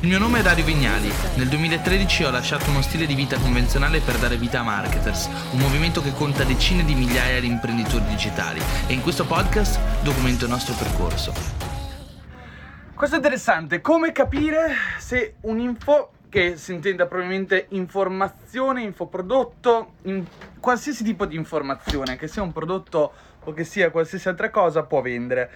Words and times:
Il 0.00 0.08
mio 0.08 0.18
nome 0.18 0.40
è 0.40 0.42
Dario 0.42 0.62
Vignali. 0.62 1.10
Nel 1.36 1.48
2013 1.48 2.24
ho 2.24 2.30
lasciato 2.30 2.68
uno 2.68 2.82
stile 2.82 3.06
di 3.06 3.14
vita 3.14 3.38
convenzionale 3.38 4.00
per 4.00 4.18
dare 4.18 4.36
vita 4.36 4.60
a 4.60 4.62
Marketers, 4.62 5.24
un 5.52 5.58
movimento 5.58 6.02
che 6.02 6.12
conta 6.12 6.44
decine 6.44 6.84
di 6.84 6.94
migliaia 6.94 7.40
di 7.40 7.46
imprenditori 7.46 8.04
digitali 8.04 8.60
e 8.86 8.92
in 8.92 9.00
questo 9.00 9.24
podcast 9.24 9.80
documento 10.02 10.44
il 10.44 10.50
nostro 10.50 10.74
percorso. 10.74 11.32
Questo 12.94 13.14
è 13.14 13.18
interessante, 13.18 13.80
come 13.80 14.12
capire 14.12 14.74
se 14.98 15.36
un'info 15.40 16.10
che 16.28 16.58
si 16.58 16.74
intenda 16.74 17.06
probabilmente 17.06 17.66
informazione, 17.70 18.82
infoprodotto, 18.82 19.94
in 20.02 20.22
qualsiasi 20.60 21.04
tipo 21.04 21.24
di 21.24 21.36
informazione, 21.36 22.16
che 22.16 22.28
sia 22.28 22.42
un 22.42 22.52
prodotto 22.52 23.12
o 23.44 23.52
che 23.54 23.64
sia 23.64 23.90
qualsiasi 23.90 24.28
altra 24.28 24.50
cosa, 24.50 24.82
può 24.82 25.00
vendere. 25.00 25.50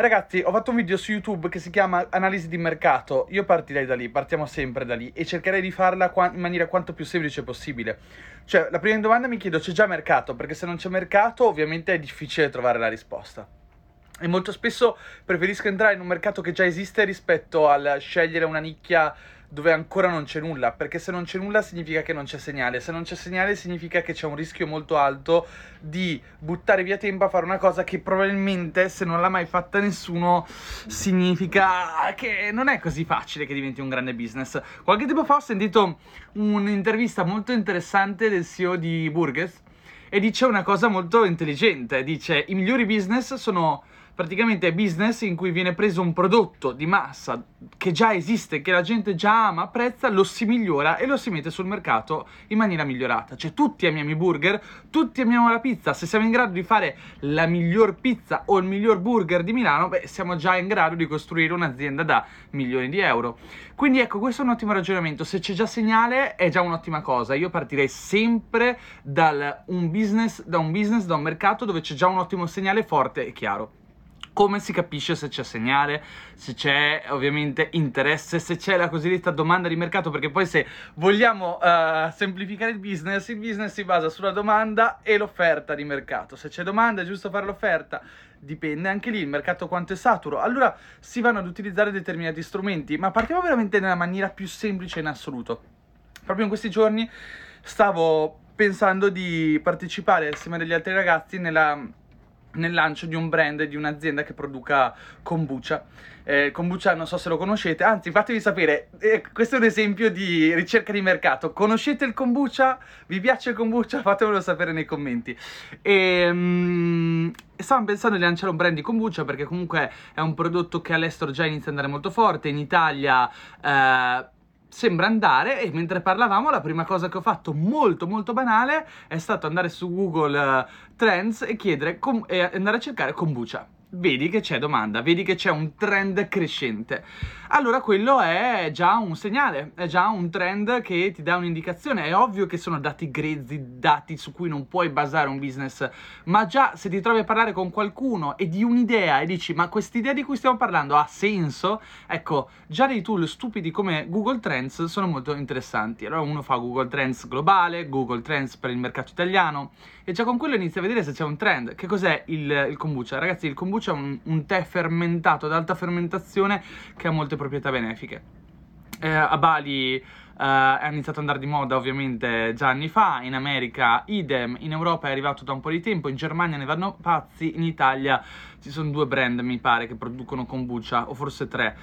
Ragazzi, 0.00 0.40
ho 0.46 0.52
fatto 0.52 0.70
un 0.70 0.76
video 0.76 0.96
su 0.96 1.10
YouTube 1.10 1.48
che 1.48 1.58
si 1.58 1.70
chiama 1.70 2.06
Analisi 2.10 2.46
di 2.46 2.56
mercato. 2.56 3.26
Io 3.30 3.44
partirei 3.44 3.84
da 3.84 3.96
lì, 3.96 4.08
partiamo 4.08 4.46
sempre 4.46 4.84
da 4.84 4.94
lì 4.94 5.10
e 5.12 5.24
cercherei 5.24 5.60
di 5.60 5.72
farla 5.72 6.12
in 6.32 6.38
maniera 6.38 6.68
quanto 6.68 6.92
più 6.92 7.04
semplice 7.04 7.42
possibile. 7.42 7.98
Cioè, 8.44 8.68
la 8.70 8.78
prima 8.78 8.96
domanda 9.00 9.26
mi 9.26 9.38
chiedo: 9.38 9.58
c'è 9.58 9.72
già 9.72 9.86
mercato? 9.86 10.36
Perché 10.36 10.54
se 10.54 10.66
non 10.66 10.76
c'è 10.76 10.88
mercato, 10.88 11.48
ovviamente 11.48 11.92
è 11.92 11.98
difficile 11.98 12.48
trovare 12.48 12.78
la 12.78 12.86
risposta. 12.86 13.44
E 14.20 14.28
molto 14.28 14.52
spesso 14.52 14.96
preferisco 15.24 15.66
entrare 15.66 15.94
in 15.94 16.00
un 16.00 16.06
mercato 16.06 16.42
che 16.42 16.52
già 16.52 16.64
esiste 16.64 17.02
rispetto 17.02 17.68
al 17.68 17.96
scegliere 17.98 18.44
una 18.44 18.60
nicchia 18.60 19.12
dove 19.50 19.72
ancora 19.72 20.10
non 20.10 20.24
c'è 20.24 20.40
nulla, 20.40 20.72
perché 20.72 20.98
se 20.98 21.10
non 21.10 21.24
c'è 21.24 21.38
nulla 21.38 21.62
significa 21.62 22.02
che 22.02 22.12
non 22.12 22.24
c'è 22.24 22.38
segnale, 22.38 22.80
se 22.80 22.92
non 22.92 23.02
c'è 23.02 23.14
segnale 23.14 23.56
significa 23.56 24.02
che 24.02 24.12
c'è 24.12 24.26
un 24.26 24.34
rischio 24.34 24.66
molto 24.66 24.98
alto 24.98 25.46
di 25.80 26.20
buttare 26.38 26.82
via 26.82 26.98
tempo 26.98 27.24
a 27.24 27.28
fare 27.30 27.46
una 27.46 27.56
cosa 27.56 27.82
che 27.82 27.98
probabilmente 27.98 28.90
se 28.90 29.06
non 29.06 29.22
l'ha 29.22 29.30
mai 29.30 29.46
fatta 29.46 29.80
nessuno 29.80 30.46
significa 30.86 32.12
che 32.14 32.50
non 32.52 32.68
è 32.68 32.78
così 32.78 33.04
facile 33.04 33.46
che 33.46 33.54
diventi 33.54 33.80
un 33.80 33.88
grande 33.88 34.14
business. 34.14 34.60
Qualche 34.84 35.06
tempo 35.06 35.24
fa 35.24 35.36
ho 35.36 35.40
sentito 35.40 35.98
un'intervista 36.32 37.24
molto 37.24 37.52
interessante 37.52 38.28
del 38.28 38.44
CEO 38.44 38.76
di 38.76 39.08
Burgess 39.10 39.62
e 40.10 40.20
dice 40.20 40.44
una 40.44 40.62
cosa 40.62 40.88
molto 40.88 41.24
intelligente, 41.24 42.02
dice 42.02 42.44
i 42.48 42.54
migliori 42.54 42.84
business 42.84 43.34
sono 43.34 43.82
praticamente 44.18 44.66
è 44.66 44.72
business 44.72 45.20
in 45.20 45.36
cui 45.36 45.52
viene 45.52 45.74
preso 45.74 46.02
un 46.02 46.12
prodotto 46.12 46.72
di 46.72 46.86
massa 46.86 47.40
che 47.76 47.92
già 47.92 48.12
esiste, 48.12 48.62
che 48.62 48.72
la 48.72 48.80
gente 48.80 49.14
già 49.14 49.46
ama, 49.46 49.62
apprezza, 49.62 50.08
lo 50.08 50.24
si 50.24 50.44
migliora 50.44 50.96
e 50.96 51.06
lo 51.06 51.16
si 51.16 51.30
mette 51.30 51.50
sul 51.50 51.66
mercato 51.66 52.26
in 52.48 52.58
maniera 52.58 52.82
migliorata. 52.82 53.36
Cioè 53.36 53.54
tutti 53.54 53.86
amiamo 53.86 54.10
i 54.10 54.16
burger, 54.16 54.60
tutti 54.90 55.20
amiamo 55.20 55.48
la 55.48 55.60
pizza, 55.60 55.92
se 55.92 56.06
siamo 56.06 56.24
in 56.24 56.32
grado 56.32 56.50
di 56.50 56.64
fare 56.64 56.96
la 57.20 57.46
miglior 57.46 57.94
pizza 58.00 58.42
o 58.46 58.58
il 58.58 58.64
miglior 58.64 58.98
burger 58.98 59.44
di 59.44 59.52
Milano, 59.52 59.86
beh, 59.86 60.08
siamo 60.08 60.34
già 60.34 60.56
in 60.56 60.66
grado 60.66 60.96
di 60.96 61.06
costruire 61.06 61.52
un'azienda 61.52 62.02
da 62.02 62.26
milioni 62.50 62.88
di 62.88 62.98
euro. 62.98 63.38
Quindi 63.76 64.00
ecco, 64.00 64.18
questo 64.18 64.42
è 64.42 64.44
un 64.44 64.50
ottimo 64.50 64.72
ragionamento, 64.72 65.22
se 65.22 65.38
c'è 65.38 65.52
già 65.52 65.66
segnale 65.66 66.34
è 66.34 66.48
già 66.48 66.60
un'ottima 66.60 67.02
cosa. 67.02 67.34
Io 67.34 67.50
partirei 67.50 67.86
sempre 67.86 68.80
dal 69.00 69.62
un 69.66 69.92
business, 69.92 70.42
da 70.42 70.58
un 70.58 70.72
business, 70.72 71.04
da 71.04 71.14
un 71.14 71.22
mercato 71.22 71.64
dove 71.64 71.82
c'è 71.82 71.94
già 71.94 72.08
un 72.08 72.18
ottimo 72.18 72.46
segnale 72.46 72.82
forte 72.82 73.24
e 73.24 73.30
chiaro 73.30 73.76
come 74.38 74.60
si 74.60 74.72
capisce 74.72 75.16
se 75.16 75.26
c'è 75.26 75.42
segnale, 75.42 76.00
se 76.34 76.54
c'è 76.54 77.06
ovviamente 77.08 77.70
interesse, 77.72 78.38
se 78.38 78.54
c'è 78.54 78.76
la 78.76 78.88
cosiddetta 78.88 79.32
domanda 79.32 79.66
di 79.66 79.74
mercato, 79.74 80.10
perché 80.10 80.30
poi 80.30 80.46
se 80.46 80.64
vogliamo 80.94 81.58
uh, 81.60 82.08
semplificare 82.12 82.70
il 82.70 82.78
business, 82.78 83.26
il 83.30 83.38
business 83.38 83.72
si 83.72 83.82
basa 83.82 84.08
sulla 84.08 84.30
domanda 84.30 85.00
e 85.02 85.18
l'offerta 85.18 85.74
di 85.74 85.82
mercato. 85.82 86.36
Se 86.36 86.48
c'è 86.50 86.62
domanda 86.62 87.02
è 87.02 87.04
giusto 87.04 87.30
fare 87.30 87.46
l'offerta, 87.46 88.00
dipende 88.38 88.88
anche 88.88 89.10
lì 89.10 89.18
il 89.18 89.26
mercato 89.26 89.66
quanto 89.66 89.94
è 89.94 89.96
saturo. 89.96 90.38
Allora 90.38 90.76
si 91.00 91.20
vanno 91.20 91.40
ad 91.40 91.46
utilizzare 91.48 91.90
determinati 91.90 92.40
strumenti, 92.40 92.96
ma 92.96 93.10
partiamo 93.10 93.40
veramente 93.40 93.80
nella 93.80 93.96
maniera 93.96 94.28
più 94.28 94.46
semplice 94.46 95.00
in 95.00 95.06
assoluto. 95.06 95.62
Proprio 96.22 96.44
in 96.44 96.48
questi 96.48 96.70
giorni 96.70 97.10
stavo 97.60 98.38
pensando 98.54 99.08
di 99.08 99.58
partecipare 99.60 100.28
assieme 100.28 100.58
agli 100.58 100.72
altri 100.72 100.94
ragazzi 100.94 101.40
nella 101.40 101.97
nel 102.58 102.72
lancio 102.72 103.06
di 103.06 103.14
un 103.14 103.28
brand 103.28 103.62
di 103.62 103.76
un'azienda 103.76 104.22
che 104.22 104.34
produca 104.34 104.94
kombucha. 105.22 105.84
Eh, 106.24 106.50
kombucha 106.50 106.94
non 106.94 107.06
so 107.06 107.16
se 107.16 107.30
lo 107.30 107.38
conoscete, 107.38 107.84
anzi 107.84 108.10
fatemi 108.10 108.38
sapere, 108.38 108.90
eh, 108.98 109.22
questo 109.32 109.54
è 109.54 109.58
un 109.58 109.64
esempio 109.64 110.10
di 110.10 110.54
ricerca 110.54 110.92
di 110.92 111.00
mercato. 111.00 111.52
Conoscete 111.54 112.04
il 112.04 112.12
kombucha? 112.12 112.78
Vi 113.06 113.18
piace 113.18 113.50
il 113.50 113.56
kombucha? 113.56 114.02
Fatemelo 114.02 114.40
sapere 114.42 114.72
nei 114.72 114.84
commenti. 114.84 115.34
E, 115.80 116.28
um, 116.28 117.32
stavamo 117.56 117.86
pensando 117.86 118.18
di 118.18 118.22
lanciare 118.22 118.50
un 118.50 118.56
brand 118.56 118.74
di 118.74 118.82
kombucha 118.82 119.24
perché 119.24 119.44
comunque 119.44 119.90
è 120.12 120.20
un 120.20 120.34
prodotto 120.34 120.82
che 120.82 120.92
all'estero 120.92 121.30
già 121.30 121.46
inizia 121.46 121.70
ad 121.70 121.78
andare 121.78 121.88
molto 121.88 122.10
forte, 122.10 122.48
in 122.48 122.58
Italia... 122.58 123.30
Eh, 123.62 124.36
sembra 124.68 125.06
andare 125.06 125.62
e 125.62 125.70
mentre 125.70 126.00
parlavamo 126.00 126.50
la 126.50 126.60
prima 126.60 126.84
cosa 126.84 127.08
che 127.08 127.16
ho 127.16 127.22
fatto 127.22 127.52
molto 127.54 128.06
molto 128.06 128.32
banale 128.32 128.86
è 129.08 129.18
stato 129.18 129.46
andare 129.46 129.68
su 129.68 129.92
Google 129.92 130.38
uh, 130.38 130.94
Trends 130.96 131.42
e 131.42 131.56
chiedere 131.56 131.98
com- 131.98 132.24
e 132.26 132.40
andare 132.40 132.76
a 132.76 132.80
cercare 132.80 133.12
kombucha 133.12 133.66
vedi 133.90 134.28
che 134.28 134.40
c'è 134.40 134.58
domanda, 134.58 135.00
vedi 135.00 135.22
che 135.22 135.34
c'è 135.34 135.50
un 135.50 135.74
trend 135.74 136.28
crescente. 136.28 137.04
Allora 137.50 137.80
quello 137.80 138.20
è 138.20 138.68
già 138.74 138.98
un 138.98 139.16
segnale, 139.16 139.72
è 139.74 139.86
già 139.86 140.08
un 140.08 140.28
trend 140.28 140.82
che 140.82 141.12
ti 141.14 141.22
dà 141.22 141.36
un'indicazione. 141.36 142.04
È 142.04 142.14
ovvio 142.14 142.44
che 142.44 142.58
sono 142.58 142.78
dati 142.78 143.10
grezzi, 143.10 143.78
dati 143.78 144.18
su 144.18 144.32
cui 144.32 144.50
non 144.50 144.68
puoi 144.68 144.90
basare 144.90 145.30
un 145.30 145.38
business, 145.38 145.88
ma 146.24 146.44
già 146.44 146.76
se 146.76 146.90
ti 146.90 147.00
trovi 147.00 147.20
a 147.20 147.24
parlare 147.24 147.52
con 147.52 147.70
qualcuno 147.70 148.36
e 148.36 148.48
di 148.48 148.62
un'idea 148.62 149.20
e 149.20 149.26
dici 149.26 149.54
ma 149.54 149.68
quest'idea 149.68 150.12
di 150.12 150.24
cui 150.24 150.36
stiamo 150.36 150.58
parlando 150.58 150.94
ha 150.96 151.06
senso? 151.06 151.80
Ecco, 152.06 152.50
già 152.66 152.86
dei 152.86 153.00
tool 153.00 153.26
stupidi 153.26 153.70
come 153.70 154.06
Google 154.10 154.40
Trends 154.40 154.84
sono 154.84 155.06
molto 155.06 155.34
interessanti. 155.34 156.04
Allora 156.04 156.20
uno 156.20 156.42
fa 156.42 156.56
Google 156.56 156.88
Trends 156.88 157.26
globale, 157.26 157.88
Google 157.88 158.20
Trends 158.20 158.58
per 158.58 158.68
il 158.68 158.76
mercato 158.76 159.12
italiano 159.12 159.70
e 160.04 160.12
già 160.12 160.24
con 160.24 160.36
quello 160.36 160.54
inizia 160.54 160.80
a 160.80 160.84
vedere 160.84 161.02
se 161.02 161.12
c'è 161.12 161.24
un 161.24 161.38
trend. 161.38 161.74
Che 161.74 161.86
cos'è 161.86 162.24
il, 162.26 162.66
il 162.68 162.76
kombucha? 162.76 163.18
Ragazzi, 163.18 163.46
il 163.46 163.54
kombucha 163.54 163.77
kombucha 163.78 163.92
un, 163.92 164.18
un 164.24 164.46
tè 164.46 164.62
fermentato 164.64 165.46
ad 165.46 165.52
alta 165.52 165.74
fermentazione 165.74 166.62
che 166.96 167.08
ha 167.08 167.10
molte 167.10 167.36
proprietà 167.36 167.70
benefiche. 167.70 168.22
Eh, 169.00 169.08
a 169.08 169.36
Bali 169.38 170.04
Uh, 170.38 170.78
è 170.78 170.86
iniziato 170.86 171.18
ad 171.18 171.26
andare 171.26 171.40
di 171.40 171.46
moda 171.46 171.74
ovviamente 171.74 172.52
già 172.54 172.68
anni 172.68 172.86
fa, 172.86 173.18
in 173.22 173.34
America 173.34 174.04
idem, 174.06 174.56
in 174.60 174.70
Europa 174.70 175.08
è 175.08 175.10
arrivato 175.10 175.42
da 175.42 175.52
un 175.52 175.58
po' 175.58 175.68
di 175.68 175.80
tempo, 175.80 176.08
in 176.08 176.14
Germania 176.14 176.56
ne 176.56 176.64
vanno 176.64 176.96
pazzi, 177.02 177.56
in 177.56 177.64
Italia 177.64 178.22
ci 178.62 178.70
sono 178.70 178.90
due 178.90 179.06
brand 179.06 179.40
mi 179.40 179.58
pare 179.58 179.88
che 179.88 179.96
producono 179.96 180.46
kombucha, 180.46 181.08
o 181.10 181.14
forse 181.14 181.48
tre 181.48 181.76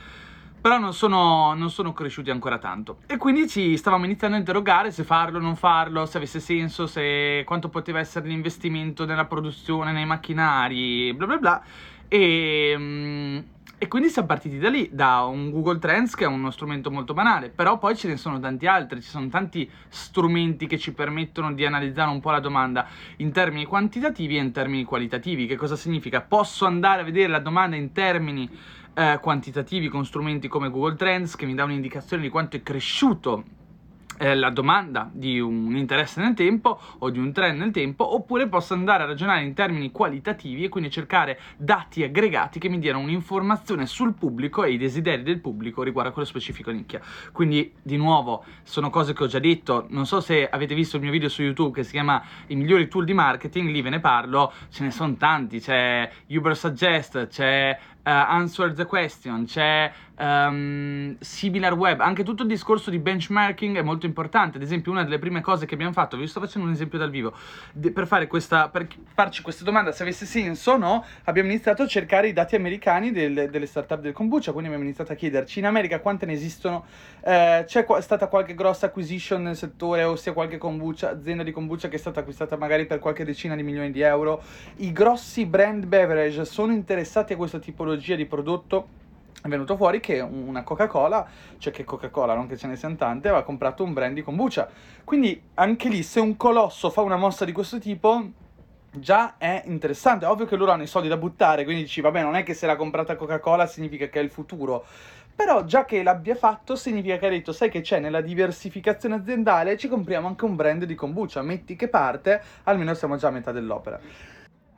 però 0.65 0.79
non 0.79 0.95
sono, 0.95 1.53
non 1.53 1.69
sono, 1.69 1.93
cresciuti 1.93 2.31
ancora 2.31 2.57
tanto. 2.57 3.01
E 3.05 3.17
quindi 3.17 3.47
ci 3.47 3.77
stavamo 3.77 4.05
iniziando 4.05 4.35
a 4.35 4.39
interrogare 4.39 4.89
se 4.89 5.03
farlo 5.03 5.37
o 5.37 5.41
non 5.41 5.55
farlo, 5.55 6.07
se 6.07 6.17
avesse 6.17 6.39
senso, 6.39 6.87
se 6.87 7.43
quanto 7.45 7.69
poteva 7.69 7.99
essere 7.99 8.27
l'investimento 8.27 9.05
nella 9.05 9.25
produzione, 9.25 9.91
nei 9.91 10.07
macchinari, 10.07 11.13
bla 11.13 11.27
bla 11.27 11.37
bla. 11.37 11.63
E, 12.07 12.73
mm, 12.75 13.37
e 13.77 13.87
quindi 13.87 14.09
siamo 14.09 14.27
partiti 14.27 14.57
da 14.57 14.69
lì, 14.69 14.89
da 14.91 15.25
un 15.25 15.51
Google 15.51 15.77
Trends 15.77 16.15
che 16.15 16.23
è 16.23 16.27
uno 16.27 16.49
strumento 16.49 16.89
molto 16.89 17.13
banale, 17.13 17.49
però 17.49 17.77
poi 17.77 17.95
ce 17.95 18.07
ne 18.07 18.17
sono 18.17 18.39
tanti 18.39 18.65
altri, 18.65 19.03
ci 19.03 19.09
sono 19.09 19.27
tanti 19.27 19.69
strumenti 19.89 20.65
che 20.65 20.79
ci 20.79 20.93
permettono 20.93 21.53
di 21.53 21.63
analizzare 21.63 22.09
un 22.09 22.19
po' 22.19 22.31
la 22.31 22.39
domanda 22.39 22.87
in 23.17 23.31
termini 23.31 23.65
quantitativi 23.65 24.37
e 24.37 24.41
in 24.41 24.51
termini 24.51 24.83
qualitativi. 24.83 25.45
Che 25.45 25.57
cosa 25.57 25.75
significa? 25.75 26.21
Posso 26.21 26.65
andare 26.65 27.01
a 27.01 27.03
vedere 27.03 27.27
la 27.27 27.39
domanda 27.39 27.75
in 27.75 27.91
termini 27.91 28.49
eh, 28.95 29.19
quantitativi 29.21 29.89
con 29.89 30.05
strumenti 30.05 30.47
come 30.47 30.69
Google 30.69 30.95
Trends 30.95 31.35
che 31.35 31.45
mi 31.45 31.53
dà 31.53 31.63
un'indicazione 31.63 32.23
di 32.23 32.29
quanto 32.29 32.55
è 32.55 32.63
cresciuto 32.63 33.43
eh, 34.17 34.35
la 34.35 34.49
domanda 34.49 35.09
di 35.11 35.39
un 35.39 35.75
interesse 35.75 36.21
nel 36.21 36.33
tempo 36.33 36.79
o 36.99 37.09
di 37.09 37.19
un 37.19 37.31
trend 37.31 37.59
nel 37.59 37.71
tempo, 37.71 38.13
oppure 38.15 38.47
posso 38.47 38.73
andare 38.73 39.03
a 39.03 39.05
ragionare 39.07 39.43
in 39.43 39.53
termini 39.53 39.91
qualitativi 39.91 40.63
e 40.63 40.69
quindi 40.69 40.89
cercare 40.89 41.39
dati 41.57 42.03
aggregati 42.03 42.59
che 42.59 42.69
mi 42.69 42.79
diano 42.79 42.99
un'informazione 42.99 43.85
sul 43.85 44.13
pubblico 44.13 44.63
e 44.63 44.71
i 44.71 44.77
desideri 44.77 45.23
del 45.23 45.39
pubblico 45.39 45.83
riguardo 45.83 46.11
a 46.11 46.13
quello 46.13 46.27
specifico 46.27 46.71
nicchia. 46.71 47.01
Quindi, 47.31 47.73
di 47.81 47.97
nuovo, 47.97 48.43
sono 48.63 48.89
cose 48.89 49.13
che 49.13 49.23
ho 49.23 49.27
già 49.27 49.39
detto. 49.39 49.85
Non 49.89 50.05
so 50.05 50.21
se 50.21 50.47
avete 50.47 50.75
visto 50.75 50.95
il 50.97 51.03
mio 51.03 51.11
video 51.11 51.29
su 51.29 51.41
YouTube 51.41 51.75
che 51.75 51.83
si 51.83 51.91
chiama 51.91 52.23
I 52.47 52.55
migliori 52.55 52.87
tool 52.87 53.05
di 53.05 53.13
marketing, 53.13 53.69
lì 53.69 53.81
ve 53.81 53.89
ne 53.89 53.99
parlo, 53.99 54.53
ce 54.69 54.83
ne 54.83 54.91
sono 54.91 55.15
tanti. 55.15 55.59
C'è 55.59 56.09
Uber 56.27 56.55
Suggest, 56.55 57.27
c'è 57.27 57.77
Answer 58.11 58.73
the 58.73 58.85
Question, 58.85 59.45
c'è 59.45 59.91
um, 60.17 61.15
Similar 61.19 61.73
Web, 61.73 62.01
anche 62.01 62.23
tutto 62.23 62.43
il 62.43 62.47
discorso 62.47 62.89
di 62.89 62.99
benchmarking 62.99 63.77
è 63.77 63.81
molto 63.81 64.05
importante. 64.05 64.57
Ad 64.57 64.63
esempio, 64.63 64.91
una 64.91 65.03
delle 65.03 65.19
prime 65.19 65.41
cose 65.41 65.65
che 65.65 65.73
abbiamo 65.73 65.91
fatto, 65.91 66.17
vi 66.17 66.27
sto 66.27 66.39
facendo 66.39 66.67
un 66.67 66.73
esempio 66.73 66.97
dal 66.97 67.09
vivo, 67.09 67.33
de- 67.73 67.91
per, 67.91 68.27
questa, 68.27 68.69
per 68.69 68.87
farci 69.13 69.41
questa 69.41 69.63
domanda 69.63 69.91
se 69.91 70.03
avesse 70.03 70.25
senso 70.25 70.73
o 70.73 70.77
no, 70.77 71.05
abbiamo 71.23 71.49
iniziato 71.49 71.83
a 71.83 71.87
cercare 71.87 72.27
i 72.27 72.33
dati 72.33 72.55
americani 72.55 73.11
del, 73.11 73.49
delle 73.49 73.65
startup 73.65 73.99
del 73.99 74.13
kombucha, 74.13 74.51
quindi 74.51 74.67
abbiamo 74.67 74.85
iniziato 74.85 75.11
a 75.11 75.15
chiederci 75.15 75.59
in 75.59 75.65
America 75.65 75.99
quante 75.99 76.25
ne 76.25 76.33
esistono, 76.33 76.85
eh, 77.21 77.63
c'è 77.65 77.83
qua, 77.85 78.01
stata 78.01 78.27
qualche 78.27 78.53
grossa 78.53 78.87
acquisition 78.87 79.41
nel 79.41 79.55
settore, 79.55 80.03
ossia 80.03 80.33
qualche 80.33 80.57
kombucha, 80.57 81.09
azienda 81.09 81.43
di 81.43 81.51
kombucha 81.51 81.87
che 81.89 81.95
è 81.95 81.99
stata 81.99 82.19
acquistata 82.19 82.55
magari 82.55 82.85
per 82.85 82.99
qualche 82.99 83.25
decina 83.25 83.55
di 83.55 83.63
milioni 83.63 83.91
di 83.91 84.01
euro. 84.01 84.41
I 84.77 84.91
grossi 84.91 85.45
brand 85.45 85.85
beverage 85.85 86.45
sono 86.45 86.71
interessati 86.71 87.33
a 87.33 87.35
questa 87.35 87.59
tipologia 87.95 88.15
di 88.15 88.25
prodotto? 88.25 88.87
è 89.41 89.47
venuto 89.47 89.75
fuori 89.75 89.99
che 89.99 90.21
una 90.21 90.63
Coca-Cola, 90.63 91.27
cioè 91.59 91.71
che 91.71 91.83
Coca-Cola, 91.83 92.33
non 92.33 92.47
che 92.47 92.57
ce 92.57 92.65
ne 92.65 92.75
siano 92.75 92.95
tante, 92.95 93.27
aveva 93.27 93.43
comprato 93.43 93.83
un 93.83 93.93
brand 93.93 94.15
di 94.15 94.23
kombucha. 94.23 94.67
Quindi 95.03 95.39
anche 95.53 95.87
lì, 95.87 96.01
se 96.01 96.19
un 96.19 96.35
colosso 96.35 96.89
fa 96.89 97.01
una 97.01 97.15
mossa 97.15 97.45
di 97.45 97.51
questo 97.51 97.77
tipo, 97.77 98.27
già 98.89 99.35
è 99.37 99.61
interessante. 99.67 100.25
Ovvio 100.25 100.47
che 100.47 100.55
loro 100.55 100.71
hanno 100.71 100.81
i 100.81 100.87
soldi 100.87 101.07
da 101.07 101.17
buttare, 101.17 101.63
quindi 101.63 101.83
dici, 101.83 102.01
vabbè, 102.01 102.23
non 102.23 102.35
è 102.35 102.41
che 102.41 102.55
se 102.55 102.65
l'ha 102.65 102.75
comprata 102.75 103.15
Coca-Cola 103.15 103.67
significa 103.67 104.07
che 104.07 104.19
è 104.19 104.23
il 104.23 104.31
futuro. 104.31 104.83
Però 105.35 105.63
già 105.63 105.85
che 105.85 106.01
l'abbia 106.01 106.33
fatto 106.33 106.75
significa 106.75 107.17
che 107.17 107.27
ha 107.27 107.29
detto, 107.29 107.51
sai 107.51 107.69
che 107.69 107.81
c'è 107.81 107.99
nella 107.99 108.21
diversificazione 108.21 109.13
aziendale, 109.13 109.77
ci 109.77 109.87
compriamo 109.87 110.25
anche 110.25 110.45
un 110.45 110.55
brand 110.55 110.85
di 110.85 110.95
kombucha, 110.95 111.43
metti 111.43 111.75
che 111.75 111.87
parte, 111.87 112.41
almeno 112.63 112.95
siamo 112.95 113.15
già 113.15 113.27
a 113.27 113.31
metà 113.31 113.51
dell'opera. 113.51 113.99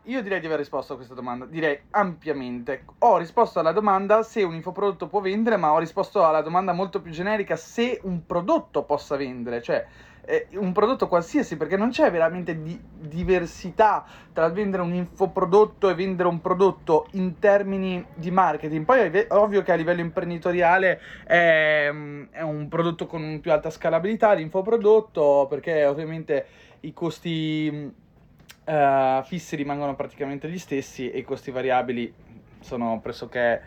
Io 0.07 0.21
direi 0.21 0.39
di 0.39 0.45
aver 0.45 0.59
risposto 0.59 0.93
a 0.93 0.95
questa 0.95 1.13
domanda, 1.13 1.45
direi 1.45 1.77
ampiamente. 1.89 2.85
Ho 2.99 3.17
risposto 3.17 3.59
alla 3.59 3.73
domanda 3.73 4.23
se 4.23 4.41
un 4.41 4.53
infoprodotto 4.53 5.07
può 5.07 5.19
vendere, 5.19 5.57
ma 5.57 5.73
ho 5.73 5.79
risposto 5.79 6.25
alla 6.25 6.41
domanda 6.41 6.71
molto 6.71 7.01
più 7.01 7.11
generica 7.11 7.57
se 7.57 7.99
un 8.03 8.25
prodotto 8.25 8.83
possa 8.83 9.17
vendere, 9.17 9.61
cioè 9.61 9.85
eh, 10.21 10.47
un 10.53 10.71
prodotto 10.71 11.09
qualsiasi, 11.09 11.57
perché 11.57 11.75
non 11.75 11.89
c'è 11.89 12.09
veramente 12.09 12.61
di- 12.61 12.81
diversità 12.89 14.05
tra 14.31 14.47
vendere 14.49 14.81
un 14.83 14.93
infoprodotto 14.93 15.89
e 15.89 15.95
vendere 15.95 16.29
un 16.29 16.39
prodotto 16.39 17.07
in 17.11 17.37
termini 17.37 18.05
di 18.13 18.31
marketing. 18.31 18.85
Poi 18.85 18.99
è 19.11 19.27
ovvio 19.31 19.61
che 19.61 19.73
a 19.73 19.75
livello 19.75 19.99
imprenditoriale 19.99 21.01
è, 21.25 21.91
è 22.31 22.41
un 22.41 22.67
prodotto 22.69 23.07
con 23.07 23.39
più 23.41 23.51
alta 23.51 23.69
scalabilità, 23.69 24.31
l'infoprodotto, 24.31 25.47
perché 25.49 25.85
ovviamente 25.85 26.47
i 26.81 26.93
costi 26.93 28.05
uh, 28.67 29.23
fissi 29.23 29.55
rimangono 29.55 29.95
praticamente 29.95 30.49
gli 30.49 30.59
stessi 30.59 31.09
e 31.09 31.19
i 31.19 31.23
costi 31.23 31.51
variabili 31.51 32.13
sono 32.59 32.99
pressoché, 32.99 33.61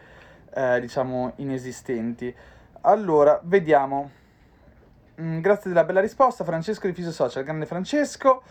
uh, 0.54 0.78
diciamo, 0.78 1.32
inesistenti. 1.36 2.34
Allora, 2.82 3.40
vediamo. 3.42 4.10
Mm, 5.20 5.40
grazie 5.40 5.70
della 5.70 5.84
bella 5.84 6.00
risposta, 6.00 6.44
Francesco 6.44 6.86
di 6.86 6.92
Fisio 6.92 7.12
Social, 7.12 7.44
grande 7.44 7.66
Francesco. 7.66 8.42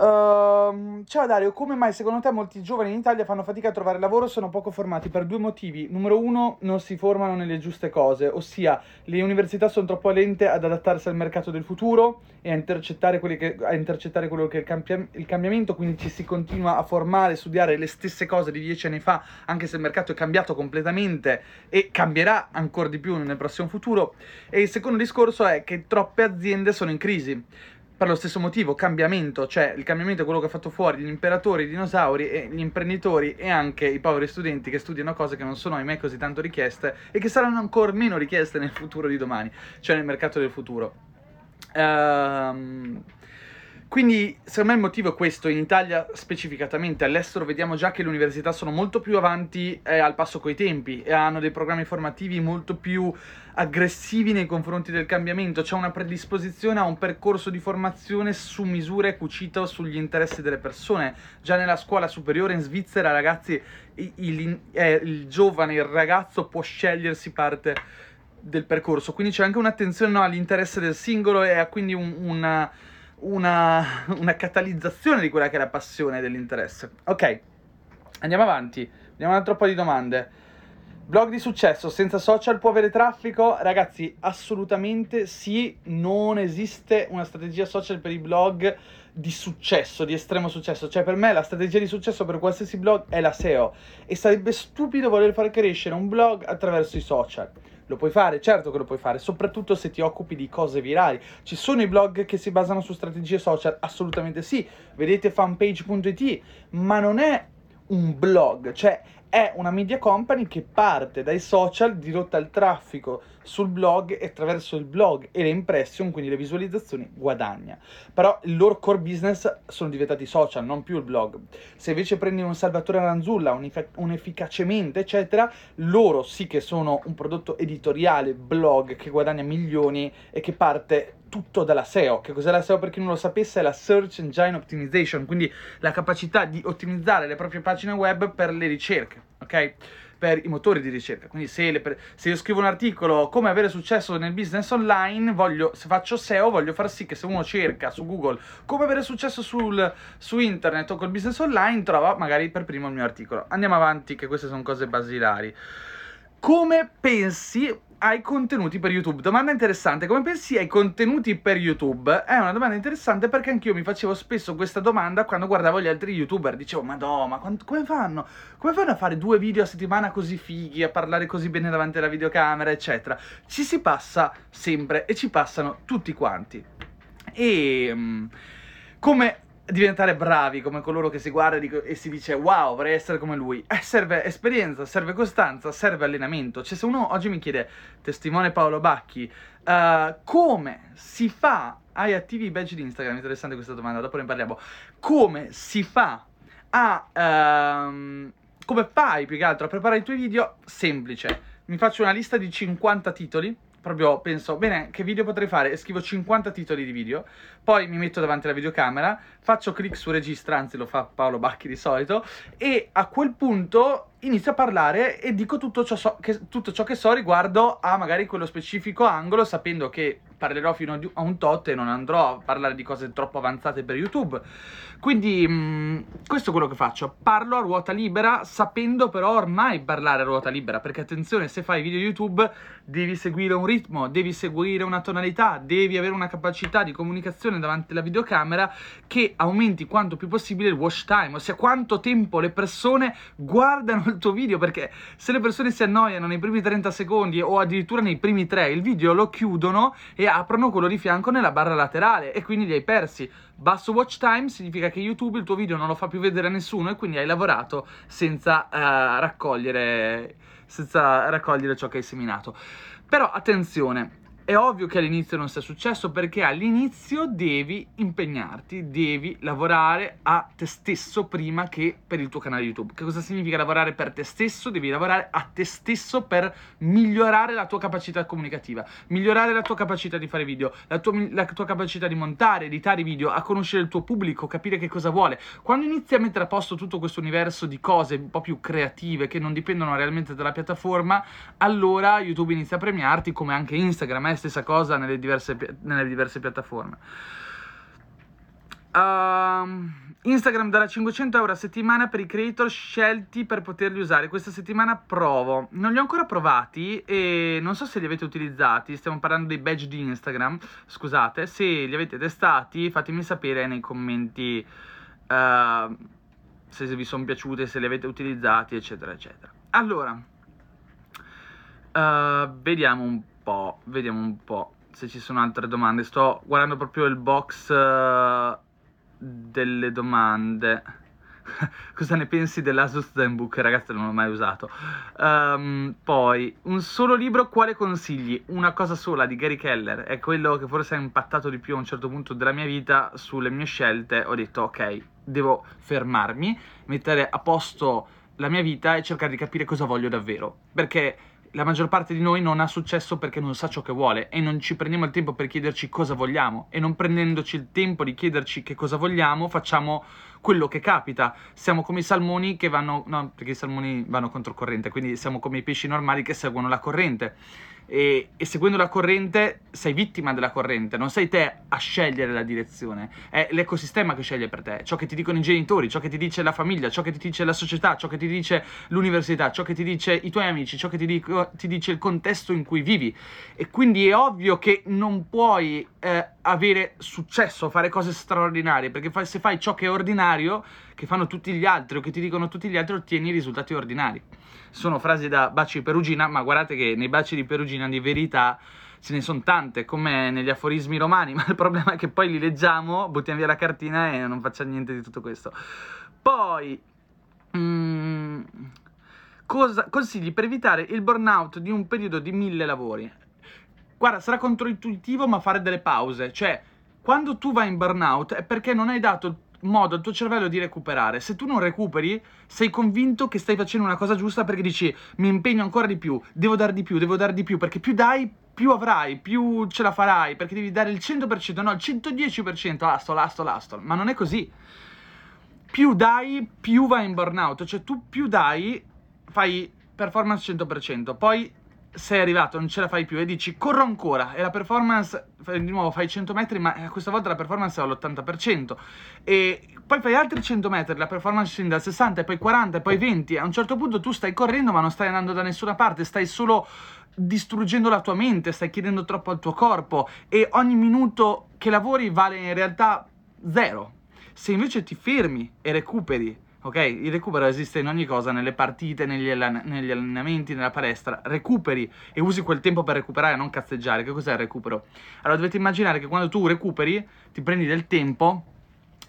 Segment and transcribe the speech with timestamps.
[0.00, 3.98] Uh, ciao Dario, come mai secondo te molti giovani in Italia fanno fatica a trovare
[3.98, 5.10] lavoro e sono poco formati?
[5.10, 5.88] Per due motivi.
[5.90, 10.64] Numero uno, non si formano nelle giuste cose, ossia le università sono troppo lente ad
[10.64, 14.66] adattarsi al mercato del futuro e a intercettare, che, a intercettare quello che è il,
[14.66, 18.86] cambi- il, cambiamento, quindi ci si continua a formare, studiare le stesse cose di dieci
[18.86, 23.36] anni fa, anche se il mercato è cambiato completamente e cambierà ancora di più nel
[23.36, 24.14] prossimo futuro.
[24.48, 27.44] E il secondo discorso è che troppe aziende sono in crisi
[28.00, 31.06] per lo stesso motivo, cambiamento, cioè il cambiamento è quello che ha fatto fuori gli
[31.06, 35.44] imperatori, i dinosauri e gli imprenditori e anche i poveri studenti che studiano cose che
[35.44, 39.18] non sono ahimè così tanto richieste e che saranno ancora meno richieste nel futuro di
[39.18, 40.94] domani, cioè nel mercato del futuro.
[41.74, 43.02] Ehm...
[43.90, 48.08] Quindi, secondo me il motivo è questo, in Italia specificatamente, all'estero vediamo già che le
[48.08, 52.38] università sono molto più avanti eh, al passo coi tempi e hanno dei programmi formativi
[52.38, 53.12] molto più
[53.54, 59.08] aggressivi nei confronti del cambiamento, c'è una predisposizione a un percorso di formazione su misura
[59.08, 61.12] e cucito sugli interessi delle persone.
[61.42, 63.60] Già nella scuola superiore in Svizzera, ragazzi,
[63.94, 67.74] il, il, eh, il giovane, il ragazzo può scegliersi parte
[68.38, 72.70] del percorso, quindi c'è anche un'attenzione no, all'interesse del singolo e quindi un, una
[73.20, 76.90] una, una catalizzazione di quella che è la passione dell'interesse.
[77.04, 77.40] Ok,
[78.20, 80.38] andiamo avanti, andiamo a un altro po' di domande.
[81.10, 83.56] Blog di successo senza social può avere traffico?
[83.60, 88.76] Ragazzi, assolutamente sì, non esiste una strategia social per i blog
[89.12, 90.88] di successo, di estremo successo.
[90.88, 93.74] Cioè, per me la strategia di successo per qualsiasi blog è la SEO
[94.06, 97.50] e sarebbe stupido voler far crescere un blog attraverso i social.
[97.90, 101.20] Lo puoi fare, certo che lo puoi fare, soprattutto se ti occupi di cose virali.
[101.42, 103.78] Ci sono i blog che si basano su strategie social?
[103.80, 104.64] Assolutamente sì.
[104.94, 106.40] Vedete fanpage.it,
[106.70, 107.44] ma non è
[107.88, 113.66] un blog, cioè è una media company che parte dai social dirotta il traffico sul
[113.66, 117.76] blog e attraverso il blog e le impression, quindi le visualizzazioni, guadagna.
[118.14, 121.36] Però il loro core business sono diventati social, non più il blog.
[121.74, 127.14] Se invece prendi un Salvatore Ranzulla, un, un efficacemente, eccetera, loro sì che sono un
[127.14, 132.20] prodotto editoriale, blog che guadagna milioni e che parte tutto dalla SEO.
[132.20, 133.58] Che cos'è la SEO per chi non lo sapesse?
[133.58, 138.52] È la Search Engine Optimization, quindi la capacità di ottimizzare le proprie pagine web per
[138.52, 139.74] le ricerche, ok?
[140.20, 141.28] Per i motori di ricerca.
[141.28, 145.72] Quindi se, le, se io scrivo un articolo come avere successo nel business online, voglio,
[145.74, 149.40] se faccio SEO, voglio far sì che se uno cerca su Google come avere successo
[149.40, 153.46] sul, su internet o col business online, trova magari per primo il mio articolo.
[153.48, 155.56] Andiamo avanti, che queste sono cose basilari.
[156.38, 159.20] Come pensi ai contenuti per YouTube?
[159.20, 160.06] Domanda interessante.
[160.06, 162.24] Come pensi ai contenuti per YouTube?
[162.24, 166.14] È una domanda interessante perché anch'io mi facevo spesso questa domanda quando guardavo gli altri
[166.14, 166.56] YouTuber.
[166.56, 168.26] Dicevo, Madonna, ma quant- come fanno?
[168.56, 171.98] Come fanno a fare due video a settimana così fighi, a parlare così bene davanti
[171.98, 173.18] alla videocamera, eccetera?
[173.46, 176.64] Ci si passa sempre e ci passano tutti quanti.
[177.32, 177.90] E...
[177.92, 178.28] Um,
[178.98, 179.38] come
[179.70, 183.64] diventare bravi come coloro che si guarda e si dice wow, vorrei essere come lui.
[183.66, 186.62] Eh, serve esperienza, serve costanza, serve allenamento.
[186.62, 187.68] Cioè, se uno oggi mi chiede,
[188.02, 189.30] testimone Paolo Bacchi,
[189.64, 194.58] uh, come si fa, hai attivi badge di Instagram, interessante questa domanda, dopo ne parliamo,
[194.98, 196.24] come si fa
[196.70, 197.88] a...
[197.88, 198.32] Uh,
[198.64, 200.56] come fai più che altro a preparare i tuoi video?
[200.64, 201.48] Semplice.
[201.66, 205.72] Mi faccio una lista di 50 titoli proprio penso, bene, che video potrei fare?
[205.72, 207.24] E scrivo 50 titoli di video,
[207.62, 211.68] poi mi metto davanti alla videocamera, faccio clic su registra, anzi lo fa Paolo Bacchi
[211.68, 212.24] di solito,
[212.56, 216.84] e a quel punto inizio a parlare e dico tutto ciò, so, che, tutto ciò
[216.84, 221.68] che so riguardo a magari quello specifico angolo, sapendo che parlerò fino a un tot
[221.68, 224.40] e non andrò a parlare di cose troppo avanzate per YouTube.
[224.98, 230.22] Quindi mh, questo è quello che faccio, parlo a ruota libera sapendo però ormai parlare
[230.22, 232.50] a ruota libera, perché attenzione, se fai video YouTube
[232.84, 237.92] devi seguire un ritmo, devi seguire una tonalità, devi avere una capacità di comunicazione davanti
[237.92, 238.72] alla videocamera
[239.06, 244.18] che aumenti quanto più possibile il watch time, ossia quanto tempo le persone guardano il
[244.18, 248.18] tuo video, perché se le persone si annoiano nei primi 30 secondi o addirittura nei
[248.18, 252.42] primi 3, il video lo chiudono e aprono quello di fianco nella barra laterale e
[252.42, 253.30] quindi li hai persi.
[253.54, 256.50] Basso watch time significa che YouTube il tuo video non lo fa più vedere a
[256.50, 260.36] nessuno e quindi hai lavorato senza uh, raccogliere
[260.70, 262.56] senza raccogliere ciò che hai seminato.
[263.08, 264.19] Però attenzione,
[264.50, 270.66] è ovvio che all'inizio non sia successo perché all'inizio devi impegnarti, devi lavorare a te
[270.66, 272.92] stesso prima che per il tuo canale YouTube.
[272.92, 274.70] Che cosa significa lavorare per te stesso?
[274.70, 280.18] Devi lavorare a te stesso per migliorare la tua capacità comunicativa, migliorare la tua capacità
[280.18, 283.88] di fare video, la tua, la tua capacità di montare, editare video, a conoscere il
[283.88, 285.38] tuo pubblico, capire che cosa vuole.
[285.62, 289.28] Quando inizi a mettere a posto tutto questo universo di cose un po' più creative
[289.28, 291.24] che non dipendono realmente dalla piattaforma,
[291.58, 294.26] allora YouTube inizia a premiarti come anche Instagram.
[294.26, 294.38] Eh?
[294.40, 296.96] Stessa cosa nelle diverse, nelle diverse piattaforme.
[298.92, 299.88] Uh,
[300.22, 304.28] Instagram darà 500 euro a settimana per i creator scelti per poterli usare.
[304.28, 305.68] Questa settimana provo.
[305.72, 308.96] Non li ho ancora provati e non so se li avete utilizzati.
[308.96, 310.58] Stiamo parlando dei badge di Instagram.
[310.86, 314.66] Scusate, se li avete testati, fatemi sapere nei commenti
[315.28, 315.96] uh,
[316.68, 319.52] se vi sono piaciute, se li avete utilizzati, eccetera, eccetera.
[319.70, 320.20] Allora,
[321.92, 326.02] uh, vediamo un po' po', vediamo un po' se ci sono altre domande.
[326.02, 328.56] Sto guardando proprio il box uh,
[329.16, 330.82] delle domande.
[331.94, 333.58] Cosa ne pensi dell'Asus ZenBook?
[333.58, 334.70] Ragazzi, non l'ho mai usato.
[335.18, 338.42] Um, poi, un solo libro, quale consigli?
[338.46, 340.00] Una cosa sola di Gary Keller.
[340.00, 343.12] È quello che forse ha impattato di più a un certo punto della mia vita
[343.14, 344.22] sulle mie scelte.
[344.24, 348.06] Ho detto, ok, devo fermarmi, mettere a posto
[348.36, 350.56] la mia vita e cercare di capire cosa voglio davvero.
[350.72, 351.16] Perché
[351.52, 354.40] la maggior parte di noi non ha successo perché non sa ciò che vuole e
[354.40, 358.14] non ci prendiamo il tempo per chiederci cosa vogliamo e non prendendoci il tempo di
[358.14, 360.04] chiederci che cosa vogliamo facciamo
[360.40, 361.34] quello che capita.
[361.52, 365.58] Siamo come i salmoni che vanno no, perché i salmoni vanno controcorrente, quindi siamo come
[365.58, 367.36] i pesci normali che seguono la corrente
[367.92, 372.44] e, e, seguendo la corrente sei vittima della corrente, non sei te a scegliere la
[372.44, 376.08] direzione, è l'ecosistema che sceglie per te, ciò che ti dicono i genitori, ciò che
[376.08, 379.50] ti dice la famiglia, ciò che ti dice la società, ciò che ti dice l'università,
[379.50, 382.52] ciò che ti dice i tuoi amici, ciò che ti, dico, ti dice il contesto
[382.52, 383.14] in cui vivi.
[383.56, 389.24] E quindi è ovvio che non puoi eh, avere successo, fare cose straordinarie, perché fa,
[389.24, 392.48] se fai ciò che è ordinario, che fanno tutti gli altri o che ti dicono
[392.48, 394.22] tutti gli altri, ottieni risultati ordinari
[394.70, 398.58] sono frasi da baci di Perugina, ma guardate che nei baci di Perugina di verità
[399.00, 402.38] ce ne sono tante, come negli aforismi romani, ma il problema è che poi li
[402.38, 405.52] leggiamo, buttiamo via la cartina e non facciamo niente di tutto questo.
[406.22, 406.80] Poi,
[407.56, 408.42] mm,
[409.46, 413.10] cosa, consigli per evitare il burnout di un periodo di mille lavori?
[414.00, 416.58] Guarda, sarà controintuitivo, ma fare delle pause, cioè
[417.02, 420.58] quando tu vai in burnout è perché non hai dato modo al tuo cervello di
[420.58, 421.20] recuperare.
[421.20, 425.28] Se tu non recuperi, sei convinto che stai facendo una cosa giusta perché dici mi
[425.28, 428.32] impegno ancora di più, devo dare di più, devo dare di più, perché più dai,
[428.54, 433.18] più avrai, più ce la farai, perché devi dare il 100%, no, il 110%, astol,
[433.18, 433.82] astol, astol.
[433.82, 434.50] Ma non è così.
[435.70, 438.82] Più dai, più vai in burnout, cioè tu più dai,
[439.28, 441.52] fai performance 100%, poi
[441.92, 445.70] sei arrivato, non ce la fai più e dici corro ancora e la performance, di
[445.70, 448.76] nuovo fai 100 metri ma eh, questa volta la performance è all'80%
[449.24, 452.80] e poi fai altri 100 metri, la performance scende al 60 e poi 40 e
[452.80, 455.74] poi 20 a un certo punto tu stai correndo ma non stai andando da nessuna
[455.74, 456.66] parte, stai solo
[457.14, 460.08] distruggendo la tua mente, stai chiedendo troppo al tuo corpo.
[460.28, 463.06] E ogni minuto che lavori vale in realtà
[463.52, 463.92] zero.
[464.32, 466.76] Se invece ti fermi e recuperi ok?
[466.76, 471.20] Il recupero esiste in ogni cosa, nelle partite, negli, allen- negli, allenamenti, nella palestra.
[471.24, 474.02] Recuperi e usi quel tempo per recuperare, non cazzeggiare.
[474.02, 474.84] Che cos'è il recupero?
[475.22, 478.44] Allora dovete immaginare che quando tu recuperi, ti prendi del tempo,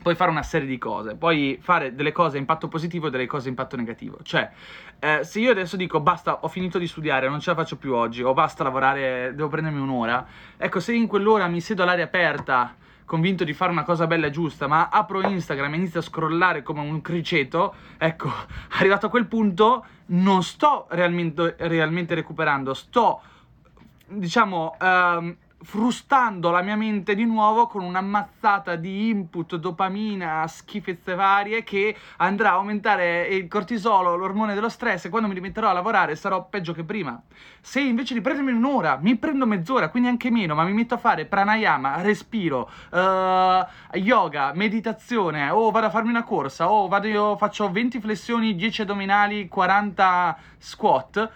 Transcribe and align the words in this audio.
puoi 0.02 0.16
fare 0.16 0.32
una 0.32 0.44
serie 0.44 0.68
di 0.68 0.78
cose, 0.78 1.16
puoi 1.16 1.60
fare 1.62 1.94
delle 1.94 2.12
cose 2.12 2.38
a 2.38 2.40
impatto 2.40 2.68
positivo 2.68 3.08
e 3.08 3.10
delle 3.12 3.28
cose 3.28 3.48
a 3.48 3.50
impatto 3.50 3.76
negativo. 3.76 4.18
Cioè, 4.24 4.50
eh, 5.00 5.20
se 5.24 5.40
io 5.40 5.52
adesso 5.52 5.78
dico 5.78 6.00
basta, 6.00 6.40
ho 6.42 6.48
finito 6.48 6.80
di 6.80 6.88
studiare, 6.88 7.30
non 7.30 7.40
ce 7.40 7.52
la 7.52 7.56
faccio 7.56 7.78
più 7.78 7.94
oggi, 7.94 8.24
o 8.24 8.34
basta 8.34 8.64
lavorare, 8.64 9.34
devo 9.36 9.48
prendermi 9.48 9.80
un'ora, 9.80 10.26
ecco, 10.58 10.80
se 10.80 10.94
in 10.94 11.08
quell'ora 11.08 11.48
mi 11.48 11.62
siedo 11.62 11.84
all'aria 11.84 12.06
aperta 12.06 12.76
convinto 13.12 13.44
di 13.44 13.52
fare 13.52 13.74
una 13.74 13.84
cosa 13.84 14.08
bella 14.08 14.28
e 14.28 14.30
giusta, 14.30 14.68
ma 14.68 14.88
apro 14.88 15.28
Instagram 15.28 15.74
e 15.74 15.76
inizio 15.76 16.00
a 16.00 16.04
scrollare 16.04 16.64
come 16.64 16.80
un 16.80 17.02
criceto, 17.02 17.76
ecco, 17.98 18.32
arrivato 18.80 19.08
a 19.08 19.10
quel 19.10 19.26
punto 19.28 19.86
non 20.08 20.44
sto 20.44 20.88
realmente, 20.92 21.58
realmente 21.60 22.16
recuperando, 22.16 22.74
sto, 22.74 23.22
diciamo, 24.08 24.78
um, 24.80 25.36
frustando 25.64 26.50
la 26.50 26.62
mia 26.62 26.76
mente 26.76 27.14
di 27.14 27.26
nuovo 27.26 27.68
con 27.68 27.84
un'ammazzata 27.84 28.76
di 28.76 29.10
input, 29.10 29.56
dopamina, 29.58 30.46
schifezze 30.48 31.14
varie 31.16 31.64
che 31.64 31.96
andrà 32.18 32.52
a 32.52 32.54
aumentare 32.54 33.28
il 33.28 33.48
cortisolo, 33.48 34.16
l'ormone 34.16 34.54
dello 34.54 34.70
stress 34.70 35.06
e 35.06 35.10
quando 35.10 35.28
mi 35.28 35.34
rimetterò 35.34 35.70
a 35.70 35.74
lavorare 35.74 36.16
sarò 36.16 36.48
peggio 36.48 36.74
che 36.74 36.84
prima. 36.84 37.22
Se 37.60 37.80
invece 37.80 38.14
di 38.14 38.22
prendermi 38.22 38.52
un'ora, 38.52 38.98
mi 39.02 39.16
prendo 39.18 39.46
mezz'ora, 39.46 39.90
quindi 39.90 40.10
anche 40.10 40.32
meno, 40.32 40.56
ma 40.56 40.64
mi 40.64 40.74
metto 40.74 40.96
a 40.96 40.98
fare 40.98 41.26
pranayama, 41.26 42.02
respiro, 42.02 42.70
uh, 42.92 43.98
yoga, 43.98 44.52
meditazione, 44.54 45.50
o 45.50 45.70
vado 45.70 45.86
a 45.86 45.90
farmi 45.92 46.10
una 46.10 46.24
corsa, 46.24 46.72
o 46.72 46.88
vado 46.88 47.08
io, 47.08 47.38
faccio 47.38 47.70
20 47.70 48.00
flessioni, 48.00 48.56
10 48.56 48.82
addominali, 48.82 49.48
40 49.48 50.38
squat, 50.58 51.32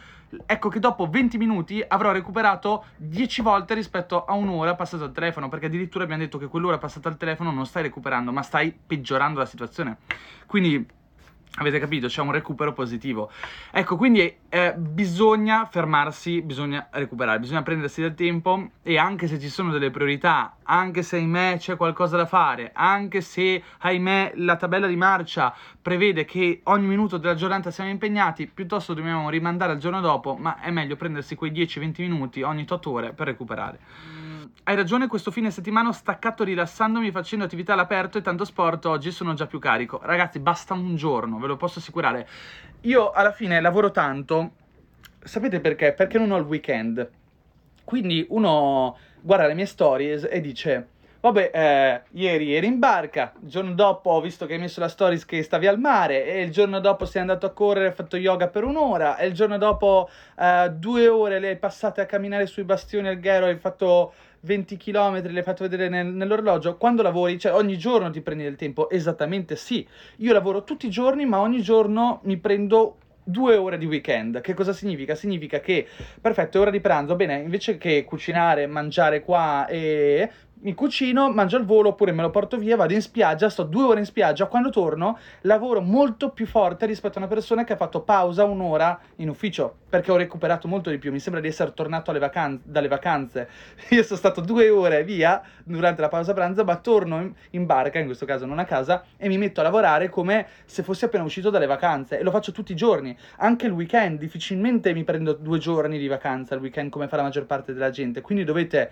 ecco 0.46 0.70
che 0.70 0.80
dopo 0.80 1.08
20 1.08 1.38
minuti 1.38 1.84
avrò 1.86 2.12
recuperato 2.12 2.86
10 2.98 3.42
volte 3.42 3.74
rispetto 3.74 4.26
a 4.26 4.34
un'ora 4.34 4.76
passata 4.76 5.04
al 5.04 5.12
telefono, 5.12 5.50
perché 5.50 5.68
addirittura 5.68 6.04
abbiamo 6.04 6.24
detto 6.24 6.38
che 6.38 6.48
quell'ora 6.48 6.78
passata 6.78 7.10
al 7.10 7.18
telefono 7.18 7.52
non 7.52 7.66
stai 7.66 7.84
recuperando, 7.84 8.32
ma 8.32 8.42
stai 8.42 8.72
peggiorando 8.74 9.40
la 9.40 9.46
situazione. 9.46 9.98
Quindi 10.46 10.86
Avete 11.58 11.80
capito? 11.80 12.08
C'è 12.08 12.22
un 12.22 12.34
recupero 12.34 12.74
positivo. 12.74 13.32
Ecco, 13.72 13.96
quindi 13.96 14.36
eh, 14.50 14.74
bisogna 14.76 15.66
fermarsi, 15.66 16.42
bisogna 16.42 16.90
recuperare, 16.92 17.40
bisogna 17.40 17.64
prendersi 17.64 18.02
del 18.02 18.14
tempo 18.14 18.72
e 18.84 18.98
anche 18.98 19.28
se 19.28 19.40
ci 19.40 19.48
sono 19.48 19.72
delle 19.72 19.90
priorità, 19.90 20.58
anche 20.64 21.02
se 21.02 21.16
ahimè 21.16 21.56
c'è 21.58 21.78
qualcosa 21.78 22.18
da 22.18 22.26
fare, 22.26 22.72
anche 22.74 23.22
se 23.22 23.64
ahimè 23.80 24.34
la 24.36 24.58
tabella 24.58 24.88
di 24.88 24.98
marcia 24.98 25.56
prevede 25.82 26.26
che 26.26 26.60
ogni 26.64 26.88
minuto 26.88 27.18
della 27.18 27.36
giornata 27.36 27.72
siamo 27.72 27.90
impegnati, 27.90 28.48
piuttosto 28.48 28.94
dobbiamo 28.94 29.30
rimandare 29.30 29.72
al 29.72 29.78
giorno 29.78 30.02
dopo, 30.02 30.36
ma 30.36 30.60
è 30.60 30.72
meglio 30.72 30.98
prendersi 30.98 31.36
quei 31.36 31.52
10-20 31.52 32.02
minuti 32.02 32.42
ogni 32.42 32.66
8 32.68 32.92
ore 32.92 33.14
per 33.14 33.28
recuperare 33.28 34.35
hai 34.64 34.76
ragione, 34.76 35.08
questo 35.08 35.30
fine 35.30 35.52
settimana 35.52 35.90
ho 35.90 35.92
staccato 35.92 36.44
rilassandomi 36.44 37.12
facendo 37.12 37.46
attività 37.46 37.74
all'aperto 37.74 38.18
e 38.18 38.22
tanto 38.22 38.46
sport, 38.46 38.86
oggi 38.86 39.12
sono 39.12 39.34
già 39.36 39.46
più 39.46 39.60
carico. 39.60 40.00
Ragazzi, 40.02 40.40
basta 40.40 40.74
un 40.74 40.96
giorno, 40.96 41.38
ve 41.38 41.48
lo 41.48 41.58
posso 41.58 41.80
assicurare. 41.80 42.28
Io 42.82 43.12
alla 43.12 43.32
fine 43.32 43.62
lavoro 43.62 43.92
tanto, 43.92 44.52
sapete 45.24 45.60
perché? 45.60 45.94
Perché 45.94 46.18
non 46.18 46.32
ho 46.32 46.38
il 46.38 46.46
weekend. 46.46 47.10
Quindi 47.84 48.26
uno 48.30 48.98
guarda 49.22 49.48
le 49.48 49.54
mie 49.54 49.66
stories 49.66 50.28
e 50.30 50.42
dice... 50.42 50.88
Vabbè, 51.26 51.50
eh, 51.52 52.02
ieri 52.12 52.54
eri 52.54 52.68
in 52.68 52.78
barca, 52.78 53.34
il 53.42 53.50
giorno 53.50 53.74
dopo 53.74 54.12
ho 54.12 54.22
visto 54.22 54.46
che 54.46 54.54
hai 54.54 54.60
messo 54.60 54.80
la 54.80 54.88
stories 54.88 55.26
che 55.26 55.42
stavi 55.42 55.66
al 55.66 55.80
mare, 55.80 56.24
e 56.24 56.44
il 56.44 56.52
giorno 56.52 56.80
dopo 56.80 57.06
sei 57.06 57.22
andato 57.22 57.48
a 57.48 57.50
correre, 57.50 57.88
hai 57.88 57.94
fatto 57.94 58.16
yoga 58.16 58.48
per 58.48 58.64
un'ora, 58.64 59.18
e 59.18 59.26
il 59.26 59.34
giorno 59.34 59.58
dopo 59.58 60.08
eh, 60.38 60.70
due 60.76 61.08
ore 61.08 61.40
le 61.40 61.48
hai 61.48 61.58
passate 61.58 62.02
a 62.02 62.06
camminare 62.06 62.46
sui 62.46 62.64
bastioni 62.64 63.08
al 63.08 63.18
Ghero, 63.18 63.48
hai 63.48 63.58
fatto 63.58 64.14
20 64.46 64.78
km, 64.78 65.28
le 65.28 65.44
fatto 65.44 65.64
vedere 65.64 65.90
nel, 65.90 66.06
nell'orologio, 66.06 66.78
quando 66.78 67.02
lavori, 67.02 67.40
cioè 67.40 67.54
ogni 67.54 67.78
giorno 67.78 68.10
ti 68.12 68.22
prendi 68.22 68.44
del 68.44 68.56
tempo? 68.56 68.90
Esattamente 68.90 69.56
sì. 69.56 69.86
Io 70.18 70.32
lavoro 70.32 70.64
tutti 70.64 70.86
i 70.86 70.92
giorni, 70.92 71.26
ma 71.26 71.40
ogni 71.40 71.62
giorno 71.62 72.22
mi 72.24 72.38
prendo 72.38 72.98
due 73.24 73.56
ore 73.56 73.80
di 73.80 73.88
weekend. 73.88 74.40
Che 74.40 74.54
cosa 74.54 74.72
significa? 74.72 75.16
Significa 75.16 75.60
che, 75.60 75.88
perfetto, 76.22 76.60
è 76.60 76.62
ora 76.62 76.70
di 76.70 76.80
pranzo, 76.80 77.16
bene, 77.16 77.40
invece 77.40 77.78
che 77.78 78.06
cucinare, 78.06 78.68
mangiare 78.68 79.22
qua 79.22 79.66
e 79.68 80.30
mi 80.66 80.74
cucino, 80.74 81.32
mangio 81.32 81.58
al 81.58 81.64
volo 81.64 81.90
oppure 81.90 82.12
me 82.12 82.24
lo 82.24 82.32
porto 82.32 82.58
via, 82.58 82.76
vado 82.76 82.94
in 82.94 83.02
spiaggia, 83.02 83.50
sto 83.50 83.62
due 83.62 83.84
ore 83.84 84.00
in 84.00 84.06
spiaggia, 84.06 84.48
quando 84.48 84.72
torno 84.72 85.20
lavoro 85.42 85.80
molto 85.80 86.30
più 86.30 86.48
forte 86.48 86.88
rispetto 86.88 87.20
a 87.20 87.22
una 87.22 87.28
persona 87.28 87.64
che 87.64 87.74
ha 87.74 87.76
fatto 87.76 88.02
pausa 88.02 88.46
un'ora 88.46 89.00
in 89.18 89.30
ufficio, 89.30 89.76
perché 89.88 90.12
ho 90.12 90.16
recuperato 90.16 90.68
molto 90.68 90.90
di 90.90 90.98
più, 90.98 91.12
mi 91.12 91.20
sembra 91.20 91.40
di 91.40 91.50
essere 91.50 91.72
tornato 91.76 92.12
vacan- 92.18 92.60
dalle 92.64 92.88
vacanze. 92.88 93.48
Io 93.90 94.02
sono 94.02 94.18
stato 94.18 94.42
due 94.42 94.68
ore 94.70 95.04
via 95.04 95.40
durante 95.64 96.02
la 96.02 96.08
pausa 96.08 96.34
pranzo, 96.34 96.64
ma 96.64 96.78
torno 96.78 97.22
in, 97.22 97.32
in 97.52 97.68
barca, 97.68 98.00
in 98.00 98.06
questo 98.06 98.26
caso 98.26 98.48
non 98.48 98.58
a 98.58 98.66
casa, 98.66 99.04
e 99.18 99.28
mi 99.28 99.38
metto 99.38 99.60
a 99.60 99.64
lavorare 99.64 100.10
come 100.10 100.48
se 100.66 100.82
fossi 100.82 101.06
appena 101.06 101.24
uscito 101.24 101.52
dalle 101.52 101.68
vacanze 101.68 102.18
e 102.18 102.24
lo 102.24 102.32
faccio 102.32 102.52
tutti 102.52 102.72
i 102.72 102.76
giorni, 102.76 103.16
anche 103.38 103.68
il 103.68 103.72
weekend, 103.72 104.18
difficilmente 104.18 104.94
mi 104.94 105.04
prendo 105.04 105.34
due 105.34 105.60
giorni 105.60 106.00
di 106.00 106.08
vacanza 106.08 106.56
il 106.56 106.62
weekend 106.62 106.90
come 106.90 107.08
fa 107.08 107.18
la 107.18 107.22
maggior 107.22 107.46
parte 107.46 107.72
della 107.72 107.92
gente, 107.92 108.22
quindi 108.22 108.44
dovete 108.44 108.92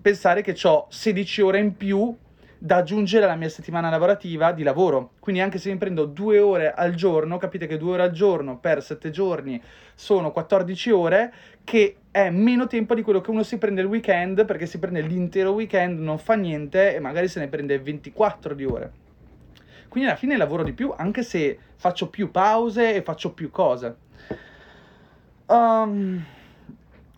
pensare 0.00 0.42
che 0.42 0.56
ho 0.64 0.86
16 0.88 1.40
ore 1.42 1.58
in 1.58 1.76
più 1.76 2.16
da 2.64 2.76
aggiungere 2.76 3.24
alla 3.24 3.34
mia 3.34 3.48
settimana 3.48 3.90
lavorativa 3.90 4.52
di 4.52 4.62
lavoro. 4.62 5.14
Quindi 5.18 5.40
anche 5.40 5.58
se 5.58 5.68
mi 5.72 5.78
prendo 5.78 6.04
due 6.04 6.38
ore 6.38 6.72
al 6.72 6.94
giorno, 6.94 7.36
capite 7.36 7.66
che 7.66 7.76
due 7.76 7.94
ore 7.94 8.02
al 8.04 8.12
giorno 8.12 8.58
per 8.58 8.84
sette 8.84 9.10
giorni 9.10 9.60
sono 9.96 10.30
14 10.30 10.90
ore, 10.92 11.34
che 11.64 11.96
è 12.12 12.30
meno 12.30 12.68
tempo 12.68 12.94
di 12.94 13.02
quello 13.02 13.20
che 13.20 13.30
uno 13.30 13.42
si 13.42 13.58
prende 13.58 13.80
il 13.80 13.88
weekend, 13.88 14.44
perché 14.44 14.66
si 14.66 14.78
prende 14.78 15.00
l'intero 15.00 15.50
weekend, 15.50 15.98
non 15.98 16.18
fa 16.18 16.34
niente 16.34 16.94
e 16.94 17.00
magari 17.00 17.26
se 17.26 17.40
ne 17.40 17.48
prende 17.48 17.80
24 17.80 18.54
di 18.54 18.64
ore. 18.64 18.92
Quindi 19.88 20.08
alla 20.08 20.18
fine 20.18 20.36
lavoro 20.36 20.62
di 20.62 20.72
più, 20.72 20.94
anche 20.96 21.24
se 21.24 21.58
faccio 21.74 22.10
più 22.10 22.30
pause 22.30 22.94
e 22.94 23.02
faccio 23.02 23.32
più 23.32 23.50
cose. 23.50 23.96
Um, 25.46 26.24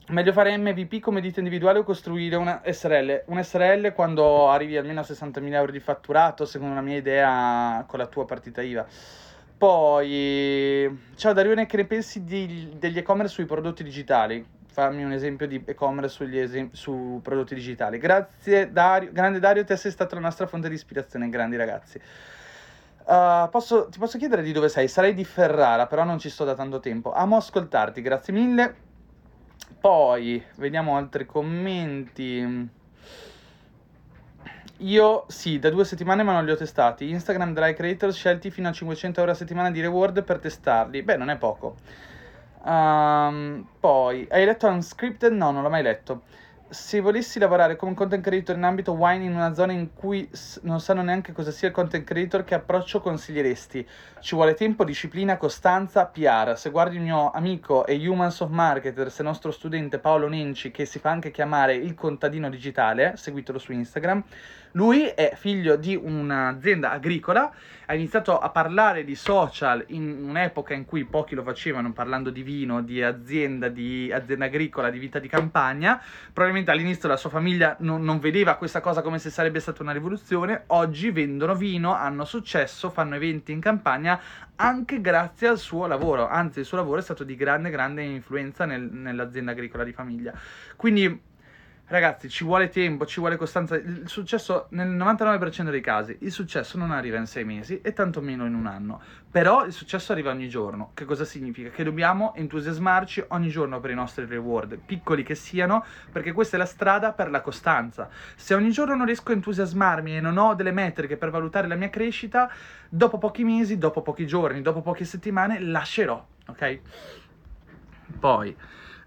Meglio 0.09 0.33
fare 0.33 0.55
MVP 0.59 1.01
come 1.01 1.23
ditta 1.23 1.39
individuale 1.39 1.79
o 1.79 1.83
costruire 1.83 2.37
una 2.37 2.61
SRL? 2.63 3.23
Un 3.29 3.43
SRL 3.43 3.95
quando 3.95 4.51
arrivi 4.51 4.77
almeno 4.77 5.01
a 5.01 5.03
60.000 5.03 5.57
euro 5.57 5.73
di 5.73 5.81
fatturato, 5.81 6.45
secondo 6.45 6.75
la 6.75 6.83
mia 6.83 6.99
idea, 6.99 7.83
con 7.89 7.99
la 8.01 8.07
tua 8.07 8.27
partita 8.27 8.61
IVA. 8.61 8.87
Poi, 9.57 11.07
ciao 11.17 11.33
Darione, 11.33 11.65
che 11.65 11.79
ne 11.79 11.87
pensi 11.87 12.23
di, 12.23 12.75
degli 12.77 12.99
e-commerce 12.99 13.33
sui 13.33 13.47
prodotti 13.47 13.83
digitali? 13.83 14.47
Fammi 14.67 15.05
un 15.05 15.13
esempio 15.13 15.47
di 15.47 15.63
e-commerce 15.65 16.29
esem- 16.39 16.71
su 16.73 17.21
prodotti 17.23 17.55
digitali. 17.55 17.97
Grazie 17.97 18.71
Dario, 18.71 19.11
grande 19.11 19.39
Dario, 19.39 19.65
te 19.65 19.77
sei 19.77 19.91
stata 19.91 20.17
la 20.17 20.21
nostra 20.21 20.47
fonte 20.47 20.69
di 20.69 20.75
ispirazione, 20.75 21.31
grandi 21.31 21.57
ragazzi. 21.57 21.99
Uh, 23.07 23.49
posso, 23.49 23.89
ti 23.89 23.99
posso 23.99 24.19
chiedere 24.19 24.43
di 24.43 24.53
dove 24.53 24.69
sei? 24.69 24.87
Sarei 24.87 25.15
di 25.15 25.25
Ferrara, 25.25 25.87
però 25.87 26.05
non 26.05 26.19
ci 26.19 26.29
sto 26.29 26.45
da 26.45 26.55
tanto 26.55 26.79
tempo. 26.81 27.13
Amo 27.13 27.37
ascoltarti, 27.37 28.03
grazie 28.03 28.35
mille. 28.35 28.84
Poi 29.85 30.43
vediamo 30.57 30.97
altri 30.97 31.27
commenti. 31.27 32.71
Io 34.79 35.25
sì, 35.29 35.59
da 35.59 35.69
due 35.69 35.85
settimane 35.85 36.23
ma 36.23 36.33
non 36.33 36.47
li 36.47 36.53
ho 36.53 36.57
testati. 36.57 37.11
Instagram 37.11 37.53
Dry 37.53 37.75
Creators 37.75 38.17
scelti 38.17 38.51
fino 38.51 38.69
a 38.69 38.73
500 38.73 39.21
euro 39.21 39.33
a 39.33 39.35
settimana 39.35 39.71
di 39.71 39.83
reward 39.83 40.25
per 40.25 40.39
testarli. 40.39 41.03
Beh, 41.03 41.19
non 41.19 41.29
è 41.29 41.37
poco. 41.37 41.77
Um, 42.63 43.69
poi, 43.79 44.27
hai 44.31 44.47
letto 44.47 44.67
Unscripted? 44.69 45.35
No, 45.35 45.51
non 45.51 45.63
l'ho 45.63 45.69
mai 45.69 45.83
letto 45.83 46.23
se 46.69 47.01
volessi 47.01 47.39
lavorare 47.39 47.77
come 47.77 47.95
content 47.95 48.23
creator 48.23 48.57
in 48.57 48.65
ambito 48.65 48.93
wine 48.93 49.25
in 49.25 49.35
una 49.35 49.55
zona 49.55 49.73
in 49.73 49.93
cui 49.93 50.29
non 50.63 50.81
sanno 50.81 51.03
neanche 51.03 51.33
cosa 51.33 51.51
sia 51.51 51.69
il 51.69 51.75
content 51.75 52.05
creator, 52.05 52.43
che 52.43 52.55
approccio 52.55 53.01
consiglieresti? 53.01 53.87
Ci 54.21 54.35
vuole 54.35 54.55
tempo, 54.55 54.85
disciplina, 54.85 55.37
costanza, 55.37 56.07
PR. 56.07 56.55
Se 56.57 56.71
guardi 56.71 56.97
il 56.97 57.03
mio 57.03 57.31
amico 57.31 57.87
e 57.87 57.95
Humans 58.09 58.41
of 58.41 58.51
Marketers, 58.51 59.19
il 59.19 59.25
nostro 59.25 59.51
studente 59.51 59.99
Paolo 59.99 60.29
Nenci, 60.29 60.71
che 60.71 60.85
si 60.85 60.99
fa 60.99 61.11
anche 61.11 61.31
chiamare 61.31 61.75
il 61.75 61.95
contadino 61.95 62.49
digitale, 62.49 63.15
seguitelo 63.17 63.59
su 63.59 63.73
Instagram, 63.73 64.25
lui 64.77 65.05
è 65.05 65.35
figlio 65.37 65.77
di 65.77 65.95
un'azienda 65.95 66.91
agricola, 66.91 67.53
ha 67.87 67.95
iniziato 67.95 68.39
a 68.39 68.49
parlare 68.51 69.05
di 69.05 69.15
social 69.15 69.85
in 69.89 70.25
un'epoca 70.29 70.75
in 70.75 70.85
cui 70.85 71.05
pochi 71.05 71.37
lo 71.37 71.45
facevano, 71.45 71.93
parlando 71.93 72.31
di 72.31 72.43
vino, 72.43 72.83
di 72.83 73.01
azienda, 73.01 73.69
di 73.69 74.11
azienda 74.13 74.47
agricola, 74.47 74.91
di 74.91 74.99
vita 74.99 75.21
di 75.21 75.29
campagna. 75.29 76.03
Probabilmente 76.33 76.73
all'inizio 76.73 77.09
la 77.09 77.17
sua 77.17 77.31
famiglia 77.31 77.77
non, 77.81 78.03
non 78.03 78.19
vedeva 78.19 78.57
questa 78.57 78.81
cosa 78.81 79.01
come 79.01 79.21
se 79.21 79.31
sarebbe 79.31 79.61
stata 79.61 79.83
una 79.83 79.93
rivoluzione. 79.93 80.65
Oggi 80.69 81.11
vendono 81.11 81.55
vino, 81.55 81.95
hanno 81.95 82.25
successo, 82.25 82.91
fanno 82.91 83.15
eventi 83.15 83.53
in 83.53 83.61
campagna 83.61 84.21
anche 84.57 85.01
grazie 85.01 85.47
al 85.47 85.59
suo 85.59 85.87
lavoro. 85.87 86.27
Anzi, 86.27 86.61
il 86.61 86.65
suo 86.65 86.79
lavoro 86.79 86.99
è 86.99 87.03
stato 87.03 87.23
di 87.23 87.37
grande, 87.37 87.71
grande 87.71 88.03
influenza 88.03 88.65
nel, 88.65 88.83
nell'azienda 88.83 89.53
agricola 89.53 89.85
di 89.85 89.93
famiglia. 89.93 90.33
Quindi 90.75 91.33
Ragazzi, 91.87 92.31
ci 92.31 92.45
vuole 92.45 92.71
tempo, 92.71 93.05
ci 93.05 93.21
vuole 93.21 93.37
costanza. 93.37 93.77
Il 93.77 94.05
successo, 94.07 94.69
nel 94.71 94.89
99% 94.89 95.69
dei 95.69 95.83
casi, 95.83 96.17
il 96.21 96.33
successo 96.33 96.79
non 96.79 96.91
arriva 96.91 97.19
in 97.19 97.27
sei 97.27 97.45
mesi 97.45 97.83
e 97.83 97.93
tantomeno 97.93 98.47
in 98.47 98.55
un 98.55 98.65
anno. 98.67 99.03
Però 99.31 99.67
il 99.67 99.73
successo 99.73 100.13
arriva 100.13 100.31
ogni 100.31 100.49
giorno. 100.49 100.93
Che 100.95 101.05
cosa 101.05 101.27
significa? 101.27 101.69
Che 101.69 101.85
dobbiamo 101.85 102.35
entusiasmarci 102.37 103.25
ogni 103.29 103.51
giorno 103.51 103.81
per 103.81 103.91
i 103.91 103.95
nostri 103.95 104.25
reward, 104.25 104.79
piccoli 104.79 105.23
che 105.23 105.35
siano, 105.35 105.85
perché 106.11 106.33
questa 106.33 106.57
è 106.57 106.59
la 106.59 106.65
strada 106.65 107.13
per 107.13 107.29
la 107.29 107.43
costanza. 107.43 108.09
Se 108.35 108.55
ogni 108.55 108.71
giorno 108.71 108.95
non 108.95 109.05
riesco 109.05 109.33
a 109.33 109.35
entusiasmarmi 109.35 110.17
e 110.17 110.21
non 110.23 110.39
ho 110.39 110.55
delle 110.55 110.73
metriche 110.73 111.19
per 111.19 111.29
valutare 111.29 111.69
la 111.69 111.75
mia 111.75 111.91
crescita, 111.91 112.51
dopo 112.89 113.19
pochi 113.19 113.45
mesi, 113.45 113.77
dopo 113.77 114.01
pochi 114.01 114.27
giorni, 114.27 114.63
dopo 114.63 114.81
poche 114.81 115.05
settimane, 115.05 115.61
lascerò, 115.61 116.27
ok? 116.47 116.81
Poi 118.19 118.57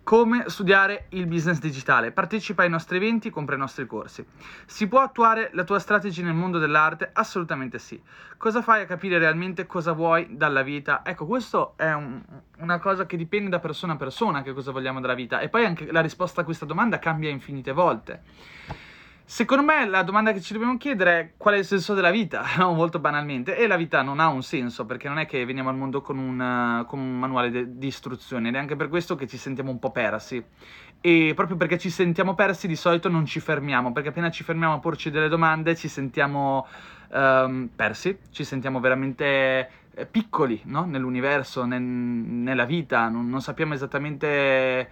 come 0.08 0.46
studiare 0.48 1.08
il 1.10 1.28
business 1.28 1.60
digitale. 1.60 2.14
Partecipa 2.14 2.64
ai 2.64 2.70
nostri 2.70 2.96
eventi, 2.96 3.30
compra 3.30 3.56
i 3.56 3.58
nostri 3.58 3.86
corsi. 3.86 4.26
Si 4.66 4.88
può 4.88 5.02
attuare 5.02 5.50
la 5.52 5.66
tua 5.66 5.80
strategia 5.80 6.24
nel 6.24 6.34
mondo 6.34 6.60
dell'arte? 6.60 7.10
Assolutamente 7.12 7.78
sì. 7.78 8.02
Cosa 8.38 8.62
fai 8.62 8.84
a 8.84 8.86
capire 8.86 9.18
realmente 9.18 9.66
cosa 9.66 9.92
vuoi 9.92 10.38
dalla 10.38 10.62
vita? 10.62 11.02
Ecco, 11.04 11.26
questo 11.26 11.74
è 11.76 11.92
un, 11.92 12.22
una 12.60 12.80
cosa 12.80 13.06
che 13.06 13.18
dipende 13.18 13.50
da 13.50 13.60
persona 13.60 13.94
a 13.94 13.96
persona, 13.98 14.44
che 14.44 14.54
cosa 14.54 14.72
vogliamo 14.72 15.02
dalla 15.02 15.14
vita. 15.14 15.42
E 15.42 15.50
poi 15.50 15.66
anche 15.66 15.92
la 15.92 16.00
risposta 16.00 16.40
a 16.40 16.46
questa 16.46 16.66
domanda 16.66 17.00
cambia 17.00 17.30
infinite 17.30 17.74
volte. 17.74 18.24
Secondo 19.30 19.62
me 19.62 19.86
la 19.86 20.04
domanda 20.04 20.32
che 20.32 20.40
ci 20.40 20.54
dobbiamo 20.54 20.78
chiedere 20.78 21.20
è 21.20 21.32
qual 21.36 21.56
è 21.56 21.58
il 21.58 21.66
senso 21.66 21.94
della 21.94 22.12
vita, 22.12 22.46
molto 22.72 23.00
banalmente, 23.00 23.58
e 23.58 23.68
la 23.68 23.76
vita 23.76 24.02
non 24.02 24.22
ha 24.22 24.30
un 24.30 24.42
senso 24.42 24.86
perché 24.86 25.10
non 25.10 25.20
è 25.20 25.26
che 25.26 25.44
veniamo 25.44 25.68
al 25.68 25.76
mondo 25.76 26.00
con 26.00 26.18
un, 26.18 26.86
con 26.88 26.98
un 26.98 27.20
manuale 27.20 27.52
de- 27.52 27.78
di 27.78 27.88
istruzioni 27.88 28.48
ed 28.48 28.56
è 28.56 28.58
anche 28.58 28.78
per 28.78 28.88
questo 28.88 29.16
che 29.16 29.28
ci 29.28 29.36
sentiamo 29.36 29.70
un 29.70 29.80
po' 29.80 29.92
persi. 29.92 30.42
E 31.02 31.34
proprio 31.36 31.58
perché 31.58 31.78
ci 31.78 31.90
sentiamo 31.90 32.36
persi 32.36 32.70
di 32.70 32.78
solito 32.78 33.10
non 33.10 33.26
ci 33.26 33.42
fermiamo 33.42 33.92
perché 33.92 34.10
appena 34.10 34.32
ci 34.32 34.46
fermiamo 34.46 34.76
a 34.76 34.80
porci 34.80 35.12
delle 35.12 35.28
domande 35.28 35.76
ci 35.76 35.90
sentiamo 35.90 36.66
um, 37.10 37.70
persi, 37.76 38.18
ci 38.32 38.46
sentiamo 38.46 38.80
veramente 38.80 39.70
eh, 39.94 40.06
piccoli 40.06 40.62
no? 40.66 40.86
nell'universo, 40.86 41.66
nel, 41.66 41.82
nella 41.82 42.66
vita, 42.66 43.10
non, 43.10 43.28
non 43.28 43.42
sappiamo 43.42 43.74
esattamente 43.74 44.28
eh, 44.28 44.88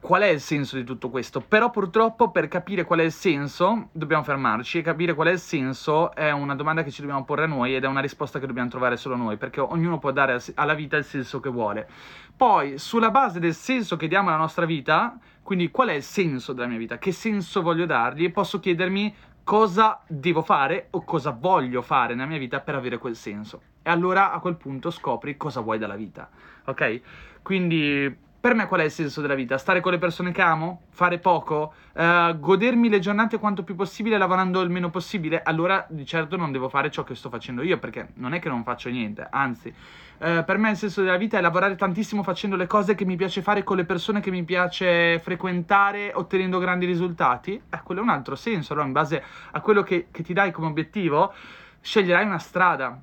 qual 0.00 0.22
è 0.22 0.26
il 0.26 0.40
senso 0.40 0.76
di 0.76 0.84
tutto 0.84 1.08
questo? 1.08 1.40
Però 1.40 1.70
purtroppo 1.70 2.30
per 2.30 2.48
capire 2.48 2.84
qual 2.84 3.00
è 3.00 3.04
il 3.04 3.12
senso 3.12 3.88
dobbiamo 3.92 4.24
fermarci 4.24 4.78
e 4.78 4.82
capire 4.82 5.14
qual 5.14 5.28
è 5.28 5.32
il 5.32 5.38
senso 5.38 6.12
è 6.14 6.30
una 6.32 6.54
domanda 6.54 6.82
che 6.82 6.90
ci 6.90 7.00
dobbiamo 7.00 7.24
porre 7.24 7.46
noi 7.46 7.74
ed 7.76 7.84
è 7.84 7.86
una 7.86 8.00
risposta 8.00 8.38
che 8.38 8.46
dobbiamo 8.46 8.68
trovare 8.68 8.96
solo 8.96 9.16
noi 9.16 9.36
perché 9.36 9.60
ognuno 9.60 9.98
può 9.98 10.10
dare 10.10 10.40
alla 10.54 10.74
vita 10.74 10.96
il 10.96 11.04
senso 11.04 11.38
che 11.38 11.48
vuole. 11.48 11.88
Poi 12.36 12.78
sulla 12.78 13.10
base 13.10 13.38
del 13.38 13.54
senso 13.54 13.96
che 13.96 14.08
diamo 14.08 14.28
alla 14.28 14.38
nostra 14.38 14.66
vita, 14.66 15.16
quindi 15.42 15.70
qual 15.70 15.88
è 15.88 15.94
il 15.94 16.02
senso 16.02 16.52
della 16.52 16.66
mia 16.66 16.78
vita, 16.78 16.98
che 16.98 17.12
senso 17.12 17.62
voglio 17.62 17.86
dargli, 17.86 18.30
posso 18.32 18.60
chiedermi 18.60 19.14
cosa 19.44 20.00
devo 20.06 20.42
fare 20.42 20.88
o 20.90 21.04
cosa 21.04 21.30
voglio 21.30 21.82
fare 21.82 22.14
nella 22.14 22.28
mia 22.28 22.38
vita 22.38 22.60
per 22.60 22.74
avere 22.74 22.98
quel 22.98 23.16
senso. 23.16 23.62
E 23.82 23.90
allora 23.90 24.32
a 24.32 24.40
quel 24.40 24.56
punto 24.56 24.90
scopri 24.90 25.36
cosa 25.36 25.60
vuoi 25.60 25.78
dalla 25.78 25.96
vita, 25.96 26.28
ok? 26.64 27.00
Quindi 27.42 28.26
per 28.40 28.54
me 28.54 28.66
qual 28.66 28.82
è 28.82 28.84
il 28.84 28.90
senso 28.92 29.20
della 29.20 29.34
vita? 29.34 29.58
Stare 29.58 29.80
con 29.80 29.90
le 29.90 29.98
persone 29.98 30.30
che 30.30 30.42
amo? 30.42 30.82
Fare 30.90 31.18
poco? 31.18 31.72
Uh, 31.92 32.38
godermi 32.38 32.88
le 32.88 33.00
giornate 33.00 33.36
quanto 33.38 33.64
più 33.64 33.74
possibile 33.74 34.16
lavorando 34.16 34.60
il 34.60 34.70
meno 34.70 34.90
possibile? 34.90 35.42
Allora 35.42 35.84
di 35.88 36.06
certo 36.06 36.36
non 36.36 36.52
devo 36.52 36.68
fare 36.68 36.88
ciò 36.88 37.02
che 37.02 37.16
sto 37.16 37.30
facendo 37.30 37.62
io 37.62 37.78
perché 37.78 38.10
non 38.14 38.34
è 38.34 38.38
che 38.38 38.48
non 38.48 38.62
faccio 38.62 38.90
niente, 38.90 39.26
anzi 39.28 39.68
uh, 39.68 40.44
per 40.44 40.56
me 40.56 40.70
il 40.70 40.76
senso 40.76 41.02
della 41.02 41.16
vita 41.16 41.36
è 41.36 41.40
lavorare 41.40 41.74
tantissimo 41.74 42.22
facendo 42.22 42.54
le 42.54 42.68
cose 42.68 42.94
che 42.94 43.04
mi 43.04 43.16
piace 43.16 43.42
fare 43.42 43.64
con 43.64 43.76
le 43.76 43.84
persone 43.84 44.20
che 44.20 44.30
mi 44.30 44.44
piace 44.44 45.18
frequentare 45.18 46.12
ottenendo 46.14 46.60
grandi 46.60 46.86
risultati. 46.86 47.60
Eh, 47.68 47.80
quello 47.82 48.02
è 48.02 48.04
un 48.04 48.10
altro 48.10 48.36
senso, 48.36 48.72
allora 48.72 48.86
in 48.86 48.92
base 48.92 49.20
a 49.50 49.60
quello 49.60 49.82
che, 49.82 50.06
che 50.12 50.22
ti 50.22 50.32
dai 50.32 50.52
come 50.52 50.68
obiettivo 50.68 51.34
sceglierai 51.80 52.24
una 52.24 52.38
strada 52.38 53.00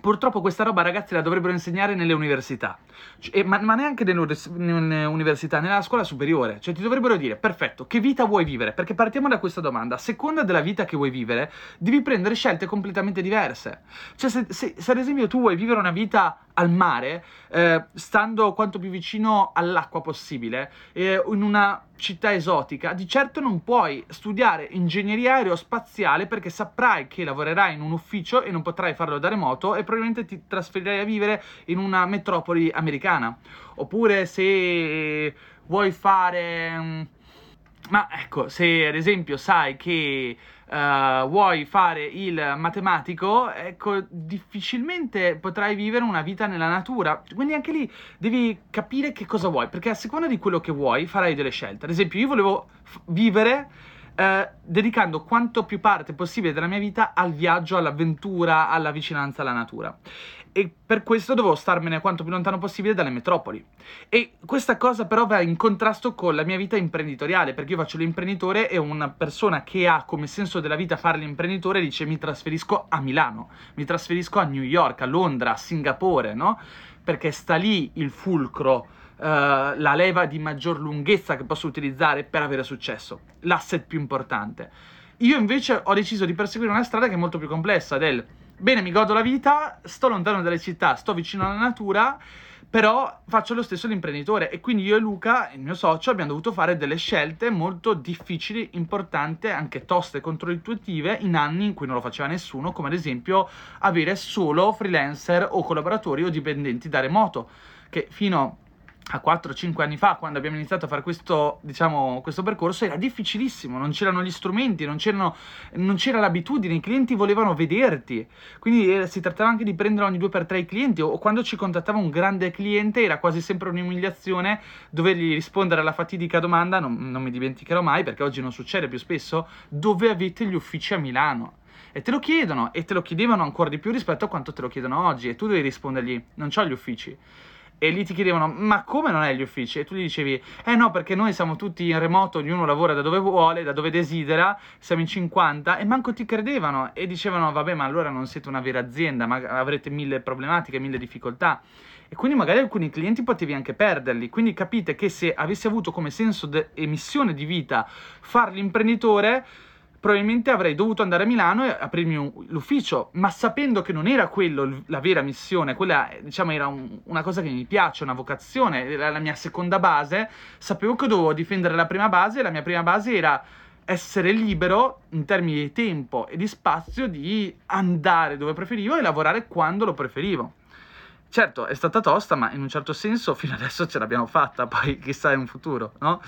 Purtroppo 0.00 0.40
questa 0.40 0.62
roba 0.62 0.82
ragazzi 0.82 1.14
la 1.14 1.22
dovrebbero 1.22 1.52
insegnare 1.52 1.94
nelle 1.94 2.12
università, 2.12 2.78
cioè, 3.18 3.42
ma, 3.42 3.60
ma, 3.60 3.74
neanche 3.74 4.04
nelle 4.04 5.04
università, 5.04 5.60
nella 5.60 5.82
scuola 5.82 6.04
superiore. 6.04 6.58
Cioè 6.60 6.74
ti 6.74 6.82
dovrebbero 6.82 7.16
dire, 7.16 7.36
perfetto, 7.36 7.86
che 7.86 8.00
vita 8.00 8.24
vuoi 8.24 8.44
vivere? 8.44 8.72
Perché 8.72 8.94
partiamo 8.94 9.28
da 9.28 9.38
questa 9.38 9.60
domanda, 9.60 9.96
a 9.96 9.98
seconda 9.98 10.42
della 10.42 10.60
vita 10.60 10.84
che 10.84 10.96
vuoi 10.96 11.10
vivere, 11.10 11.50
devi 11.78 12.02
prendere 12.02 12.34
scelte 12.34 12.66
completamente 12.66 13.22
diverse. 13.22 13.82
Cioè 14.16 14.30
se, 14.30 14.46
se, 14.48 14.74
se 14.76 14.90
ad 14.90 14.98
esempio 14.98 15.26
tu 15.26 15.40
vuoi 15.40 15.56
vivere 15.56 15.78
una 15.78 15.90
vita 15.90 16.38
al 16.54 16.70
mare, 16.70 17.24
eh, 17.48 17.84
stando 17.94 18.52
quanto 18.52 18.78
più 18.78 18.90
vicino 18.90 19.50
all'acqua 19.54 20.00
possibile, 20.00 20.70
eh, 20.92 21.22
in 21.26 21.42
una 21.42 21.82
città 21.96 22.32
esotica, 22.32 22.92
di 22.92 23.06
certo 23.06 23.40
non 23.40 23.62
puoi 23.64 24.04
studiare 24.08 24.68
ingegneria 24.70 25.36
aerospaziale 25.36 26.26
perché 26.26 26.50
saprai 26.50 27.08
che 27.08 27.24
lavorerai 27.24 27.74
in 27.74 27.80
un 27.80 27.92
ufficio 27.92 28.42
e 28.42 28.50
non 28.50 28.62
potrai 28.62 28.94
farlo 28.94 29.18
da 29.18 29.28
remoto 29.28 29.74
e 29.74 29.82
probabilmente 29.82 30.24
ti 30.24 30.42
trasferirai 30.46 31.00
a 31.00 31.04
vivere 31.04 31.42
in 31.66 31.78
una 31.78 32.06
metropoli 32.06 32.70
americana. 32.70 32.85
Oppure 33.76 34.26
se 34.26 35.34
vuoi 35.66 35.90
fare... 35.90 36.78
Mm, 36.78 37.02
ma 37.90 38.08
ecco, 38.10 38.48
se 38.48 38.86
ad 38.86 38.96
esempio 38.96 39.36
sai 39.36 39.76
che 39.76 40.36
uh, 40.68 41.28
vuoi 41.28 41.64
fare 41.64 42.04
il 42.04 42.54
matematico, 42.56 43.52
ecco, 43.52 44.04
difficilmente 44.08 45.36
potrai 45.36 45.74
vivere 45.76 46.04
una 46.04 46.22
vita 46.22 46.46
nella 46.46 46.68
natura. 46.68 47.22
Quindi 47.32 47.54
anche 47.54 47.70
lì 47.70 47.90
devi 48.18 48.58
capire 48.70 49.12
che 49.12 49.24
cosa 49.26 49.48
vuoi, 49.48 49.68
perché 49.68 49.90
a 49.90 49.94
seconda 49.94 50.26
di 50.26 50.38
quello 50.38 50.60
che 50.60 50.72
vuoi 50.72 51.06
farai 51.06 51.34
delle 51.34 51.50
scelte. 51.50 51.84
Ad 51.84 51.92
esempio, 51.92 52.18
io 52.18 52.26
volevo 52.26 52.68
f- 52.82 53.00
vivere 53.06 53.68
eh, 54.16 54.50
dedicando 54.62 55.22
quanto 55.22 55.64
più 55.64 55.78
parte 55.78 56.12
possibile 56.12 56.52
della 56.52 56.66
mia 56.66 56.78
vita 56.78 57.12
al 57.14 57.32
viaggio, 57.32 57.76
all'avventura, 57.76 58.68
alla 58.68 58.90
vicinanza 58.90 59.42
alla 59.42 59.52
natura 59.52 59.96
e 60.56 60.72
per 60.86 61.02
questo 61.02 61.34
dovevo 61.34 61.54
starmene 61.54 62.00
quanto 62.00 62.22
più 62.22 62.32
lontano 62.32 62.56
possibile 62.56 62.94
dalle 62.94 63.10
metropoli. 63.10 63.62
E 64.08 64.36
questa 64.46 64.78
cosa 64.78 65.04
però 65.04 65.26
va 65.26 65.42
in 65.42 65.54
contrasto 65.54 66.14
con 66.14 66.34
la 66.34 66.44
mia 66.44 66.56
vita 66.56 66.78
imprenditoriale, 66.78 67.52
perché 67.52 67.72
io 67.72 67.76
faccio 67.76 67.98
l'imprenditore 67.98 68.70
e 68.70 68.78
una 68.78 69.10
persona 69.10 69.62
che 69.64 69.86
ha 69.86 70.04
come 70.04 70.26
senso 70.26 70.60
della 70.60 70.74
vita 70.74 70.96
fare 70.96 71.18
l'imprenditore 71.18 71.82
dice 71.82 72.06
mi 72.06 72.16
trasferisco 72.16 72.86
a 72.88 73.02
Milano, 73.02 73.50
mi 73.74 73.84
trasferisco 73.84 74.38
a 74.38 74.44
New 74.44 74.62
York, 74.62 75.02
a 75.02 75.04
Londra, 75.04 75.52
a 75.52 75.56
Singapore, 75.58 76.32
no? 76.32 76.58
Perché 77.04 77.32
sta 77.32 77.56
lì 77.56 77.90
il 77.96 78.08
fulcro, 78.08 78.86
uh, 79.16 79.24
la 79.26 79.94
leva 79.94 80.24
di 80.24 80.38
maggior 80.38 80.80
lunghezza 80.80 81.36
che 81.36 81.44
posso 81.44 81.66
utilizzare 81.66 82.24
per 82.24 82.40
avere 82.40 82.62
successo, 82.62 83.20
l'asset 83.40 83.84
più 83.84 84.00
importante. 84.00 84.70
Io 85.18 85.36
invece 85.36 85.82
ho 85.84 85.92
deciso 85.92 86.24
di 86.24 86.32
perseguire 86.32 86.72
una 86.72 86.82
strada 86.82 87.08
che 87.08 87.12
è 87.12 87.18
molto 87.18 87.36
più 87.36 87.46
complessa, 87.46 87.98
del 87.98 88.24
bene, 88.58 88.82
mi 88.82 88.90
godo 88.90 89.12
la 89.12 89.22
vita, 89.22 89.80
sto 89.84 90.08
lontano 90.08 90.42
dalle 90.42 90.58
città, 90.58 90.96
sto 90.96 91.14
vicino 91.14 91.44
alla 91.44 91.58
natura, 91.58 92.18
però 92.68 93.20
faccio 93.26 93.54
lo 93.54 93.62
stesso 93.62 93.86
l'imprenditore 93.86 94.50
e 94.50 94.60
quindi 94.60 94.82
io 94.82 94.96
e 94.96 94.98
Luca, 94.98 95.50
il 95.52 95.60
mio 95.60 95.74
socio, 95.74 96.10
abbiamo 96.10 96.30
dovuto 96.30 96.52
fare 96.52 96.76
delle 96.76 96.96
scelte 96.96 97.48
molto 97.50 97.94
difficili, 97.94 98.70
importanti, 98.72 99.48
anche 99.48 99.84
toste, 99.84 100.20
controintuitive 100.20 101.18
in 101.20 101.36
anni 101.36 101.66
in 101.66 101.74
cui 101.74 101.86
non 101.86 101.96
lo 101.96 102.00
faceva 102.00 102.28
nessuno, 102.28 102.72
come 102.72 102.88
ad 102.88 102.94
esempio 102.94 103.48
avere 103.80 104.16
solo 104.16 104.72
freelancer 104.72 105.48
o 105.50 105.62
collaboratori 105.62 106.24
o 106.24 106.28
dipendenti 106.28 106.88
da 106.88 107.00
remoto, 107.00 107.48
che 107.88 108.08
fino 108.10 108.40
a 108.42 108.65
4-5 109.14 109.82
anni 109.82 109.96
fa, 109.96 110.16
quando 110.16 110.38
abbiamo 110.38 110.56
iniziato 110.56 110.86
a 110.86 110.88
fare 110.88 111.02
questo, 111.02 111.58
diciamo, 111.62 112.20
questo 112.22 112.42
percorso, 112.42 112.84
era 112.84 112.96
difficilissimo, 112.96 113.78
non 113.78 113.90
c'erano 113.90 114.22
gli 114.22 114.30
strumenti, 114.30 114.84
non, 114.84 114.96
non 115.74 115.94
c'era 115.94 116.18
l'abitudine, 116.18 116.74
i 116.74 116.80
clienti 116.80 117.14
volevano 117.14 117.54
vederti, 117.54 118.26
quindi 118.58 118.92
eh, 118.92 119.06
si 119.06 119.20
trattava 119.20 119.48
anche 119.48 119.62
di 119.62 119.74
prendere 119.74 120.06
ogni 120.06 120.18
due 120.18 120.28
per 120.28 120.44
tre 120.44 120.58
i 120.58 120.66
clienti, 120.66 121.02
o 121.02 121.18
quando 121.18 121.44
ci 121.44 121.54
contattava 121.54 121.98
un 121.98 122.10
grande 122.10 122.50
cliente 122.50 123.02
era 123.02 123.18
quasi 123.18 123.40
sempre 123.40 123.68
un'umiliazione 123.68 124.60
dovergli 124.90 125.34
rispondere 125.34 125.82
alla 125.82 125.92
fatidica 125.92 126.40
domanda, 126.40 126.80
non, 126.80 127.10
non 127.10 127.22
mi 127.22 127.30
dimenticherò 127.30 127.82
mai 127.82 128.02
perché 128.02 128.24
oggi 128.24 128.40
non 128.40 128.52
succede 128.52 128.88
più 128.88 128.98
spesso, 128.98 129.46
dove 129.68 130.10
avete 130.10 130.46
gli 130.46 130.54
uffici 130.54 130.94
a 130.94 130.98
Milano? 130.98 131.58
E 131.92 132.02
te 132.02 132.10
lo 132.10 132.18
chiedono, 132.18 132.72
e 132.72 132.84
te 132.84 132.92
lo 132.92 133.02
chiedevano 133.02 133.42
ancora 133.42 133.70
di 133.70 133.78
più 133.78 133.90
rispetto 133.90 134.24
a 134.26 134.28
quanto 134.28 134.52
te 134.52 134.62
lo 134.62 134.68
chiedono 134.68 135.06
oggi, 135.06 135.28
e 135.28 135.36
tu 135.36 135.46
devi 135.46 135.60
rispondergli, 135.60 136.22
non 136.34 136.50
ho 136.54 136.64
gli 136.66 136.72
uffici 136.72 137.16
e 137.78 137.90
lì 137.90 138.04
ti 138.04 138.14
chiedevano 138.14 138.46
ma 138.48 138.84
come 138.84 139.10
non 139.10 139.22
hai 139.22 139.36
gli 139.36 139.42
uffici? 139.42 139.78
E 139.78 139.84
tu 139.84 139.94
gli 139.94 140.02
dicevi 140.02 140.42
eh 140.64 140.76
no 140.76 140.90
perché 140.90 141.14
noi 141.14 141.32
siamo 141.32 141.56
tutti 141.56 141.88
in 141.88 141.98
remoto, 141.98 142.38
ognuno 142.38 142.64
lavora 142.64 142.94
da 142.94 143.02
dove 143.02 143.18
vuole, 143.18 143.62
da 143.62 143.72
dove 143.72 143.90
desidera, 143.90 144.58
siamo 144.78 145.02
in 145.02 145.08
50 145.08 145.78
e 145.78 145.84
manco 145.84 146.12
ti 146.12 146.24
credevano 146.24 146.94
e 146.94 147.06
dicevano 147.06 147.52
vabbè 147.52 147.74
ma 147.74 147.84
allora 147.84 148.10
non 148.10 148.26
siete 148.26 148.48
una 148.48 148.60
vera 148.60 148.80
azienda, 148.80 149.26
ma 149.26 149.36
avrete 149.36 149.90
mille 149.90 150.20
problematiche, 150.20 150.78
mille 150.78 150.98
difficoltà 150.98 151.60
e 152.08 152.14
quindi 152.14 152.36
magari 152.36 152.60
alcuni 152.60 152.88
clienti 152.90 153.22
potevi 153.22 153.52
anche 153.52 153.74
perderli. 153.74 154.28
Quindi 154.28 154.52
capite 154.52 154.94
che 154.94 155.08
se 155.08 155.34
avessi 155.34 155.66
avuto 155.66 155.90
come 155.90 156.10
senso 156.10 156.48
e 156.74 156.86
missione 156.86 157.34
di 157.34 157.44
vita 157.44 157.86
far 157.88 158.52
l'imprenditore, 158.52 159.44
probabilmente 159.98 160.50
avrei 160.50 160.74
dovuto 160.74 161.02
andare 161.02 161.24
a 161.24 161.26
Milano 161.26 161.64
e 161.64 161.76
aprirmi 161.78 162.16
un, 162.16 162.32
l'ufficio, 162.48 163.10
ma 163.12 163.30
sapendo 163.30 163.82
che 163.82 163.92
non 163.92 164.06
era 164.06 164.28
quello 164.28 164.82
la 164.86 165.00
vera 165.00 165.22
missione, 165.22 165.74
quella 165.74 166.08
diciamo 166.20 166.52
era 166.52 166.66
un, 166.66 166.98
una 167.04 167.22
cosa 167.22 167.42
che 167.42 167.48
mi 167.48 167.64
piace, 167.64 168.04
una 168.04 168.12
vocazione, 168.12 168.88
era 168.88 169.10
la 169.10 169.18
mia 169.18 169.34
seconda 169.34 169.78
base, 169.78 170.28
sapevo 170.58 170.94
che 170.94 171.06
dovevo 171.06 171.32
difendere 171.32 171.74
la 171.74 171.86
prima 171.86 172.08
base 172.08 172.40
e 172.40 172.42
la 172.42 172.50
mia 172.50 172.62
prima 172.62 172.82
base 172.82 173.14
era 173.14 173.42
essere 173.84 174.32
libero 174.32 175.02
in 175.10 175.24
termini 175.24 175.60
di 175.60 175.72
tempo 175.72 176.26
e 176.26 176.36
di 176.36 176.48
spazio 176.48 177.06
di 177.06 177.54
andare 177.66 178.36
dove 178.36 178.52
preferivo 178.52 178.96
e 178.96 179.00
lavorare 179.00 179.46
quando 179.46 179.84
lo 179.84 179.94
preferivo. 179.94 180.52
Certo, 181.28 181.66
è 181.66 181.74
stata 181.74 182.00
tosta, 182.00 182.34
ma 182.34 182.50
in 182.52 182.62
un 182.62 182.68
certo 182.68 182.92
senso 182.92 183.34
fino 183.34 183.54
adesso 183.54 183.86
ce 183.86 183.98
l'abbiamo 183.98 184.26
fatta, 184.26 184.66
poi 184.66 184.98
chissà 184.98 185.32
in 185.32 185.46
futuro, 185.46 185.92
no? 185.98 186.20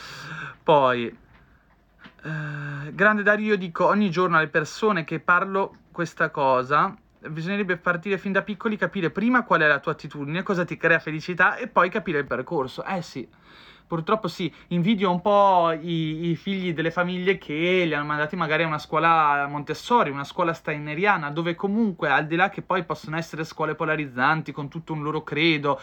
Poi 0.63 1.17
eh, 2.23 2.95
grande 2.95 3.23
Dario, 3.23 3.49
io 3.49 3.57
dico 3.57 3.87
ogni 3.87 4.11
giorno 4.11 4.37
alle 4.37 4.49
persone 4.49 5.05
che 5.05 5.21
parlo 5.21 5.77
questa 5.93 6.31
cosa, 6.31 6.97
bisognerebbe 7.29 7.77
partire 7.77 8.19
fin 8.19 8.33
da 8.33 8.43
piccoli, 8.43 8.77
capire 8.77 9.11
prima 9.11 9.45
qual 9.45 9.61
è 9.63 9.67
la 9.67 9.81
tua 9.81 9.93
attitudine, 9.93 10.43
cosa 10.43 10.65
ti 10.65 10.77
crea 10.77 10.99
felicità 10.99 11.57
e 11.57 11.69
poi 11.69 11.91
capire 11.91 12.19
il 12.19 12.27
percorso. 12.27 12.85
Eh 12.85 13.03
sì, 13.03 13.29
purtroppo 13.87 14.29
sì, 14.29 14.53
invidio 14.69 15.11
un 15.11 15.21
po' 15.21 15.73
i, 15.73 16.31
i, 16.31 16.37
figli 16.37 16.75
delle 16.75 16.91
famiglie 16.91 17.39
che 17.39 17.85
li 17.87 17.95
hanno 17.95 18.07
mandati 18.07 18.37
magari 18.37 18.63
a 18.63 18.67
una 18.67 18.79
scuola 18.79 19.47
Montessori, 19.49 20.11
una 20.11 20.25
scuola 20.25 20.53
steineriana, 20.53 21.31
dove 21.31 21.55
comunque, 21.55 22.09
al 22.09 22.27
di 22.27 22.37
là 22.37 22.49
che 22.49 22.63
poi 22.63 22.85
possono 22.85 23.17
essere 23.17 23.45
scuole 23.45 23.75
polarizzanti 23.75 24.53
con 24.53 24.69
tutto 24.69 24.93
un 24.93 25.03
loro 25.03 25.23
credo, 25.23 25.81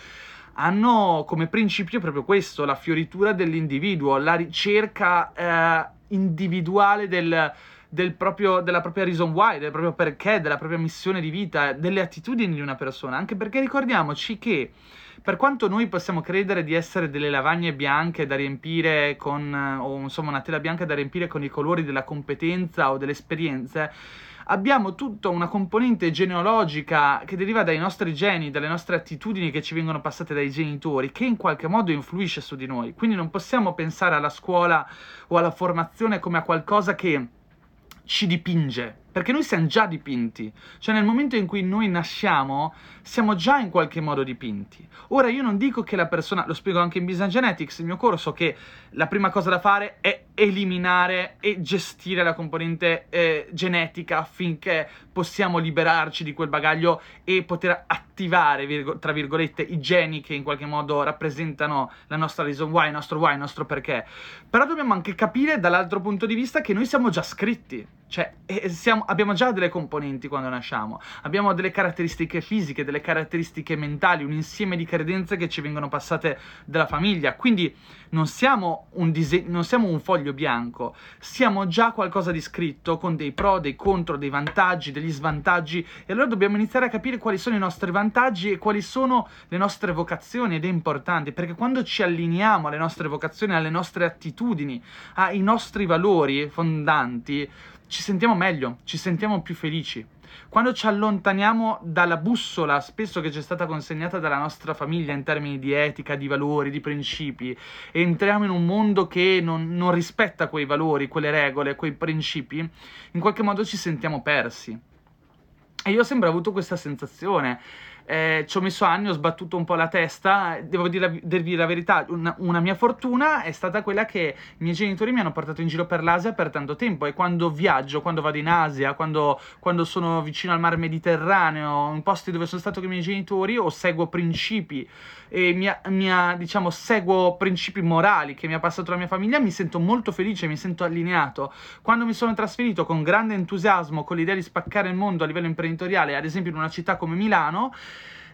hanno 0.55 1.23
come 1.27 1.47
principio 1.47 1.99
proprio 1.99 2.23
questo, 2.23 2.65
la 2.65 2.75
fioritura 2.75 3.33
dell'individuo, 3.33 4.17
la 4.17 4.35
ricerca 4.35 5.31
eh, 5.33 5.87
individuale 6.09 7.07
del, 7.07 7.51
del 7.89 8.13
proprio, 8.13 8.61
della 8.61 8.81
propria 8.81 9.03
reason 9.03 9.31
why, 9.31 9.59
del 9.59 9.71
proprio 9.71 9.93
perché, 9.93 10.39
della 10.41 10.57
propria 10.57 10.77
missione 10.77 11.19
di 11.19 11.29
vita, 11.29 11.73
delle 11.73 12.01
attitudini 12.01 12.55
di 12.55 12.61
una 12.61 12.75
persona, 12.75 13.17
anche 13.17 13.35
perché 13.35 13.59
ricordiamoci 13.59 14.37
che 14.37 14.71
per 15.21 15.37
quanto 15.37 15.67
noi 15.67 15.87
possiamo 15.87 16.21
credere 16.21 16.63
di 16.63 16.73
essere 16.73 17.09
delle 17.09 17.31
lavagne 17.31 17.73
bianche 17.73 18.27
da 18.27 18.35
riempire 18.35 19.15
con, 19.17 19.53
o 19.81 19.97
insomma 19.97 20.29
una 20.29 20.41
tela 20.41 20.59
bianca 20.59 20.85
da 20.85 20.93
riempire 20.93 21.27
con 21.27 21.43
i 21.43 21.49
colori 21.49 21.83
della 21.83 22.03
competenza 22.03 22.91
o 22.91 22.97
delle 22.97 23.13
esperienze, 23.13 23.91
abbiamo 24.45 24.95
tutta 24.95 25.29
una 25.29 25.47
componente 25.47 26.11
genealogica 26.11 27.21
che 27.25 27.35
deriva 27.35 27.63
dai 27.63 27.77
nostri 27.77 28.13
geni, 28.13 28.51
dalle 28.51 28.67
nostre 28.67 28.95
attitudini 28.95 29.51
che 29.51 29.61
ci 29.61 29.73
vengono 29.73 30.01
passate 30.01 30.33
dai 30.33 30.51
genitori, 30.51 31.11
che 31.11 31.25
in 31.25 31.37
qualche 31.37 31.67
modo 31.67 31.91
influisce 31.91 32.41
su 32.41 32.55
di 32.55 32.65
noi. 32.65 32.93
Quindi 32.93 33.15
non 33.15 33.29
possiamo 33.29 33.73
pensare 33.73 34.15
alla 34.15 34.29
scuola 34.29 34.87
o 35.27 35.37
alla 35.37 35.51
formazione 35.51 36.19
come 36.19 36.37
a 36.37 36.43
qualcosa 36.43 36.95
che 36.95 37.27
ci 38.03 38.27
dipinge, 38.27 39.03
perché 39.15 39.31
noi 39.31 39.43
siamo 39.43 39.65
già 39.65 39.85
dipinti, 39.85 40.51
cioè 40.77 40.93
nel 40.93 41.05
momento 41.05 41.37
in 41.37 41.47
cui 41.47 41.63
noi 41.63 41.87
nasciamo 41.87 42.73
siamo 43.01 43.33
già 43.35 43.59
in 43.59 43.69
qualche 43.69 44.01
modo 44.01 44.23
dipinti. 44.23 44.85
Ora 45.09 45.29
io 45.29 45.41
non 45.41 45.55
dico 45.57 45.83
che 45.83 45.95
la 45.95 46.07
persona, 46.07 46.43
lo 46.45 46.53
spiego 46.53 46.79
anche 46.79 46.97
in 46.97 47.05
Business 47.05 47.31
Genetics, 47.31 47.79
il 47.79 47.85
mio 47.85 47.95
corso, 47.95 48.33
che 48.33 48.57
la 48.89 49.07
prima 49.07 49.29
cosa 49.29 49.49
da 49.49 49.59
fare 49.59 49.99
è 50.01 50.25
eliminare 50.33 51.37
e 51.39 51.61
gestire 51.61 52.23
la 52.23 52.33
componente 52.33 53.05
eh, 53.07 53.47
genetica 53.53 54.17
affinché 54.17 54.85
possiamo 55.13 55.59
liberarci 55.59 56.25
di 56.25 56.33
quel 56.33 56.49
bagaglio 56.49 57.01
e 57.23 57.43
poter 57.43 57.85
attivare, 57.87 58.65
virgo, 58.65 58.99
tra 58.99 59.13
virgolette, 59.13 59.61
i 59.61 59.79
geni 59.79 60.19
che 60.19 60.33
in 60.33 60.43
qualche 60.43 60.65
modo 60.65 61.03
rappresentano 61.03 61.89
la 62.07 62.17
nostra 62.17 62.43
reason 62.43 62.69
why, 62.69 62.87
il 62.87 62.91
nostro 62.91 63.19
why, 63.19 63.31
il 63.31 63.39
nostro 63.39 63.65
perché. 63.65 64.05
Però 64.49 64.65
dobbiamo 64.65 64.93
anche 64.93 65.15
capire 65.15 65.57
dall'altro 65.57 66.01
punto 66.01 66.25
di 66.25 66.35
vista 66.35 66.59
che 66.59 66.73
noi 66.73 66.85
siamo 66.85 67.09
già 67.09 67.21
scritti, 67.21 67.87
cioè 68.07 68.33
eh, 68.45 68.69
siamo, 68.69 69.03
abbiamo 69.05 69.33
già 69.33 69.51
delle 69.51 69.69
componenti 69.69 70.27
quando 70.27 70.49
nasciamo, 70.49 71.01
abbiamo 71.23 71.53
delle 71.53 71.71
caratteristiche 71.71 72.41
fisiche, 72.41 72.83
delle 72.83 73.01
caratteristiche 73.01 73.75
mentali, 73.75 74.23
un 74.23 74.31
insieme 74.31 74.75
di 74.75 74.85
credenze 74.85 75.37
che 75.37 75.49
ci 75.49 75.61
vengono 75.61 75.89
passate 75.89 76.39
dalla 76.65 76.85
famiglia, 76.85 77.35
quindi 77.35 77.75
non 78.09 78.27
siamo 78.27 78.87
un, 78.91 79.11
dise- 79.11 79.43
non 79.45 79.63
siamo 79.63 79.87
un 79.87 79.99
foglio 79.99 80.33
bianco, 80.33 80.95
siamo 81.19 81.67
già 81.67 81.91
qualcosa 81.91 82.31
di 82.31 82.39
scritto 82.39 82.97
con 82.97 83.15
dei 83.15 83.31
pro, 83.31 83.59
dei 83.59 83.75
contro, 83.75 84.17
dei 84.17 84.29
vantaggi, 84.29 84.91
degli 84.91 85.11
svantaggi. 85.11 85.85
E 86.05 86.13
allora 86.13 86.27
dobbiamo 86.27 86.55
iniziare 86.55 86.85
a 86.85 86.89
capire 86.89 87.17
quali 87.17 87.37
sono 87.37 87.55
i 87.55 87.59
nostri 87.59 87.91
vantaggi 87.91 88.51
e 88.51 88.57
quali 88.57 88.81
sono 88.81 89.27
le 89.49 89.57
nostre 89.57 89.91
vocazioni 89.91 90.55
ed 90.55 90.65
è 90.65 90.67
importante 90.67 91.33
perché 91.33 91.53
quando 91.53 91.83
ci 91.83 92.03
allineiamo 92.03 92.67
alle 92.67 92.77
nostre 92.77 93.07
vocazioni, 93.07 93.53
alle 93.53 93.69
nostre 93.69 94.05
attitudini, 94.05 94.81
ai 95.15 95.39
nostri 95.39 95.85
valori 95.85 96.47
fondanti, 96.49 97.49
ci 97.87 98.01
sentiamo 98.01 98.35
meglio, 98.35 98.77
ci 98.83 98.97
sentiamo 98.97 99.41
più 99.41 99.55
felici. 99.55 100.05
Quando 100.49 100.73
ci 100.73 100.85
allontaniamo 100.87 101.79
dalla 101.83 102.17
bussola 102.17 102.79
spesso 102.79 103.21
che 103.21 103.31
ci 103.31 103.39
è 103.39 103.41
stata 103.41 103.65
consegnata 103.65 104.19
dalla 104.19 104.37
nostra 104.37 104.73
famiglia 104.73 105.13
in 105.13 105.23
termini 105.23 105.59
di 105.59 105.73
etica, 105.73 106.15
di 106.15 106.27
valori, 106.27 106.69
di 106.69 106.79
principi, 106.79 107.57
e 107.91 108.01
entriamo 108.01 108.43
in 108.43 108.49
un 108.49 108.65
mondo 108.65 109.07
che 109.07 109.39
non, 109.41 109.75
non 109.75 109.91
rispetta 109.91 110.47
quei 110.47 110.65
valori, 110.65 111.07
quelle 111.07 111.31
regole, 111.31 111.75
quei 111.75 111.93
principi, 111.93 112.57
in 113.11 113.19
qualche 113.19 113.43
modo 113.43 113.63
ci 113.63 113.77
sentiamo 113.77 114.21
persi. 114.21 114.77
E 115.87 115.91
io 115.91 115.99
ho 115.99 116.03
sempre 116.03 116.29
avuto 116.29 116.51
questa 116.51 116.75
sensazione 116.75 117.59
eh, 118.05 118.45
ci 118.47 118.57
ho 118.57 118.61
messo 118.61 118.85
anni, 118.85 119.09
ho 119.09 119.13
sbattuto 119.13 119.57
un 119.57 119.65
po' 119.65 119.75
la 119.75 119.87
testa, 119.87 120.59
devo 120.61 120.87
dirvi 120.87 121.55
la 121.55 121.65
verità, 121.65 122.05
una, 122.09 122.35
una, 122.39 122.59
mia 122.59 122.75
fortuna 122.75 123.41
è 123.41 123.51
stata 123.51 123.81
quella 123.81 124.05
che 124.05 124.35
i 124.57 124.63
miei 124.63 124.75
genitori 124.75 125.11
mi 125.11 125.19
hanno 125.21 125.31
portato 125.31 125.61
in 125.61 125.67
giro 125.67 125.85
per 125.85 126.03
l'Asia 126.03 126.33
per 126.33 126.49
tanto 126.51 126.75
tempo 126.75 127.07
e 127.07 127.13
quando 127.13 127.49
viaggio, 127.49 128.01
quando 128.01 128.21
vado 128.21 128.37
in 128.37 128.47
Asia, 128.47 128.93
quando, 128.93 129.39
quando 129.59 129.83
sono 129.85 130.21
vicino 130.21 130.53
al 130.53 130.59
mar 130.59 130.77
Mediterraneo, 130.77 131.93
in 131.93 132.03
posti 132.03 132.31
dove 132.31 132.45
sono 132.45 132.61
stato 132.61 132.79
con 132.79 132.89
i 132.89 132.91
miei 132.91 133.01
genitori 133.01 133.57
o 133.57 133.69
seguo 133.69 134.07
principi 134.07 134.87
e 135.29 135.53
mia, 135.53 135.81
mia, 135.87 136.35
diciamo, 136.37 136.69
seguo 136.69 137.35
principi 137.37 137.81
morali 137.81 138.33
che 138.35 138.47
mi 138.47 138.53
ha 138.53 138.59
passato 138.59 138.91
la 138.91 138.97
mia 138.97 139.07
famiglia, 139.07 139.39
mi 139.39 139.51
sento 139.51 139.79
molto 139.79 140.11
felice, 140.11 140.47
mi 140.47 140.57
sento 140.57 140.83
allineato. 140.83 141.53
Quando 141.81 142.05
mi 142.05 142.13
sono 142.13 142.33
trasferito 142.33 142.85
con 142.85 143.03
grande 143.03 143.33
entusiasmo, 143.33 144.03
con 144.03 144.17
l'idea 144.17 144.35
di 144.35 144.41
spaccare 144.41 144.89
il 144.89 144.95
mondo 144.95 145.23
a 145.23 145.27
livello 145.27 145.47
imprenditoriale, 145.47 146.15
ad 146.15 146.25
esempio 146.25 146.51
in 146.51 146.57
una 146.57 146.69
città 146.69 146.97
come 146.97 147.15
Milano, 147.15 147.73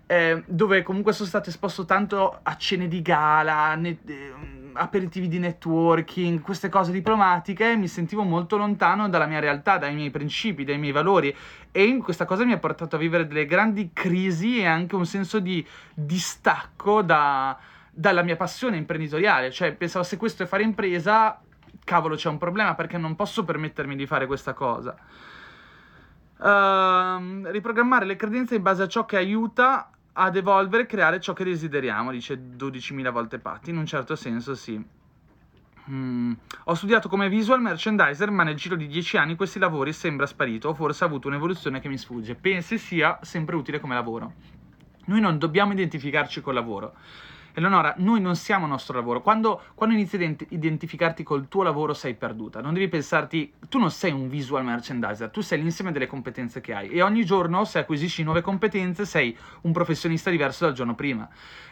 eh, 0.08 0.44
dove 0.46 0.84
comunque 0.84 1.14
sono 1.14 1.28
stato 1.28 1.50
esposto 1.50 1.86
tanto 1.86 2.40
a 2.44 2.58
cene 2.58 2.88
di 2.88 3.02
gala, 3.02 3.76
ne- 3.76 3.98
eh, 4.06 4.34
aperitivi 4.74 5.28
di 5.28 5.40
networking, 5.40 6.42
queste 6.42 6.70
cose 6.70 6.92
diplomatiche, 6.92 7.76
mi 7.76 7.88
sentivo 7.88 8.24
molto 8.24 8.58
lontano 8.58 9.10
dalla 9.10 9.26
mia 9.26 9.40
realtà, 9.40 9.78
dai 9.78 9.94
miei 9.94 10.10
principi, 10.10 10.64
dai 10.64 10.78
miei 10.78 10.92
valori 10.92 11.36
e 11.72 11.98
questa 11.98 12.26
cosa 12.26 12.44
mi 12.44 12.52
ha 12.52 12.58
portato 12.58 12.96
a 12.96 13.00
vivere 13.00 13.28
delle 13.28 13.46
grandi 13.46 13.92
crisi 13.94 14.60
e 14.60 14.66
anche 14.66 14.96
un 14.96 15.06
senso 15.06 15.40
di 15.40 15.66
distacco 15.94 17.02
da, 17.02 17.58
dalla 17.90 18.22
mia 18.22 18.36
passione 18.36 18.78
imprenditoriale, 18.78 19.52
cioè 19.52 19.74
pensavo 19.74 20.04
se 20.04 20.18
questo 20.18 20.44
è 20.44 20.46
fare 20.46 20.64
impresa, 20.64 21.40
cavolo 21.84 22.16
c'è 22.16 22.30
un 22.30 22.38
problema 22.38 22.76
perché 22.76 22.98
non 22.98 23.16
posso 23.16 23.44
permettermi 23.44 23.96
di 23.96 24.06
fare 24.06 24.26
questa 24.26 24.54
cosa. 24.54 24.96
Uh, 26.38 27.46
riprogrammare 27.52 28.06
le 28.06 28.16
credenze 28.16 28.56
in 28.56 28.64
base 28.64 28.82
a 28.82 28.88
ciò 28.88 29.06
che 29.06 29.16
aiuta 29.16 29.92
ad 30.14 30.36
evolvere 30.36 30.84
e 30.84 30.86
creare 30.86 31.20
ciò 31.20 31.34
che 31.34 31.44
desideriamo, 31.44 32.12
dice 32.12 32.40
12.000 32.58 33.12
volte 33.12 33.40
Patti, 33.40 33.70
in 33.70 33.78
un 33.78 33.86
certo 33.86 34.16
senso 34.16 34.56
sì. 34.56 34.84
Mm. 35.90 36.34
Ho 36.66 36.74
studiato 36.74 37.10
come 37.10 37.30
visual 37.30 37.62
merchandiser, 37.62 38.30
ma 38.30 38.44
nel 38.44 38.56
giro 38.56 38.76
di 38.76 38.88
10 38.88 39.18
anni 39.18 39.36
questi 39.36 39.60
lavori 39.60 39.94
sembra 39.94 40.26
sparito, 40.26 40.70
o 40.70 40.74
forse 40.74 41.04
ha 41.04 41.08
avuto 41.08 41.28
un'evoluzione 41.28 41.80
che 41.80 41.88
mi 41.88 41.98
sfugge. 41.98 42.36
Pensi 42.36 42.78
sia 42.78 43.20
sempre 43.22 43.56
utile 43.56 43.80
come 43.80 43.96
lavoro. 43.96 44.34
Noi 45.06 45.20
non 45.20 45.38
dobbiamo 45.38 45.74
identificarci 45.74 46.42
col 46.42 46.54
lavoro. 46.54 46.94
Eleonora, 47.54 47.94
noi 47.98 48.22
non 48.22 48.36
siamo 48.36 48.66
il 48.66 48.72
nostro 48.72 48.96
lavoro. 48.96 49.22
Quando, 49.22 49.62
quando 49.76 49.96
inizi 49.96 50.16
a 50.16 50.46
identificarti 50.50 51.24
col 51.24 51.48
tuo 51.48 51.64
lavoro 51.64 51.94
sei 51.94 52.16
perduta. 52.16 52.62
Non 52.62 52.74
devi 52.74 52.88
pensarti, 52.88 53.54
tu 53.68 53.78
non 53.78 53.92
sei 53.92 54.12
un 54.12 54.30
visual 54.30 54.64
merchandiser, 54.64 55.30
tu 55.30 55.42
sei 55.42 55.62
l'insieme 55.62 55.92
delle 55.92 56.08
competenze 56.08 56.62
che 56.62 56.74
hai. 56.74 56.90
E 56.90 57.02
ogni 57.02 57.26
giorno, 57.26 57.66
se 57.66 57.80
acquisisci 57.80 58.24
nuove 58.24 58.42
competenze, 58.42 59.06
sei 59.06 59.38
un 59.62 59.72
professionista 59.72 60.30
diverso 60.30 60.66
dal 60.66 60.74
giorno 60.74 60.96
prima 60.96 61.30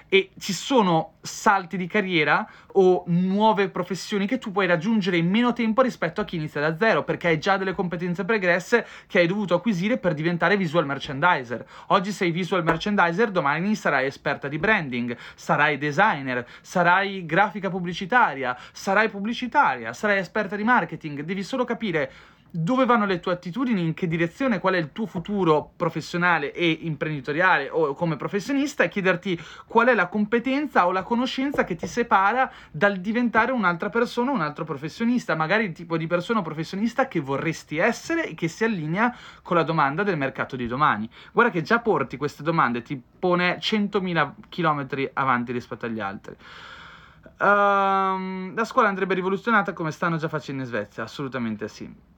e 0.10 0.32
ci 0.40 0.54
sono 0.54 1.14
salti 1.22 1.78
di 1.78 1.88
carriera 1.88 2.50
o 2.74 3.04
nuove 3.08 3.70
professioni 3.70 4.26
che 4.26 4.40
tu 4.40 4.52
puoi 4.52 4.66
raggiungere 4.66 5.18
in 5.18 5.30
meno 5.30 5.54
tempo 5.54 5.82
rispetto 5.82 6.22
a 6.22 6.26
chi 6.26 6.36
inizia 6.36 6.60
da 6.60 6.76
zero, 6.78 7.04
perché 7.04 7.28
hai 7.28 7.40
già 7.40 7.58
delle 7.58 7.74
competenze 7.74 8.26
pregresse 8.26 8.86
che 9.08 9.20
hai 9.20 9.28
dovuto 9.28 9.54
acquisire 9.54 9.98
per 9.98 10.14
diventare 10.14 10.58
visual 10.58 10.86
merchandiser. 10.86 11.66
Oggi 11.88 12.12
sei 12.12 12.32
visual 12.32 12.64
merchandiser, 12.64 13.30
domani 13.30 13.76
sarai 13.76 14.08
esperta 14.08 14.48
di 14.48 14.58
branding, 14.58 15.16
sarai 15.36 15.78
designer, 15.78 16.46
sarai 16.62 17.26
grafica 17.26 17.70
pubblicitaria, 17.70 18.58
sarai 18.72 19.10
pubblicitaria, 19.10 19.94
sarai 19.94 20.18
esperta 20.18 20.56
di 20.56 20.64
marketing, 20.64 21.22
devi 21.22 21.44
solo 21.44 21.66
capire 21.66 22.12
dove 22.52 22.86
vanno 22.86 23.06
le 23.06 23.20
tue 23.20 23.34
attitudini, 23.34 23.82
in 23.82 23.94
che 23.94 24.08
direzione, 24.08 24.60
qual 24.60 24.74
è 24.74 24.78
il 24.78 24.92
tuo 24.92 25.06
futuro 25.06 25.72
professionale 25.76 26.54
e 26.54 26.80
imprenditoriale 26.82 27.70
o 27.70 27.94
come 27.94 28.16
professionista 28.16 28.84
e 28.84 28.90
chiederti 28.90 29.40
qual 29.68 29.88
è 29.88 29.94
la 29.94 30.08
competenza 30.08 30.88
o 30.88 30.92
la 30.92 31.04
conoscenza 31.04 31.64
che 31.64 31.76
ti 31.76 31.88
separa 31.88 32.52
dal 32.72 32.98
diventare 32.98 33.52
un'altra 33.52 33.90
persona, 33.90 34.32
un 34.32 34.42
altro 34.42 34.66
professionista, 34.66 35.36
magari 35.36 35.66
il 35.66 35.74
tipo 35.74 35.98
di 35.98 36.08
persona 36.08 36.40
o 36.40 36.42
professionista 36.42 37.08
che 37.08 37.20
vorresti 37.20 37.78
essere 37.78 38.28
e 38.28 38.34
che 38.34 38.48
si 38.48 38.64
allinea 38.64 39.16
con 39.44 39.56
la 39.56 39.64
domanda 39.64 40.04
del 40.04 40.18
mercato 40.18 40.56
di 40.56 40.68
domani. 40.68 41.10
Guarda 41.32 41.52
che 41.52 41.62
già 41.62 41.80
porti 41.80 42.18
queste 42.18 42.44
domande, 42.44 42.82
ti 42.82 43.02
pone 43.20 43.58
100.000 43.60 44.32
km 44.50 45.10
avanti 45.14 45.52
rispetto 45.52 45.86
agli 45.86 46.00
altri. 46.00 46.36
Um, 47.40 48.54
la 48.54 48.66
scuola 48.66 48.90
andrebbe 48.90 49.14
rivoluzionata 49.14 49.72
come 49.72 49.92
stanno 49.92 50.18
già 50.18 50.28
facendo 50.28 50.64
in 50.64 50.68
Svezia, 50.68 51.04
assolutamente 51.04 51.70
sì. 51.70 52.09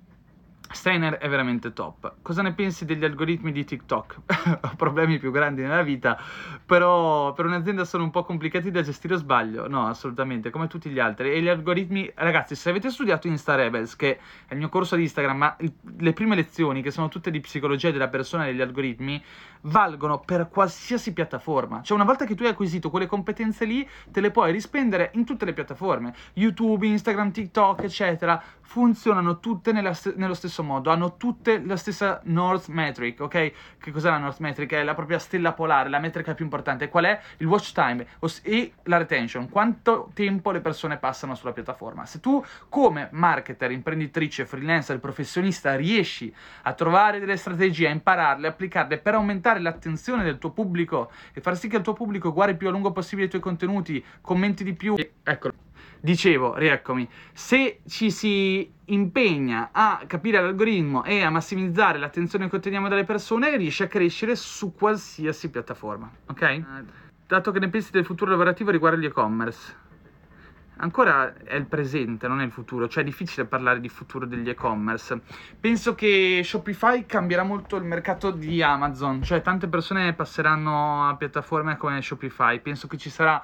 Steiner 0.72 1.18
è 1.18 1.28
veramente 1.30 1.74
top. 1.74 2.16
Cosa 2.22 2.42
ne 2.42 2.54
pensi 2.54 2.86
degli 2.86 3.04
algoritmi 3.04 3.52
di 3.52 3.64
TikTok? 3.64 4.20
Ho 4.62 4.76
problemi 4.76 5.20
più 5.20 5.32
grandi 5.32 5.62
nella 5.62 5.84
vita, 5.84 6.20
però 6.66 7.34
per 7.34 7.46
un'azienda 7.46 7.86
sono 7.86 8.04
un 8.04 8.12
po' 8.12 8.24
complicati 8.24 8.72
da 8.72 8.82
gestire 8.82 9.16
o 9.16 9.18
sbaglio? 9.18 9.68
No, 9.68 9.88
assolutamente, 9.88 10.50
come 10.50 10.68
tutti 10.68 10.90
gli 10.90 11.00
altri. 11.00 11.32
E 11.32 11.42
gli 11.42 11.48
algoritmi, 11.48 12.12
ragazzi, 12.16 12.56
se 12.56 12.70
avete 12.70 12.90
studiato 12.90 13.28
Insta 13.28 13.56
Rebels, 13.56 13.96
che 13.96 14.20
è 14.48 14.54
il 14.54 14.60
mio 14.60 14.70
corso 14.70 14.96
di 14.96 15.04
Instagram, 15.04 15.38
ma 15.38 15.58
le 15.98 16.14
prime 16.14 16.36
lezioni, 16.36 16.82
che 16.82 16.92
sono 16.92 17.10
tutte 17.10 17.32
di 17.32 17.40
psicologia 17.40 17.92
della 17.92 18.08
persona 18.08 18.46
e 18.46 18.52
degli 18.52 18.62
algoritmi, 18.62 19.22
valgono 19.62 20.20
per 20.20 20.50
qualsiasi 20.50 21.14
piattaforma. 21.14 21.82
Cioè, 21.82 21.96
una 21.96 22.06
volta 22.06 22.26
che 22.26 22.36
tu 22.36 22.44
hai 22.44 22.50
acquisito 22.50 22.90
quelle 22.90 23.06
competenze 23.06 23.66
lì, 23.66 23.88
te 24.10 24.22
le 24.22 24.32
puoi 24.32 24.52
rispendere 24.52 25.12
in 25.16 25.26
tutte 25.26 25.46
le 25.46 25.54
piattaforme. 25.54 26.14
YouTube, 26.34 26.88
Instagram, 26.88 27.32
TikTok, 27.32 27.84
eccetera, 27.84 28.42
funzionano 28.62 29.40
tutte 29.40 29.74
st- 29.94 30.16
nello 30.16 30.34
stesso 30.34 30.61
modo, 30.64 30.90
hanno 30.92 31.18
tutte 31.18 31.62
la 31.64 31.76
stessa 31.76 32.20
North 32.24 32.68
Metric, 32.68 33.20
ok? 33.22 33.52
Che 33.80 33.92
cos'è 33.92 34.10
la 34.10 34.18
North 34.18 34.40
Metric? 34.40 34.72
È 34.72 34.84
la 34.84 34.94
propria 34.94 35.20
stella 35.20 35.54
polare, 35.54 35.90
la 35.90 36.00
metrica 36.00 36.34
più 36.34 36.44
importante. 36.44 36.90
Qual 36.90 37.06
è? 37.06 37.20
Il 37.38 37.48
watch 37.48 37.72
time 37.74 38.06
e 38.44 38.74
la 38.84 38.98
retention. 38.98 39.50
Quanto 39.50 40.12
tempo 40.14 40.52
le 40.52 40.62
persone 40.62 40.98
passano 40.98 41.36
sulla 41.36 41.52
piattaforma. 41.52 42.06
Se 42.06 42.20
tu, 42.20 42.44
come 42.70 43.10
marketer, 43.12 43.72
imprenditrice, 43.72 44.46
freelancer, 44.46 45.00
professionista, 45.00 45.76
riesci 45.76 46.34
a 46.64 46.74
trovare 46.74 47.20
delle 47.20 47.38
strategie, 47.38 47.88
a 47.88 47.92
impararle, 47.92 48.48
applicarle 48.48 48.98
per 48.98 49.16
aumentare 49.16 49.60
l'attenzione 49.60 50.24
del 50.24 50.38
tuo 50.38 50.52
pubblico 50.52 51.12
e 51.34 51.42
far 51.42 51.58
sì 51.58 51.68
che 51.68 51.78
il 51.78 51.84
tuo 51.84 51.94
pubblico 51.94 52.34
guardi 52.34 52.56
più 52.56 52.68
a 52.68 52.72
lungo 52.72 52.92
possibile 52.92 53.28
i 53.28 53.30
tuoi 53.30 53.42
contenuti, 53.42 54.04
commenti 54.22 54.64
di 54.64 54.74
più. 54.74 54.96
Eccolo. 55.24 55.54
Dicevo, 56.04 56.56
rieccomi, 56.56 57.08
se 57.32 57.82
ci 57.88 58.10
si 58.10 58.70
impegna 58.86 59.70
a 59.72 60.02
capire 60.08 60.42
l'algoritmo 60.42 61.04
e 61.04 61.22
a 61.22 61.30
massimizzare 61.30 62.00
l'attenzione 62.00 62.50
che 62.50 62.56
otteniamo 62.56 62.88
dalle 62.88 63.04
persone, 63.04 63.56
riesce 63.56 63.84
a 63.84 63.88
crescere 63.88 64.36
su 64.36 64.74
qualsiasi 64.74 65.52
piattaforma, 65.52 66.12
ok? 66.26 66.64
Dato 67.28 67.52
che 67.52 67.60
ne 67.60 67.70
pensi 67.70 67.92
del 67.92 68.04
futuro 68.04 68.32
lavorativo 68.32 68.72
riguardo 68.72 69.00
gli 69.00 69.06
e-commerce? 69.06 69.90
ancora 70.82 71.34
è 71.44 71.56
il 71.56 71.66
presente, 71.66 72.28
non 72.28 72.42
è 72.42 72.46
il 72.46 72.52
futuro, 72.52 72.88
cioè 72.88 73.04
è 73.04 73.06
difficile 73.06 73.46
parlare 73.46 73.80
di 73.80 73.90
futuro 73.90 74.26
degli 74.26 74.50
e-commerce. 74.50 75.22
Penso 75.60 75.96
che 75.96 76.42
Shopify 76.44 77.06
cambierà 77.06 77.44
molto 77.44 77.76
il 77.78 77.84
mercato 77.84 78.32
di 78.32 78.62
Amazon, 78.62 79.24
cioè 79.24 79.42
tante 79.42 79.68
persone 79.68 80.14
passeranno 80.14 81.08
a 81.08 81.16
piattaforme 81.16 81.78
come 81.78 82.02
Shopify, 82.02 82.60
penso 82.60 82.88
che 82.88 82.98
ci 82.98 83.10
sarà 83.10 83.42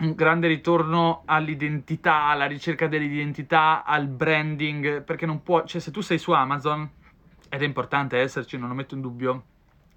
un 0.00 0.14
grande 0.14 0.46
ritorno 0.46 1.22
all'identità, 1.24 2.24
alla 2.24 2.46
ricerca 2.46 2.86
dell'identità, 2.86 3.84
al 3.84 4.06
branding, 4.06 5.02
perché 5.02 5.26
non 5.26 5.42
può, 5.42 5.64
cioè 5.64 5.80
se 5.80 5.90
tu 5.90 6.00
sei 6.00 6.18
su 6.18 6.30
Amazon, 6.32 6.88
ed 7.48 7.62
è 7.62 7.64
importante 7.64 8.18
esserci, 8.18 8.56
non 8.56 8.68
lo 8.68 8.74
metto 8.74 8.94
in 8.94 9.00
dubbio, 9.00 9.44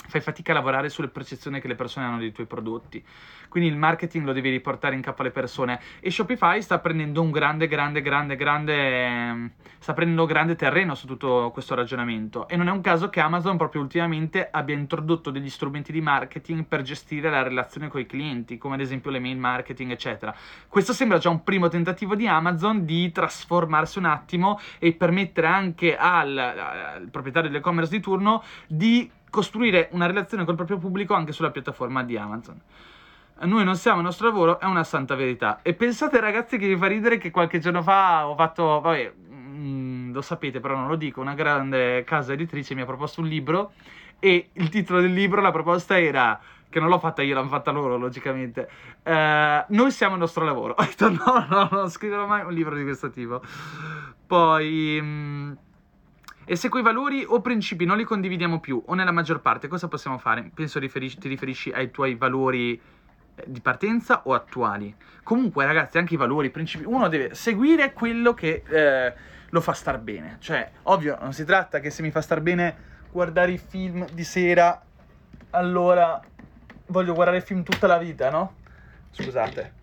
fai 0.07 0.21
fatica 0.21 0.51
a 0.51 0.55
lavorare 0.55 0.89
sulle 0.89 1.07
percezioni 1.07 1.61
che 1.61 1.67
le 1.67 1.75
persone 1.75 2.05
hanno 2.05 2.17
dei 2.17 2.31
tuoi 2.31 2.47
prodotti. 2.47 3.03
Quindi 3.51 3.69
il 3.69 3.75
marketing 3.75 4.25
lo 4.25 4.31
devi 4.31 4.49
riportare 4.49 4.95
in 4.95 5.01
capo 5.01 5.21
alle 5.21 5.31
persone. 5.31 5.79
E 5.99 6.09
Shopify 6.09 6.61
sta 6.61 6.79
prendendo 6.79 7.21
un 7.21 7.31
grande, 7.31 7.67
grande, 7.67 8.01
grande, 8.01 8.37
grande. 8.37 9.51
sta 9.77 9.93
prendendo 9.93 10.25
grande 10.25 10.55
terreno 10.55 10.95
su 10.95 11.05
tutto 11.05 11.49
questo 11.51 11.75
ragionamento. 11.75 12.47
E 12.47 12.55
non 12.55 12.69
è 12.69 12.71
un 12.71 12.79
caso 12.79 13.09
che 13.09 13.19
Amazon 13.19 13.57
proprio 13.57 13.81
ultimamente 13.81 14.47
abbia 14.49 14.73
introdotto 14.73 15.31
degli 15.31 15.49
strumenti 15.49 15.91
di 15.91 15.99
marketing 15.99 16.63
per 16.63 16.81
gestire 16.81 17.29
la 17.29 17.43
relazione 17.43 17.89
con 17.89 17.99
i 17.99 18.05
clienti, 18.05 18.57
come 18.57 18.75
ad 18.75 18.81
esempio 18.81 19.11
le 19.11 19.19
mail 19.19 19.37
marketing, 19.37 19.91
eccetera. 19.91 20.33
Questo 20.69 20.93
sembra 20.93 21.17
già 21.17 21.29
un 21.29 21.43
primo 21.43 21.67
tentativo 21.67 22.15
di 22.15 22.27
Amazon 22.27 22.85
di 22.85 23.11
trasformarsi 23.11 23.97
un 23.97 24.05
attimo 24.05 24.61
e 24.79 24.93
permettere 24.93 25.47
anche 25.47 25.97
al, 25.97 26.37
al 26.37 27.09
proprietario 27.09 27.49
dell'e-commerce 27.49 27.91
di 27.91 27.99
turno 27.99 28.43
di 28.67 29.11
costruire 29.31 29.87
una 29.93 30.05
relazione 30.05 30.45
col 30.45 30.55
proprio 30.55 30.77
pubblico 30.77 31.15
anche 31.15 31.31
sulla 31.31 31.49
piattaforma 31.49 32.03
di 32.03 32.17
Amazon. 32.17 32.61
Noi 33.43 33.63
non 33.63 33.75
siamo 33.75 33.97
il 33.97 34.03
nostro 34.03 34.27
lavoro, 34.27 34.59
è 34.59 34.65
una 34.65 34.83
santa 34.83 35.15
verità. 35.15 35.61
E 35.63 35.73
pensate, 35.73 36.19
ragazzi, 36.19 36.59
che 36.59 36.67
vi 36.67 36.77
fa 36.77 36.85
ridere 36.85 37.17
che 37.17 37.31
qualche 37.31 37.57
giorno 37.57 37.81
fa 37.81 38.27
ho 38.27 38.35
fatto, 38.35 38.81
vabbè, 38.81 39.13
mm, 39.33 40.13
lo 40.13 40.21
sapete, 40.21 40.59
però 40.59 40.75
non 40.75 40.87
lo 40.87 40.95
dico, 40.95 41.21
una 41.21 41.33
grande 41.33 42.03
casa 42.03 42.33
editrice 42.33 42.75
mi 42.75 42.81
ha 42.81 42.85
proposto 42.85 43.21
un 43.21 43.27
libro 43.27 43.71
e 44.19 44.49
il 44.53 44.69
titolo 44.69 45.01
del 45.01 45.13
libro, 45.13 45.41
la 45.41 45.51
proposta 45.51 45.99
era 45.99 46.39
che 46.69 46.79
non 46.79 46.89
l'ho 46.89 46.99
fatta 46.99 47.23
io, 47.23 47.33
l'hanno 47.33 47.47
fatta 47.47 47.71
loro, 47.71 47.97
logicamente. 47.97 48.69
Uh, 49.03 49.63
noi 49.73 49.89
siamo 49.91 50.13
il 50.13 50.19
nostro 50.19 50.45
lavoro. 50.45 50.75
Ho 50.77 50.83
detto 50.83 51.09
no, 51.09 51.45
no, 51.49 51.67
non 51.71 51.89
scriverò 51.89 52.27
mai 52.27 52.43
un 52.43 52.53
libro 52.53 52.75
di 52.75 52.83
questo 52.83 53.09
tipo. 53.09 53.41
Poi... 54.27 54.99
Um, 54.99 55.57
e 56.51 56.57
se 56.57 56.67
quei 56.67 56.83
valori 56.83 57.23
o 57.25 57.39
principi 57.39 57.85
non 57.85 57.95
li 57.95 58.03
condividiamo 58.03 58.59
più, 58.59 58.83
o 58.85 58.93
nella 58.93 59.13
maggior 59.13 59.39
parte, 59.39 59.69
cosa 59.69 59.87
possiamo 59.87 60.17
fare? 60.17 60.51
Penso 60.53 60.79
riferisci, 60.79 61.17
ti 61.17 61.29
riferisci 61.29 61.71
ai 61.71 61.91
tuoi 61.91 62.15
valori 62.15 62.73
eh, 62.73 63.43
di 63.47 63.61
partenza 63.61 64.23
o 64.25 64.33
attuali. 64.33 64.93
Comunque, 65.23 65.63
ragazzi, 65.63 65.97
anche 65.97 66.15
i 66.15 66.17
valori, 66.17 66.47
i 66.47 66.49
principi, 66.49 66.83
uno 66.83 67.07
deve 67.07 67.35
seguire 67.35 67.93
quello 67.93 68.33
che 68.33 68.63
eh, 68.67 69.13
lo 69.47 69.61
fa 69.61 69.71
star 69.71 69.97
bene. 69.99 70.35
Cioè, 70.39 70.71
ovvio, 70.83 71.17
non 71.21 71.31
si 71.31 71.45
tratta 71.45 71.79
che 71.79 71.89
se 71.89 72.01
mi 72.01 72.11
fa 72.11 72.19
star 72.19 72.41
bene 72.41 72.75
guardare 73.09 73.53
i 73.53 73.57
film 73.57 74.05
di 74.11 74.25
sera, 74.25 74.83
allora 75.51 76.19
voglio 76.87 77.13
guardare 77.13 77.37
il 77.37 77.43
film 77.43 77.63
tutta 77.63 77.87
la 77.87 77.97
vita, 77.97 78.29
no? 78.29 78.55
Scusate. 79.11 79.73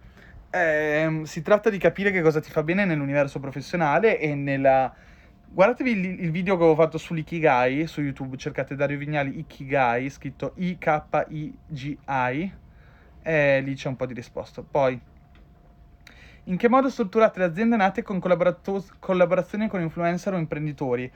Eh, 0.50 1.22
si 1.24 1.40
tratta 1.40 1.70
di 1.70 1.78
capire 1.78 2.10
che 2.10 2.20
cosa 2.20 2.40
ti 2.40 2.50
fa 2.50 2.62
bene 2.62 2.84
nell'universo 2.84 3.40
professionale 3.40 4.18
e 4.18 4.34
nella 4.34 5.06
Guardatevi 5.50 5.90
il, 5.90 6.20
il, 6.20 6.30
video 6.30 6.58
che 6.58 6.64
ho 6.64 6.74
fatto 6.74 6.98
sull'Ikigai 6.98 7.86
su 7.86 8.02
YouTube, 8.02 8.36
cercate 8.36 8.76
Dario 8.76 8.98
Vignali 8.98 9.38
Ikigai, 9.38 10.10
scritto 10.10 10.52
I-K-I-G-I, 10.56 12.52
e 13.22 13.60
lì 13.62 13.74
c'è 13.74 13.88
un 13.88 13.96
po' 13.96 14.04
di 14.06 14.12
risposta. 14.12 14.62
Poi, 14.62 15.00
in 16.44 16.56
che 16.56 16.68
modo 16.68 16.90
strutturate 16.90 17.38
le 17.40 17.46
aziende 17.46 17.76
nate 17.76 18.02
con 18.02 18.20
collaborazioni 18.20 19.68
con 19.68 19.80
influencer 19.80 20.34
o 20.34 20.36
imprenditori? 20.36 21.10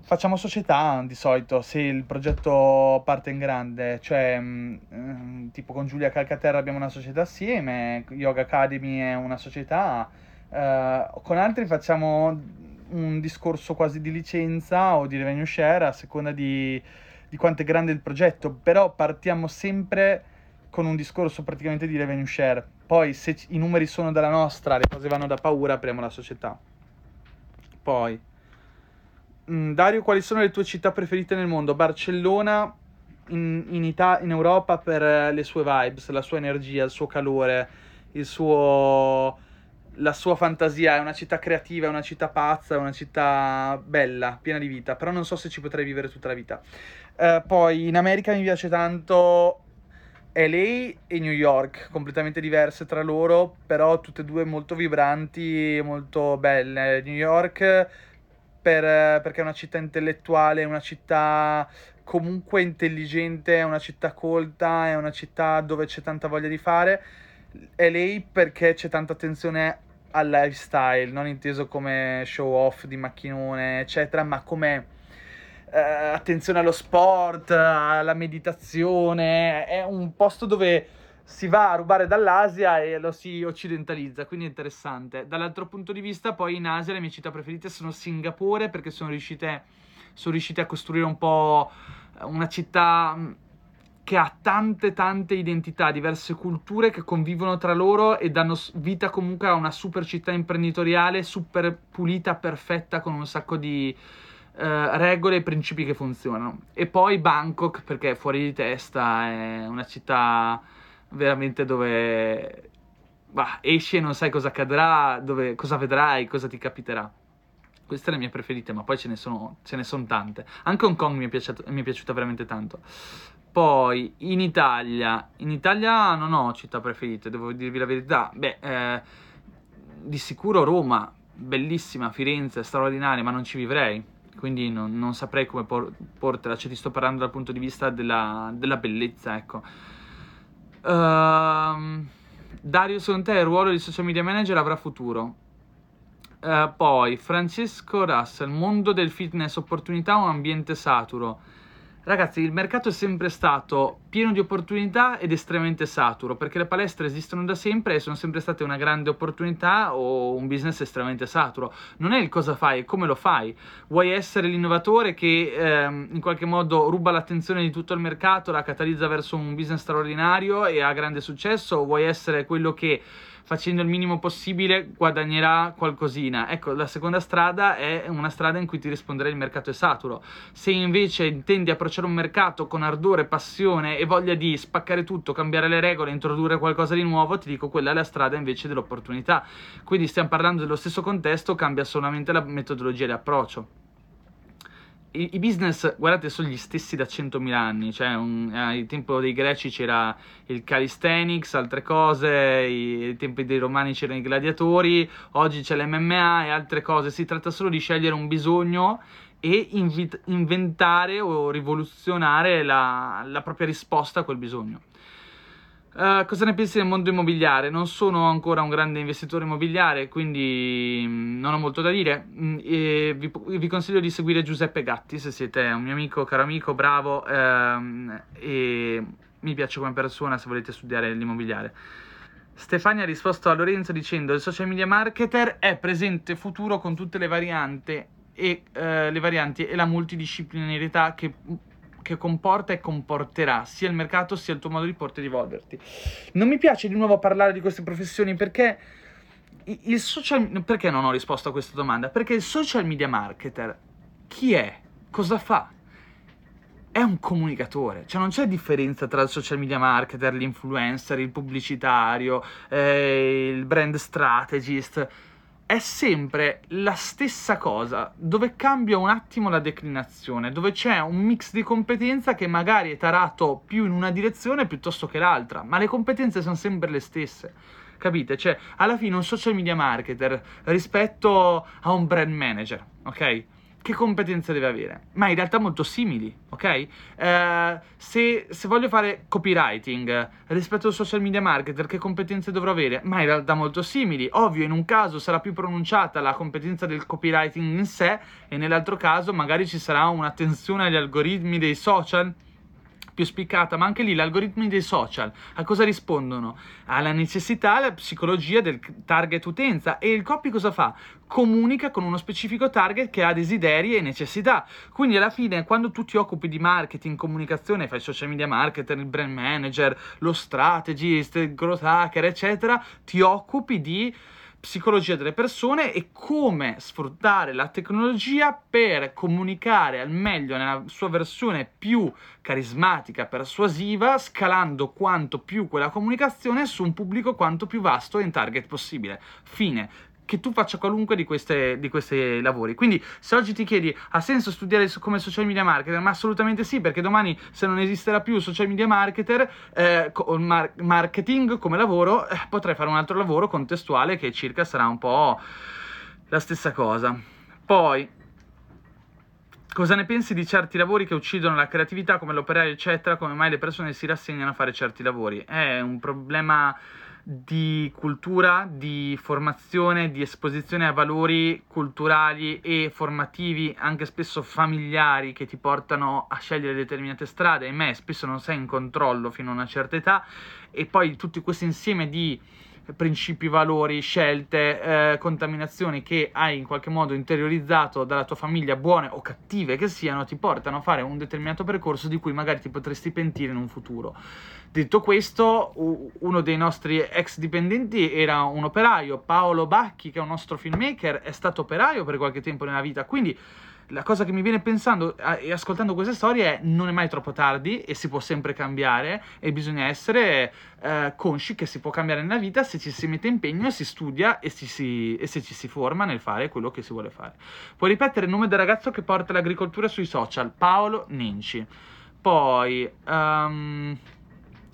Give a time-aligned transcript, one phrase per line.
[0.00, 5.86] Facciamo società di solito, se il progetto parte in grande, cioè mh, mm, tipo con
[5.86, 10.08] Giulia Calcaterra abbiamo una società assieme, Yoga Academy è una società,
[10.48, 16.32] uh, con altri facciamo un discorso quasi di licenza o di revenue share a seconda
[16.32, 16.82] di,
[17.28, 20.24] di quanto è grande il progetto, però partiamo sempre
[20.70, 22.70] con un discorso praticamente di revenue share.
[22.86, 26.60] Poi se i numeri sono dalla nostra, le cose vanno da paura, apriamo la società.
[27.82, 28.22] Poi,
[29.50, 31.74] mm, Dario, quali sono le tue città preferite nel mondo?
[31.74, 32.76] Barcellona
[33.28, 37.70] in, in, Ita- in Europa per le sue vibes, la sua energia, il suo calore,
[38.12, 39.38] il suo
[39.96, 44.38] la sua fantasia, è una città creativa, è una città pazza, è una città bella,
[44.40, 46.60] piena di vita, però non so se ci potrei vivere tutta la vita.
[47.16, 49.60] Uh, poi in America mi piace tanto
[50.32, 56.38] LA e New York, completamente diverse tra loro, però tutte e due molto vibranti, molto
[56.38, 57.02] belle.
[57.02, 57.58] New York
[58.62, 61.68] per, perché è una città intellettuale, è una città
[62.04, 67.02] comunque intelligente, è una città colta, è una città dove c'è tanta voglia di fare
[67.74, 69.78] è lei perché c'è tanta attenzione
[70.12, 74.86] al lifestyle, non inteso come show off di macchinone, eccetera, ma come
[75.70, 79.66] eh, attenzione allo sport, alla meditazione.
[79.66, 80.86] È un posto dove
[81.24, 85.26] si va a rubare dall'Asia e lo si occidentalizza, quindi è interessante.
[85.26, 89.10] Dall'altro punto di vista, poi in Asia le mie città preferite sono Singapore perché sono
[89.10, 89.62] riuscite,
[90.12, 91.70] sono riuscite a costruire un po'
[92.20, 93.16] una città
[94.04, 99.48] che ha tante tante identità, diverse culture che convivono tra loro e danno vita comunque
[99.48, 105.42] a una super città imprenditoriale, super pulita, perfetta, con un sacco di uh, regole e
[105.42, 106.62] principi che funzionano.
[106.74, 110.60] E poi Bangkok, perché è fuori di testa, è una città
[111.10, 112.70] veramente dove
[113.30, 117.10] bah, esci e non sai cosa accadrà, dove, cosa vedrai, cosa ti capiterà.
[117.92, 120.46] Queste sono le mie preferite, ma poi ce ne sono, ce ne sono tante.
[120.62, 122.80] Anche Hong Kong mi è, piaciuto, mi è piaciuta veramente tanto.
[123.52, 128.30] Poi in Italia, in Italia non ho città preferite, devo dirvi la verità.
[128.34, 129.02] Beh, eh,
[130.04, 134.02] di sicuro Roma, bellissima, Firenze, straordinaria, ma non ci vivrei.
[134.38, 137.90] Quindi non, non saprei come por- portela, cioè ti sto parlando dal punto di vista
[137.90, 139.62] della, della bellezza, ecco.
[140.80, 142.06] Uh,
[142.58, 145.34] Dario, secondo te il ruolo di social media manager avrà futuro?
[146.42, 151.38] Uh, poi, Francesco Russell, mondo del fitness, opportunità o ambiente saturo?
[152.02, 157.06] Ragazzi, il mercato è sempre stato pieno di opportunità ed estremamente saturo, perché le palestre
[157.06, 161.72] esistono da sempre e sono sempre state una grande opportunità o un business estremamente saturo.
[161.98, 163.56] Non è il cosa fai, è come lo fai.
[163.86, 168.64] Vuoi essere l'innovatore che ehm, in qualche modo ruba l'attenzione di tutto il mercato, la
[168.64, 173.00] catalizza verso un business straordinario e ha grande successo, o vuoi essere quello che
[173.44, 176.48] facendo il minimo possibile guadagnerà qualcosina.
[176.48, 180.22] Ecco, la seconda strada è una strada in cui ti risponderai il mercato è saturo.
[180.52, 185.68] Se invece intendi approcciare un mercato con ardore, passione e voglia di spaccare tutto, cambiare
[185.68, 189.44] le regole, introdurre qualcosa di nuovo, ti dico quella è la strada invece dell'opportunità.
[189.84, 193.81] Quindi stiamo parlando dello stesso contesto, cambia solamente la metodologia di approccio
[195.12, 197.92] i, i, business, guardate, sono gli stessi da 100.000 anni.
[197.92, 203.58] Cioè, un, al tempo dei greci c'era il calisthenics, altre cose, i, ai tempi dei
[203.58, 207.10] romani c'erano i gladiatori, oggi c'è l'MMA e altre cose.
[207.10, 209.00] Si tratta solo di scegliere un bisogno
[209.40, 214.80] e invit- inventare o rivoluzionare la, la propria risposta a quel bisogno.
[215.94, 217.68] Uh, cosa ne pensi del mondo immobiliare?
[217.68, 222.28] Non sono ancora un grande investitore immobiliare, quindi mm, non ho molto da dire.
[222.34, 226.72] Mm, vi, vi, consiglio di seguire Giuseppe Gatti se siete un mio amico, caro amico,
[226.72, 229.04] bravo ehm, e
[229.40, 231.74] mi piace come persona se volete studiare l'immobiliare.
[232.54, 237.18] Stefania ha risposto a Lorenzo dicendo il social media marketer è presente futuro con tutte
[237.18, 241.34] le varianti e, eh, le varianti e la multidisciplinarità che
[242.02, 245.28] che comporta e comporterà sia il mercato sia il tuo modo di porti e di
[245.28, 245.78] evolverti.
[246.32, 248.78] Non mi piace di nuovo parlare di queste professioni perché
[249.64, 252.08] il social perché non ho risposto a questa domanda?
[252.08, 253.78] Perché il social media marketer
[254.32, 254.80] chi è?
[255.10, 255.70] Cosa fa?
[256.90, 262.42] È un comunicatore, cioè non c'è differenza tra il social media marketer, l'influencer, il pubblicitario,
[262.68, 265.08] eh, il brand strategist
[265.72, 271.50] è sempre la stessa cosa, dove cambia un attimo la declinazione, dove c'è un mix
[271.50, 275.86] di competenza che magari è tarato più in una direzione piuttosto che l'altra, ma le
[275.86, 277.54] competenze sono sempre le stesse.
[277.96, 278.36] Capite?
[278.36, 283.44] Cioè, alla fine un social media marketer rispetto a un brand manager, ok?
[283.82, 285.00] Che competenze deve avere?
[285.14, 286.86] Ma in realtà molto simili, ok?
[287.18, 293.00] Uh, se, se, voglio fare copywriting rispetto al social media marketer, che competenze dovrò avere?
[293.02, 294.28] Ma in realtà molto simili.
[294.30, 298.96] Ovvio, in un caso sarà più pronunciata la competenza del copywriting in sé e nell'altro
[298.96, 302.32] caso magari ci sarà un'attenzione agli algoritmi dei social
[303.14, 306.56] più spiccata, ma anche lì gli algoritmi dei social a cosa rispondono?
[306.86, 310.94] Alla necessità, alla psicologia del target utenza e il copy cosa fa?
[311.26, 314.66] Comunica con uno specifico target che ha desideri e necessità.
[314.90, 319.06] Quindi alla fine quando tu ti occupi di marketing, comunicazione, fai social media marketer, il
[319.06, 324.14] brand manager, lo strategist, il growth hacker, eccetera, ti occupi di
[324.62, 331.68] psicologia delle persone e come sfruttare la tecnologia per comunicare al meglio nella sua versione
[331.76, 332.10] più
[332.40, 338.30] carismatica, persuasiva, scalando quanto più quella comunicazione su un pubblico quanto più vasto e in
[338.30, 339.20] target possibile.
[339.42, 339.90] Fine
[340.32, 342.74] che tu faccia qualunque di, queste, di questi lavori.
[342.74, 346.80] Quindi, se oggi ti chiedi ha senso studiare come social media marketer, ma assolutamente sì,
[346.80, 352.40] perché domani, se non esisterà più social media marketer eh, mar- marketing come lavoro, eh,
[352.48, 355.38] potrai fare un altro lavoro contestuale che circa sarà un po'
[356.30, 357.14] la stessa cosa.
[357.66, 358.08] Poi.
[359.70, 363.16] Cosa ne pensi di certi lavori che uccidono la creatività, come l'operaio, eccetera?
[363.16, 365.44] Come mai le persone si rassegnano a fare certi lavori?
[365.46, 366.74] È un problema
[367.22, 375.46] di cultura, di formazione, di esposizione a valori culturali e formativi, anche spesso familiari, che
[375.46, 377.66] ti portano a scegliere determinate strade.
[377.66, 380.24] E me spesso non sei in controllo fino a una certa età,
[380.70, 382.40] e poi tutto questo insieme di
[382.96, 384.80] principi, valori, scelte,
[385.12, 389.88] eh, contaminazioni che hai in qualche modo interiorizzato dalla tua famiglia, buone o cattive che
[389.88, 393.58] siano, ti portano a fare un determinato percorso di cui magari ti potresti pentire in
[393.58, 394.14] un futuro.
[394.70, 395.72] Detto questo,
[396.20, 401.20] uno dei nostri ex dipendenti era un operaio, Paolo Bacchi, che è un nostro filmmaker,
[401.20, 403.38] è stato operaio per qualche tempo nella vita, quindi
[403.92, 407.32] la cosa che mi viene pensando e ascoltando queste storie è non è mai troppo
[407.32, 412.22] tardi e si può sempre cambiare e bisogna essere eh, consci che si può cambiare
[412.22, 415.68] nella vita se ci si mette impegno, si studia e, si, e, se ci si
[415.68, 417.34] forma nel fare quello che si vuole fare.
[417.76, 421.64] Puoi ripetere il nome del ragazzo che porta l'agricoltura sui social, Paolo Nenci.
[422.20, 422.90] Poi...
[423.06, 423.98] Um,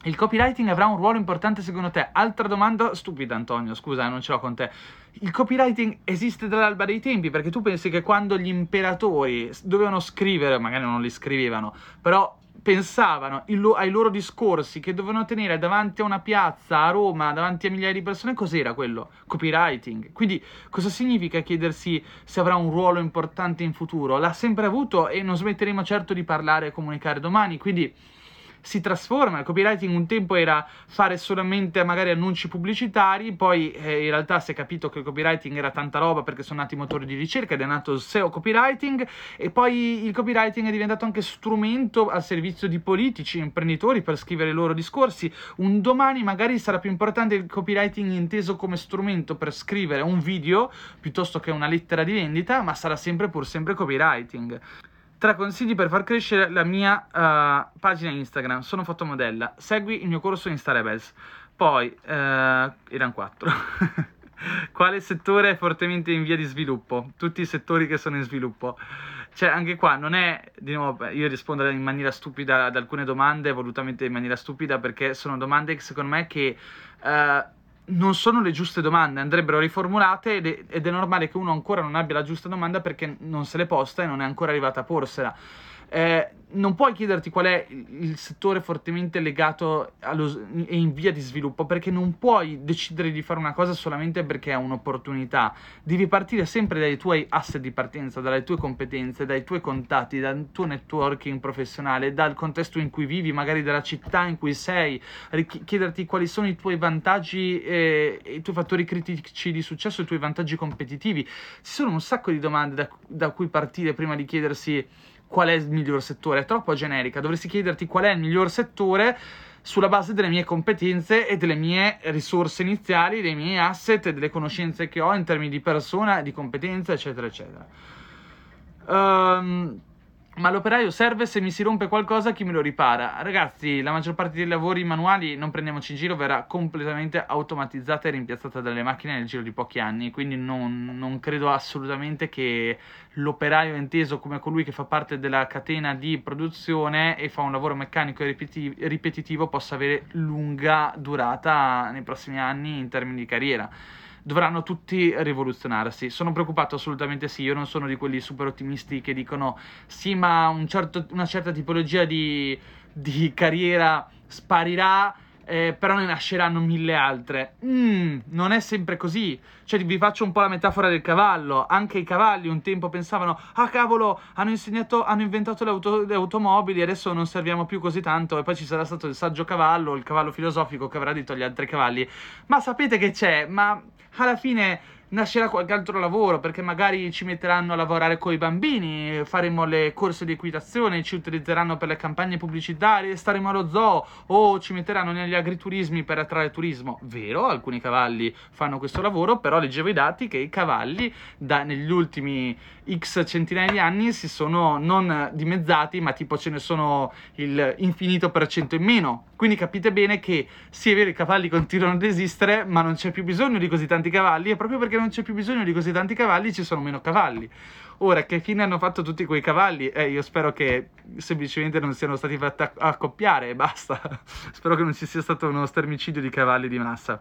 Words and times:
il 0.04 0.14
copywriting 0.14 0.68
avrà 0.68 0.86
un 0.86 0.96
ruolo 0.96 1.18
importante 1.18 1.60
secondo 1.60 1.90
te? 1.90 2.08
Altra 2.12 2.46
domanda 2.46 2.94
stupida, 2.94 3.34
Antonio, 3.34 3.74
scusa, 3.74 4.08
non 4.08 4.22
ce 4.22 4.30
l'ho 4.30 4.38
con 4.38 4.54
te 4.54 4.70
il 5.20 5.30
copywriting 5.30 5.98
esiste 6.04 6.48
dall'alba 6.48 6.84
dei 6.84 7.00
tempi, 7.00 7.30
perché 7.30 7.50
tu 7.50 7.62
pensi 7.62 7.90
che 7.90 8.02
quando 8.02 8.38
gli 8.38 8.48
imperatori 8.48 9.50
dovevano 9.62 10.00
scrivere, 10.00 10.58
magari 10.58 10.84
non 10.84 11.00
li 11.00 11.10
scrivevano, 11.10 11.74
però 12.00 12.36
pensavano 12.60 13.44
lo- 13.46 13.74
ai 13.74 13.90
loro 13.90 14.10
discorsi 14.10 14.80
che 14.80 14.92
dovevano 14.92 15.24
tenere 15.24 15.58
davanti 15.58 16.02
a 16.02 16.04
una 16.04 16.20
piazza 16.20 16.82
a 16.82 16.90
Roma, 16.90 17.32
davanti 17.32 17.66
a 17.66 17.70
migliaia 17.70 17.92
di 17.92 18.02
persone, 18.02 18.34
cos'era 18.34 18.74
quello? 18.74 19.10
Copywriting. 19.26 20.12
Quindi 20.12 20.42
cosa 20.68 20.88
significa 20.88 21.40
chiedersi 21.40 22.04
se 22.24 22.40
avrà 22.40 22.56
un 22.56 22.70
ruolo 22.70 22.98
importante 22.98 23.62
in 23.62 23.72
futuro? 23.72 24.18
L'ha 24.18 24.32
sempre 24.32 24.66
avuto 24.66 25.08
e 25.08 25.22
non 25.22 25.36
smetteremo 25.36 25.82
certo 25.82 26.12
di 26.12 26.24
parlare 26.24 26.66
e 26.66 26.72
comunicare 26.72 27.20
domani, 27.20 27.58
quindi 27.58 27.94
si 28.60 28.80
trasforma. 28.80 29.38
Il 29.38 29.44
copywriting 29.44 29.94
un 29.94 30.06
tempo 30.06 30.34
era 30.34 30.66
fare 30.86 31.16
solamente 31.16 31.82
magari 31.84 32.10
annunci 32.10 32.48
pubblicitari, 32.48 33.32
poi 33.32 33.72
eh, 33.72 34.04
in 34.04 34.10
realtà 34.10 34.40
si 34.40 34.52
è 34.52 34.54
capito 34.54 34.88
che 34.88 34.98
il 34.98 35.04
copywriting 35.04 35.56
era 35.56 35.70
tanta 35.70 35.98
roba 35.98 36.22
perché 36.22 36.42
sono 36.42 36.60
nati 36.60 36.74
i 36.74 36.76
motori 36.76 37.06
di 37.06 37.14
ricerca 37.14 37.54
ed 37.54 37.60
è 37.60 37.66
nato 37.66 37.92
il 37.92 38.00
SEO 38.00 38.30
copywriting 38.30 39.06
e 39.36 39.50
poi 39.50 40.04
il 40.04 40.12
copywriting 40.12 40.68
è 40.68 40.70
diventato 40.70 41.04
anche 41.04 41.22
strumento 41.22 42.08
al 42.08 42.22
servizio 42.22 42.68
di 42.68 42.78
politici, 42.78 43.38
imprenditori 43.38 44.02
per 44.02 44.16
scrivere 44.16 44.50
i 44.50 44.54
loro 44.54 44.72
discorsi. 44.72 45.32
Un 45.56 45.80
domani 45.80 46.22
magari 46.22 46.58
sarà 46.58 46.78
più 46.78 46.90
importante 46.90 47.34
il 47.34 47.46
copywriting 47.46 48.10
inteso 48.12 48.56
come 48.56 48.76
strumento 48.76 49.36
per 49.36 49.52
scrivere 49.52 50.02
un 50.02 50.18
video 50.18 50.70
piuttosto 51.00 51.40
che 51.40 51.50
una 51.50 51.66
lettera 51.66 52.04
di 52.04 52.12
vendita, 52.12 52.62
ma 52.62 52.74
sarà 52.74 52.96
sempre 52.96 53.28
pur 53.28 53.46
sempre 53.46 53.74
copywriting. 53.74 54.60
Tre 55.18 55.34
consigli 55.34 55.74
per 55.74 55.88
far 55.88 56.04
crescere 56.04 56.48
la 56.48 56.62
mia 56.62 57.08
uh, 57.08 57.78
pagina 57.80 58.12
Instagram. 58.12 58.60
Sono 58.60 58.84
fotomodella. 58.84 59.54
Segui 59.56 60.02
il 60.02 60.08
mio 60.08 60.20
corso 60.20 60.48
Insta 60.48 60.70
Rebels. 60.70 61.12
Poi, 61.56 61.88
uh, 61.88 62.08
erano 62.08 63.12
quattro. 63.12 63.50
Quale 64.70 65.00
settore 65.00 65.50
è 65.50 65.56
fortemente 65.56 66.12
in 66.12 66.22
via 66.22 66.36
di 66.36 66.44
sviluppo? 66.44 67.10
Tutti 67.16 67.40
i 67.40 67.46
settori 67.46 67.88
che 67.88 67.98
sono 67.98 68.14
in 68.14 68.22
sviluppo. 68.22 68.78
Cioè, 69.34 69.48
anche 69.48 69.74
qua 69.74 69.96
non 69.96 70.14
è, 70.14 70.52
di 70.56 70.74
nuovo, 70.74 71.08
io 71.08 71.26
rispondere 71.26 71.72
in 71.72 71.82
maniera 71.82 72.12
stupida 72.12 72.66
ad 72.66 72.76
alcune 72.76 73.02
domande, 73.02 73.50
volutamente 73.50 74.04
in 74.04 74.12
maniera 74.12 74.36
stupida, 74.36 74.78
perché 74.78 75.14
sono 75.14 75.36
domande 75.36 75.74
che 75.74 75.80
secondo 75.80 76.10
me 76.10 76.28
che... 76.28 76.56
Uh, 77.02 77.56
non 77.88 78.14
sono 78.14 78.42
le 78.42 78.50
giuste 78.50 78.80
domande, 78.80 79.20
andrebbero 79.20 79.58
riformulate 79.58 80.36
ed 80.36 80.46
è, 80.46 80.64
ed 80.68 80.86
è, 80.86 80.90
normale 80.90 81.28
che 81.28 81.36
uno 81.36 81.52
ancora 81.52 81.82
non 81.82 81.94
abbia 81.94 82.16
la 82.16 82.22
giusta 82.22 82.48
domanda 82.48 82.80
perché 82.80 83.16
non 83.20 83.44
se 83.44 83.56
l'è 83.58 83.66
posta 83.66 84.02
e 84.02 84.06
non 84.06 84.20
è 84.20 84.24
ancora 84.24 84.50
arrivata 84.50 84.80
a 84.80 84.84
porsela 84.84 85.34
eh, 85.88 86.30
non 86.50 86.74
puoi 86.74 86.94
chiederti 86.94 87.28
qual 87.28 87.46
è 87.46 87.66
il 87.68 88.16
settore 88.16 88.60
fortemente 88.60 89.20
legato 89.20 89.92
e 90.00 90.76
in 90.76 90.94
via 90.94 91.12
di 91.12 91.20
sviluppo, 91.20 91.66
perché 91.66 91.90
non 91.90 92.18
puoi 92.18 92.60
decidere 92.62 93.10
di 93.10 93.20
fare 93.20 93.38
una 93.38 93.52
cosa 93.52 93.74
solamente 93.74 94.24
perché 94.24 94.52
è 94.52 94.54
un'opportunità. 94.54 95.54
Devi 95.82 96.06
partire 96.06 96.46
sempre 96.46 96.80
dai 96.80 96.96
tuoi 96.96 97.26
asset 97.28 97.60
di 97.60 97.70
partenza, 97.70 98.20
dalle 98.20 98.44
tue 98.44 98.56
competenze, 98.56 99.26
dai 99.26 99.44
tuoi 99.44 99.60
contatti, 99.60 100.20
dal 100.20 100.46
tuo 100.52 100.64
networking 100.64 101.38
professionale, 101.38 102.14
dal 102.14 102.34
contesto 102.34 102.78
in 102.78 102.88
cui 102.88 103.04
vivi, 103.04 103.32
magari 103.32 103.62
dalla 103.62 103.82
città 103.82 104.24
in 104.24 104.38
cui 104.38 104.54
sei, 104.54 105.00
chiederti 105.64 106.06
quali 106.06 106.26
sono 106.26 106.46
i 106.46 106.56
tuoi 106.56 106.76
vantaggi 106.76 107.60
e 107.60 108.20
i 108.24 108.40
tuoi 108.40 108.56
fattori 108.56 108.84
critici 108.84 109.52
di 109.52 109.60
successo, 109.60 110.00
i 110.00 110.06
tuoi 110.06 110.18
vantaggi 110.18 110.56
competitivi. 110.56 111.24
Ci 111.24 111.30
sono 111.62 111.90
un 111.90 112.00
sacco 112.00 112.30
di 112.30 112.38
domande 112.38 112.74
da, 112.74 112.88
da 113.06 113.30
cui 113.30 113.48
partire 113.48 113.92
prima 113.92 114.16
di 114.16 114.24
chiedersi 114.24 114.86
qual 115.28 115.48
è 115.48 115.52
il 115.52 115.68
miglior 115.68 116.02
settore, 116.02 116.40
è 116.40 116.44
troppo 116.44 116.74
generica, 116.74 117.20
dovresti 117.20 117.48
chiederti 117.48 117.86
qual 117.86 118.04
è 118.04 118.10
il 118.10 118.18
miglior 118.18 118.50
settore 118.50 119.16
sulla 119.60 119.88
base 119.88 120.14
delle 120.14 120.28
mie 120.28 120.44
competenze 120.44 121.28
e 121.28 121.36
delle 121.36 121.54
mie 121.54 121.98
risorse 122.04 122.62
iniziali, 122.62 123.20
dei 123.20 123.34
miei 123.34 123.58
asset 123.58 124.06
e 124.06 124.14
delle 124.14 124.30
conoscenze 124.30 124.88
che 124.88 125.00
ho 125.00 125.14
in 125.14 125.24
termini 125.24 125.50
di 125.50 125.60
persona, 125.60 126.22
di 126.22 126.32
competenze, 126.32 126.94
eccetera, 126.94 127.26
eccetera. 127.26 127.66
Um, 128.86 129.78
ma 130.38 130.50
l'operaio 130.50 130.90
serve 130.90 131.26
se 131.26 131.40
mi 131.40 131.50
si 131.50 131.62
rompe 131.62 131.88
qualcosa 131.88 132.32
chi 132.32 132.44
me 132.44 132.52
lo 132.52 132.60
ripara. 132.60 133.20
Ragazzi, 133.22 133.82
la 133.82 133.90
maggior 133.90 134.14
parte 134.14 134.36
dei 134.36 134.46
lavori 134.46 134.84
manuali, 134.84 135.36
non 135.36 135.50
prendiamoci 135.50 135.92
in 135.92 135.98
giro, 135.98 136.16
verrà 136.16 136.44
completamente 136.44 137.24
automatizzata 137.24 138.08
e 138.08 138.12
rimpiazzata 138.12 138.60
dalle 138.60 138.82
macchine 138.82 139.18
nel 139.18 139.26
giro 139.26 139.42
di 139.42 139.50
pochi 139.50 139.80
anni, 139.80 140.10
quindi 140.10 140.36
non, 140.36 140.96
non 140.96 141.18
credo 141.18 141.50
assolutamente 141.50 142.28
che 142.28 142.78
l'operaio 143.14 143.74
inteso 143.74 144.20
come 144.20 144.38
colui 144.38 144.62
che 144.62 144.72
fa 144.72 144.84
parte 144.84 145.18
della 145.18 145.46
catena 145.48 145.94
di 145.94 146.18
produzione 146.18 147.18
e 147.18 147.28
fa 147.28 147.42
un 147.42 147.52
lavoro 147.52 147.74
meccanico 147.74 148.22
e 148.22 148.36
ripetitivo 148.78 149.48
possa 149.48 149.74
avere 149.74 150.04
lunga 150.12 150.94
durata 150.96 151.90
nei 151.90 152.02
prossimi 152.02 152.38
anni 152.38 152.78
in 152.78 152.88
termini 152.88 153.18
di 153.18 153.26
carriera 153.26 153.68
dovranno 154.22 154.62
tutti 154.62 155.14
rivoluzionarsi. 155.16 156.10
Sono 156.10 156.32
preoccupato 156.32 156.74
assolutamente 156.74 157.28
sì, 157.28 157.42
io 157.42 157.54
non 157.54 157.66
sono 157.66 157.86
di 157.86 157.96
quelli 157.96 158.20
super 158.20 158.46
ottimisti 158.46 159.00
che 159.00 159.14
dicono 159.14 159.58
sì, 159.86 160.14
ma 160.14 160.48
un 160.48 160.66
certo, 160.66 161.06
una 161.10 161.26
certa 161.26 161.52
tipologia 161.52 162.04
di, 162.04 162.58
di 162.92 163.32
carriera 163.34 164.08
sparirà. 164.26 165.14
Eh, 165.50 165.74
però 165.78 165.94
ne 165.94 166.04
nasceranno 166.04 166.60
mille 166.60 166.94
altre. 166.94 167.54
Mm, 167.64 168.18
non 168.32 168.52
è 168.52 168.60
sempre 168.60 168.98
così. 168.98 169.40
Cioè, 169.64 169.82
vi 169.82 169.96
faccio 169.96 170.24
un 170.24 170.30
po' 170.30 170.40
la 170.40 170.48
metafora 170.48 170.90
del 170.90 171.00
cavallo. 171.00 171.64
Anche 171.66 171.96
i 171.96 172.04
cavalli 172.04 172.48
un 172.48 172.60
tempo 172.60 172.90
pensavano: 172.90 173.40
ah, 173.54 173.70
cavolo, 173.70 174.20
hanno 174.34 174.50
insegnato, 174.50 175.04
hanno 175.04 175.22
inventato 175.22 175.64
le, 175.64 175.70
auto, 175.70 176.04
le 176.04 176.14
automobili, 176.14 176.82
adesso 176.82 177.14
non 177.14 177.26
serviamo 177.26 177.64
più 177.64 177.80
così 177.80 178.02
tanto. 178.02 178.36
E 178.36 178.42
poi 178.42 178.56
ci 178.56 178.66
sarà 178.66 178.84
stato 178.84 179.06
il 179.06 179.14
saggio 179.14 179.46
cavallo, 179.46 179.94
il 179.94 180.02
cavallo 180.02 180.32
filosofico 180.32 180.86
che 180.86 180.98
avrà 180.98 181.14
detto 181.14 181.32
agli 181.32 181.42
altri 181.42 181.66
cavalli: 181.66 182.06
Ma 182.48 182.60
sapete 182.60 182.98
che 182.98 183.10
c'è? 183.10 183.46
Ma 183.46 183.82
alla 184.24 184.36
fine 184.36 184.96
nascerà 185.10 185.48
qualche 185.48 185.72
altro 185.72 185.98
lavoro 185.98 186.38
perché 186.40 186.62
magari 186.62 187.10
ci 187.12 187.24
metteranno 187.24 187.72
a 187.72 187.76
lavorare 187.76 188.18
con 188.18 188.32
i 188.32 188.38
bambini, 188.38 189.22
faremo 189.24 189.64
le 189.64 189.92
corse 189.94 190.24
di 190.24 190.32
equitazione, 190.32 191.02
ci 191.02 191.14
utilizzeranno 191.14 191.76
per 191.76 191.88
le 191.88 191.96
campagne 191.96 192.36
pubblicitarie, 192.36 193.16
staremo 193.16 193.48
allo 193.48 193.68
zoo 193.68 194.06
o 194.26 194.58
ci 194.58 194.72
metteranno 194.72 195.12
negli 195.12 195.34
agriturismi 195.34 196.02
per 196.02 196.18
attrarre 196.18 196.50
turismo. 196.50 196.98
Vero, 197.02 197.46
alcuni 197.46 197.80
cavalli 197.80 198.34
fanno 198.50 198.78
questo 198.78 199.00
lavoro, 199.00 199.38
però 199.38 199.58
leggevo 199.58 199.88
i 199.88 199.94
dati 199.94 200.28
che 200.28 200.38
i 200.38 200.48
cavalli 200.48 201.12
da, 201.36 201.62
negli 201.62 201.90
ultimi 201.90 202.56
x 202.96 203.24
centinaia 203.26 203.70
di 203.70 203.78
anni 203.78 204.12
si 204.12 204.28
sono 204.28 204.78
non 204.78 205.30
dimezzati, 205.32 206.00
ma 206.00 206.12
tipo 206.12 206.38
ce 206.38 206.50
ne 206.50 206.58
sono 206.58 207.12
il 207.34 207.74
infinito 207.78 208.30
per 208.30 208.46
cento 208.46 208.74
in 208.74 208.84
meno. 208.84 209.24
Quindi 209.36 209.56
capite 209.56 209.92
bene 209.92 210.20
che 210.20 210.46
sì, 210.70 210.92
è 210.92 210.94
vero, 210.94 211.10
i 211.10 211.14
cavalli 211.14 211.48
continuano 211.48 211.94
ad 211.94 212.02
esistere, 212.02 212.64
ma 212.64 212.82
non 212.82 212.94
c'è 212.94 213.10
più 213.10 213.24
bisogno 213.24 213.58
di 213.58 213.68
così 213.68 213.86
tanti 213.86 214.10
cavalli, 214.10 214.50
e 214.50 214.56
proprio 214.56 214.78
perché 214.78 214.96
non 214.96 215.08
c'è 215.08 215.22
più 215.22 215.34
bisogno 215.34 215.64
di 215.64 215.72
così 215.72 215.92
tanti 215.92 216.14
cavalli 216.14 216.52
ci 216.52 216.64
sono 216.64 216.80
meno 216.80 217.00
cavalli. 217.00 217.48
Ora, 218.00 218.24
che 218.24 218.38
fine 218.38 218.62
hanno 218.62 218.78
fatto 218.78 219.02
tutti 219.02 219.24
quei 219.24 219.40
cavalli? 219.40 219.88
Eh, 219.88 220.10
io 220.10 220.22
spero 220.22 220.52
che 220.52 220.90
semplicemente 221.16 221.80
non 221.80 221.94
siano 221.94 222.14
stati 222.14 222.36
fatti 222.36 222.64
accoppiare 222.78 223.48
e 223.48 223.54
basta. 223.56 224.00
spero 224.52 224.76
che 224.76 224.82
non 224.82 224.94
ci 224.94 225.04
sia 225.04 225.20
stato 225.20 225.48
uno 225.48 225.66
stermicidio 225.66 226.20
di 226.20 226.30
cavalli 226.30 226.68
di 226.68 226.78
massa. 226.78 227.20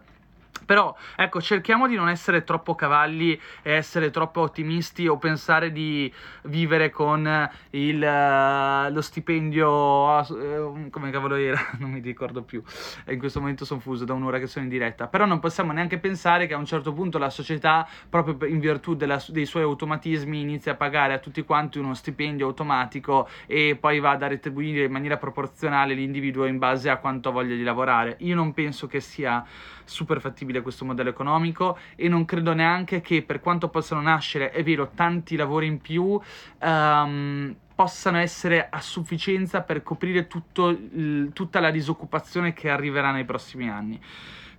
Però 0.68 0.94
ecco, 1.16 1.40
cerchiamo 1.40 1.88
di 1.88 1.94
non 1.94 2.10
essere 2.10 2.44
troppo 2.44 2.74
cavalli 2.74 3.32
e 3.62 3.72
essere 3.72 4.10
troppo 4.10 4.42
ottimisti 4.42 5.08
o 5.08 5.16
pensare 5.16 5.72
di 5.72 6.12
vivere 6.42 6.90
con 6.90 7.50
il, 7.70 7.96
uh, 7.96 8.92
lo 8.92 9.00
stipendio. 9.00 9.70
Uh, 9.70 10.90
come 10.90 11.10
cavolo 11.10 11.36
era? 11.36 11.58
non 11.80 11.92
mi 11.92 12.00
ricordo 12.00 12.42
più. 12.42 12.62
In 13.06 13.18
questo 13.18 13.40
momento 13.40 13.64
sono 13.64 13.80
fuso 13.80 14.04
da 14.04 14.12
un'ora 14.12 14.38
che 14.38 14.46
sono 14.46 14.66
in 14.66 14.70
diretta. 14.70 15.06
Però 15.06 15.24
non 15.24 15.38
possiamo 15.38 15.72
neanche 15.72 15.96
pensare 15.96 16.46
che 16.46 16.52
a 16.52 16.58
un 16.58 16.66
certo 16.66 16.92
punto 16.92 17.16
la 17.16 17.30
società, 17.30 17.88
proprio 18.06 18.46
in 18.46 18.60
virtù 18.60 18.94
della, 18.94 19.24
dei 19.28 19.46
suoi 19.46 19.62
automatismi, 19.62 20.38
inizia 20.38 20.72
a 20.72 20.74
pagare 20.74 21.14
a 21.14 21.18
tutti 21.18 21.44
quanti 21.44 21.78
uno 21.78 21.94
stipendio 21.94 22.44
automatico 22.44 23.26
e 23.46 23.74
poi 23.80 24.00
vada 24.00 24.26
a 24.26 24.28
retribuire 24.28 24.84
in 24.84 24.92
maniera 24.92 25.16
proporzionale 25.16 25.94
l'individuo 25.94 26.44
in 26.44 26.58
base 26.58 26.90
a 26.90 26.98
quanto 26.98 27.32
voglia 27.32 27.54
di 27.54 27.62
lavorare. 27.62 28.16
Io 28.18 28.34
non 28.34 28.52
penso 28.52 28.86
che 28.86 29.00
sia 29.00 29.42
super 29.88 30.20
fattibile 30.20 30.62
questo 30.62 30.84
modello 30.84 31.10
economico 31.10 31.78
e 31.96 32.08
non 32.08 32.24
credo 32.24 32.52
neanche 32.52 33.00
che 33.00 33.22
per 33.22 33.40
quanto 33.40 33.68
possano 33.68 34.00
nascere, 34.00 34.50
è 34.50 34.62
vero, 34.62 34.90
tanti 34.94 35.36
lavori 35.36 35.66
in 35.66 35.80
più, 35.80 36.20
um, 36.62 37.54
possano 37.74 38.18
essere 38.18 38.66
a 38.68 38.80
sufficienza 38.80 39.62
per 39.62 39.82
coprire 39.82 40.26
tutto, 40.26 40.68
il, 40.68 41.30
tutta 41.32 41.60
la 41.60 41.70
disoccupazione 41.70 42.52
che 42.52 42.70
arriverà 42.70 43.12
nei 43.12 43.24
prossimi 43.24 43.70
anni. 43.70 44.00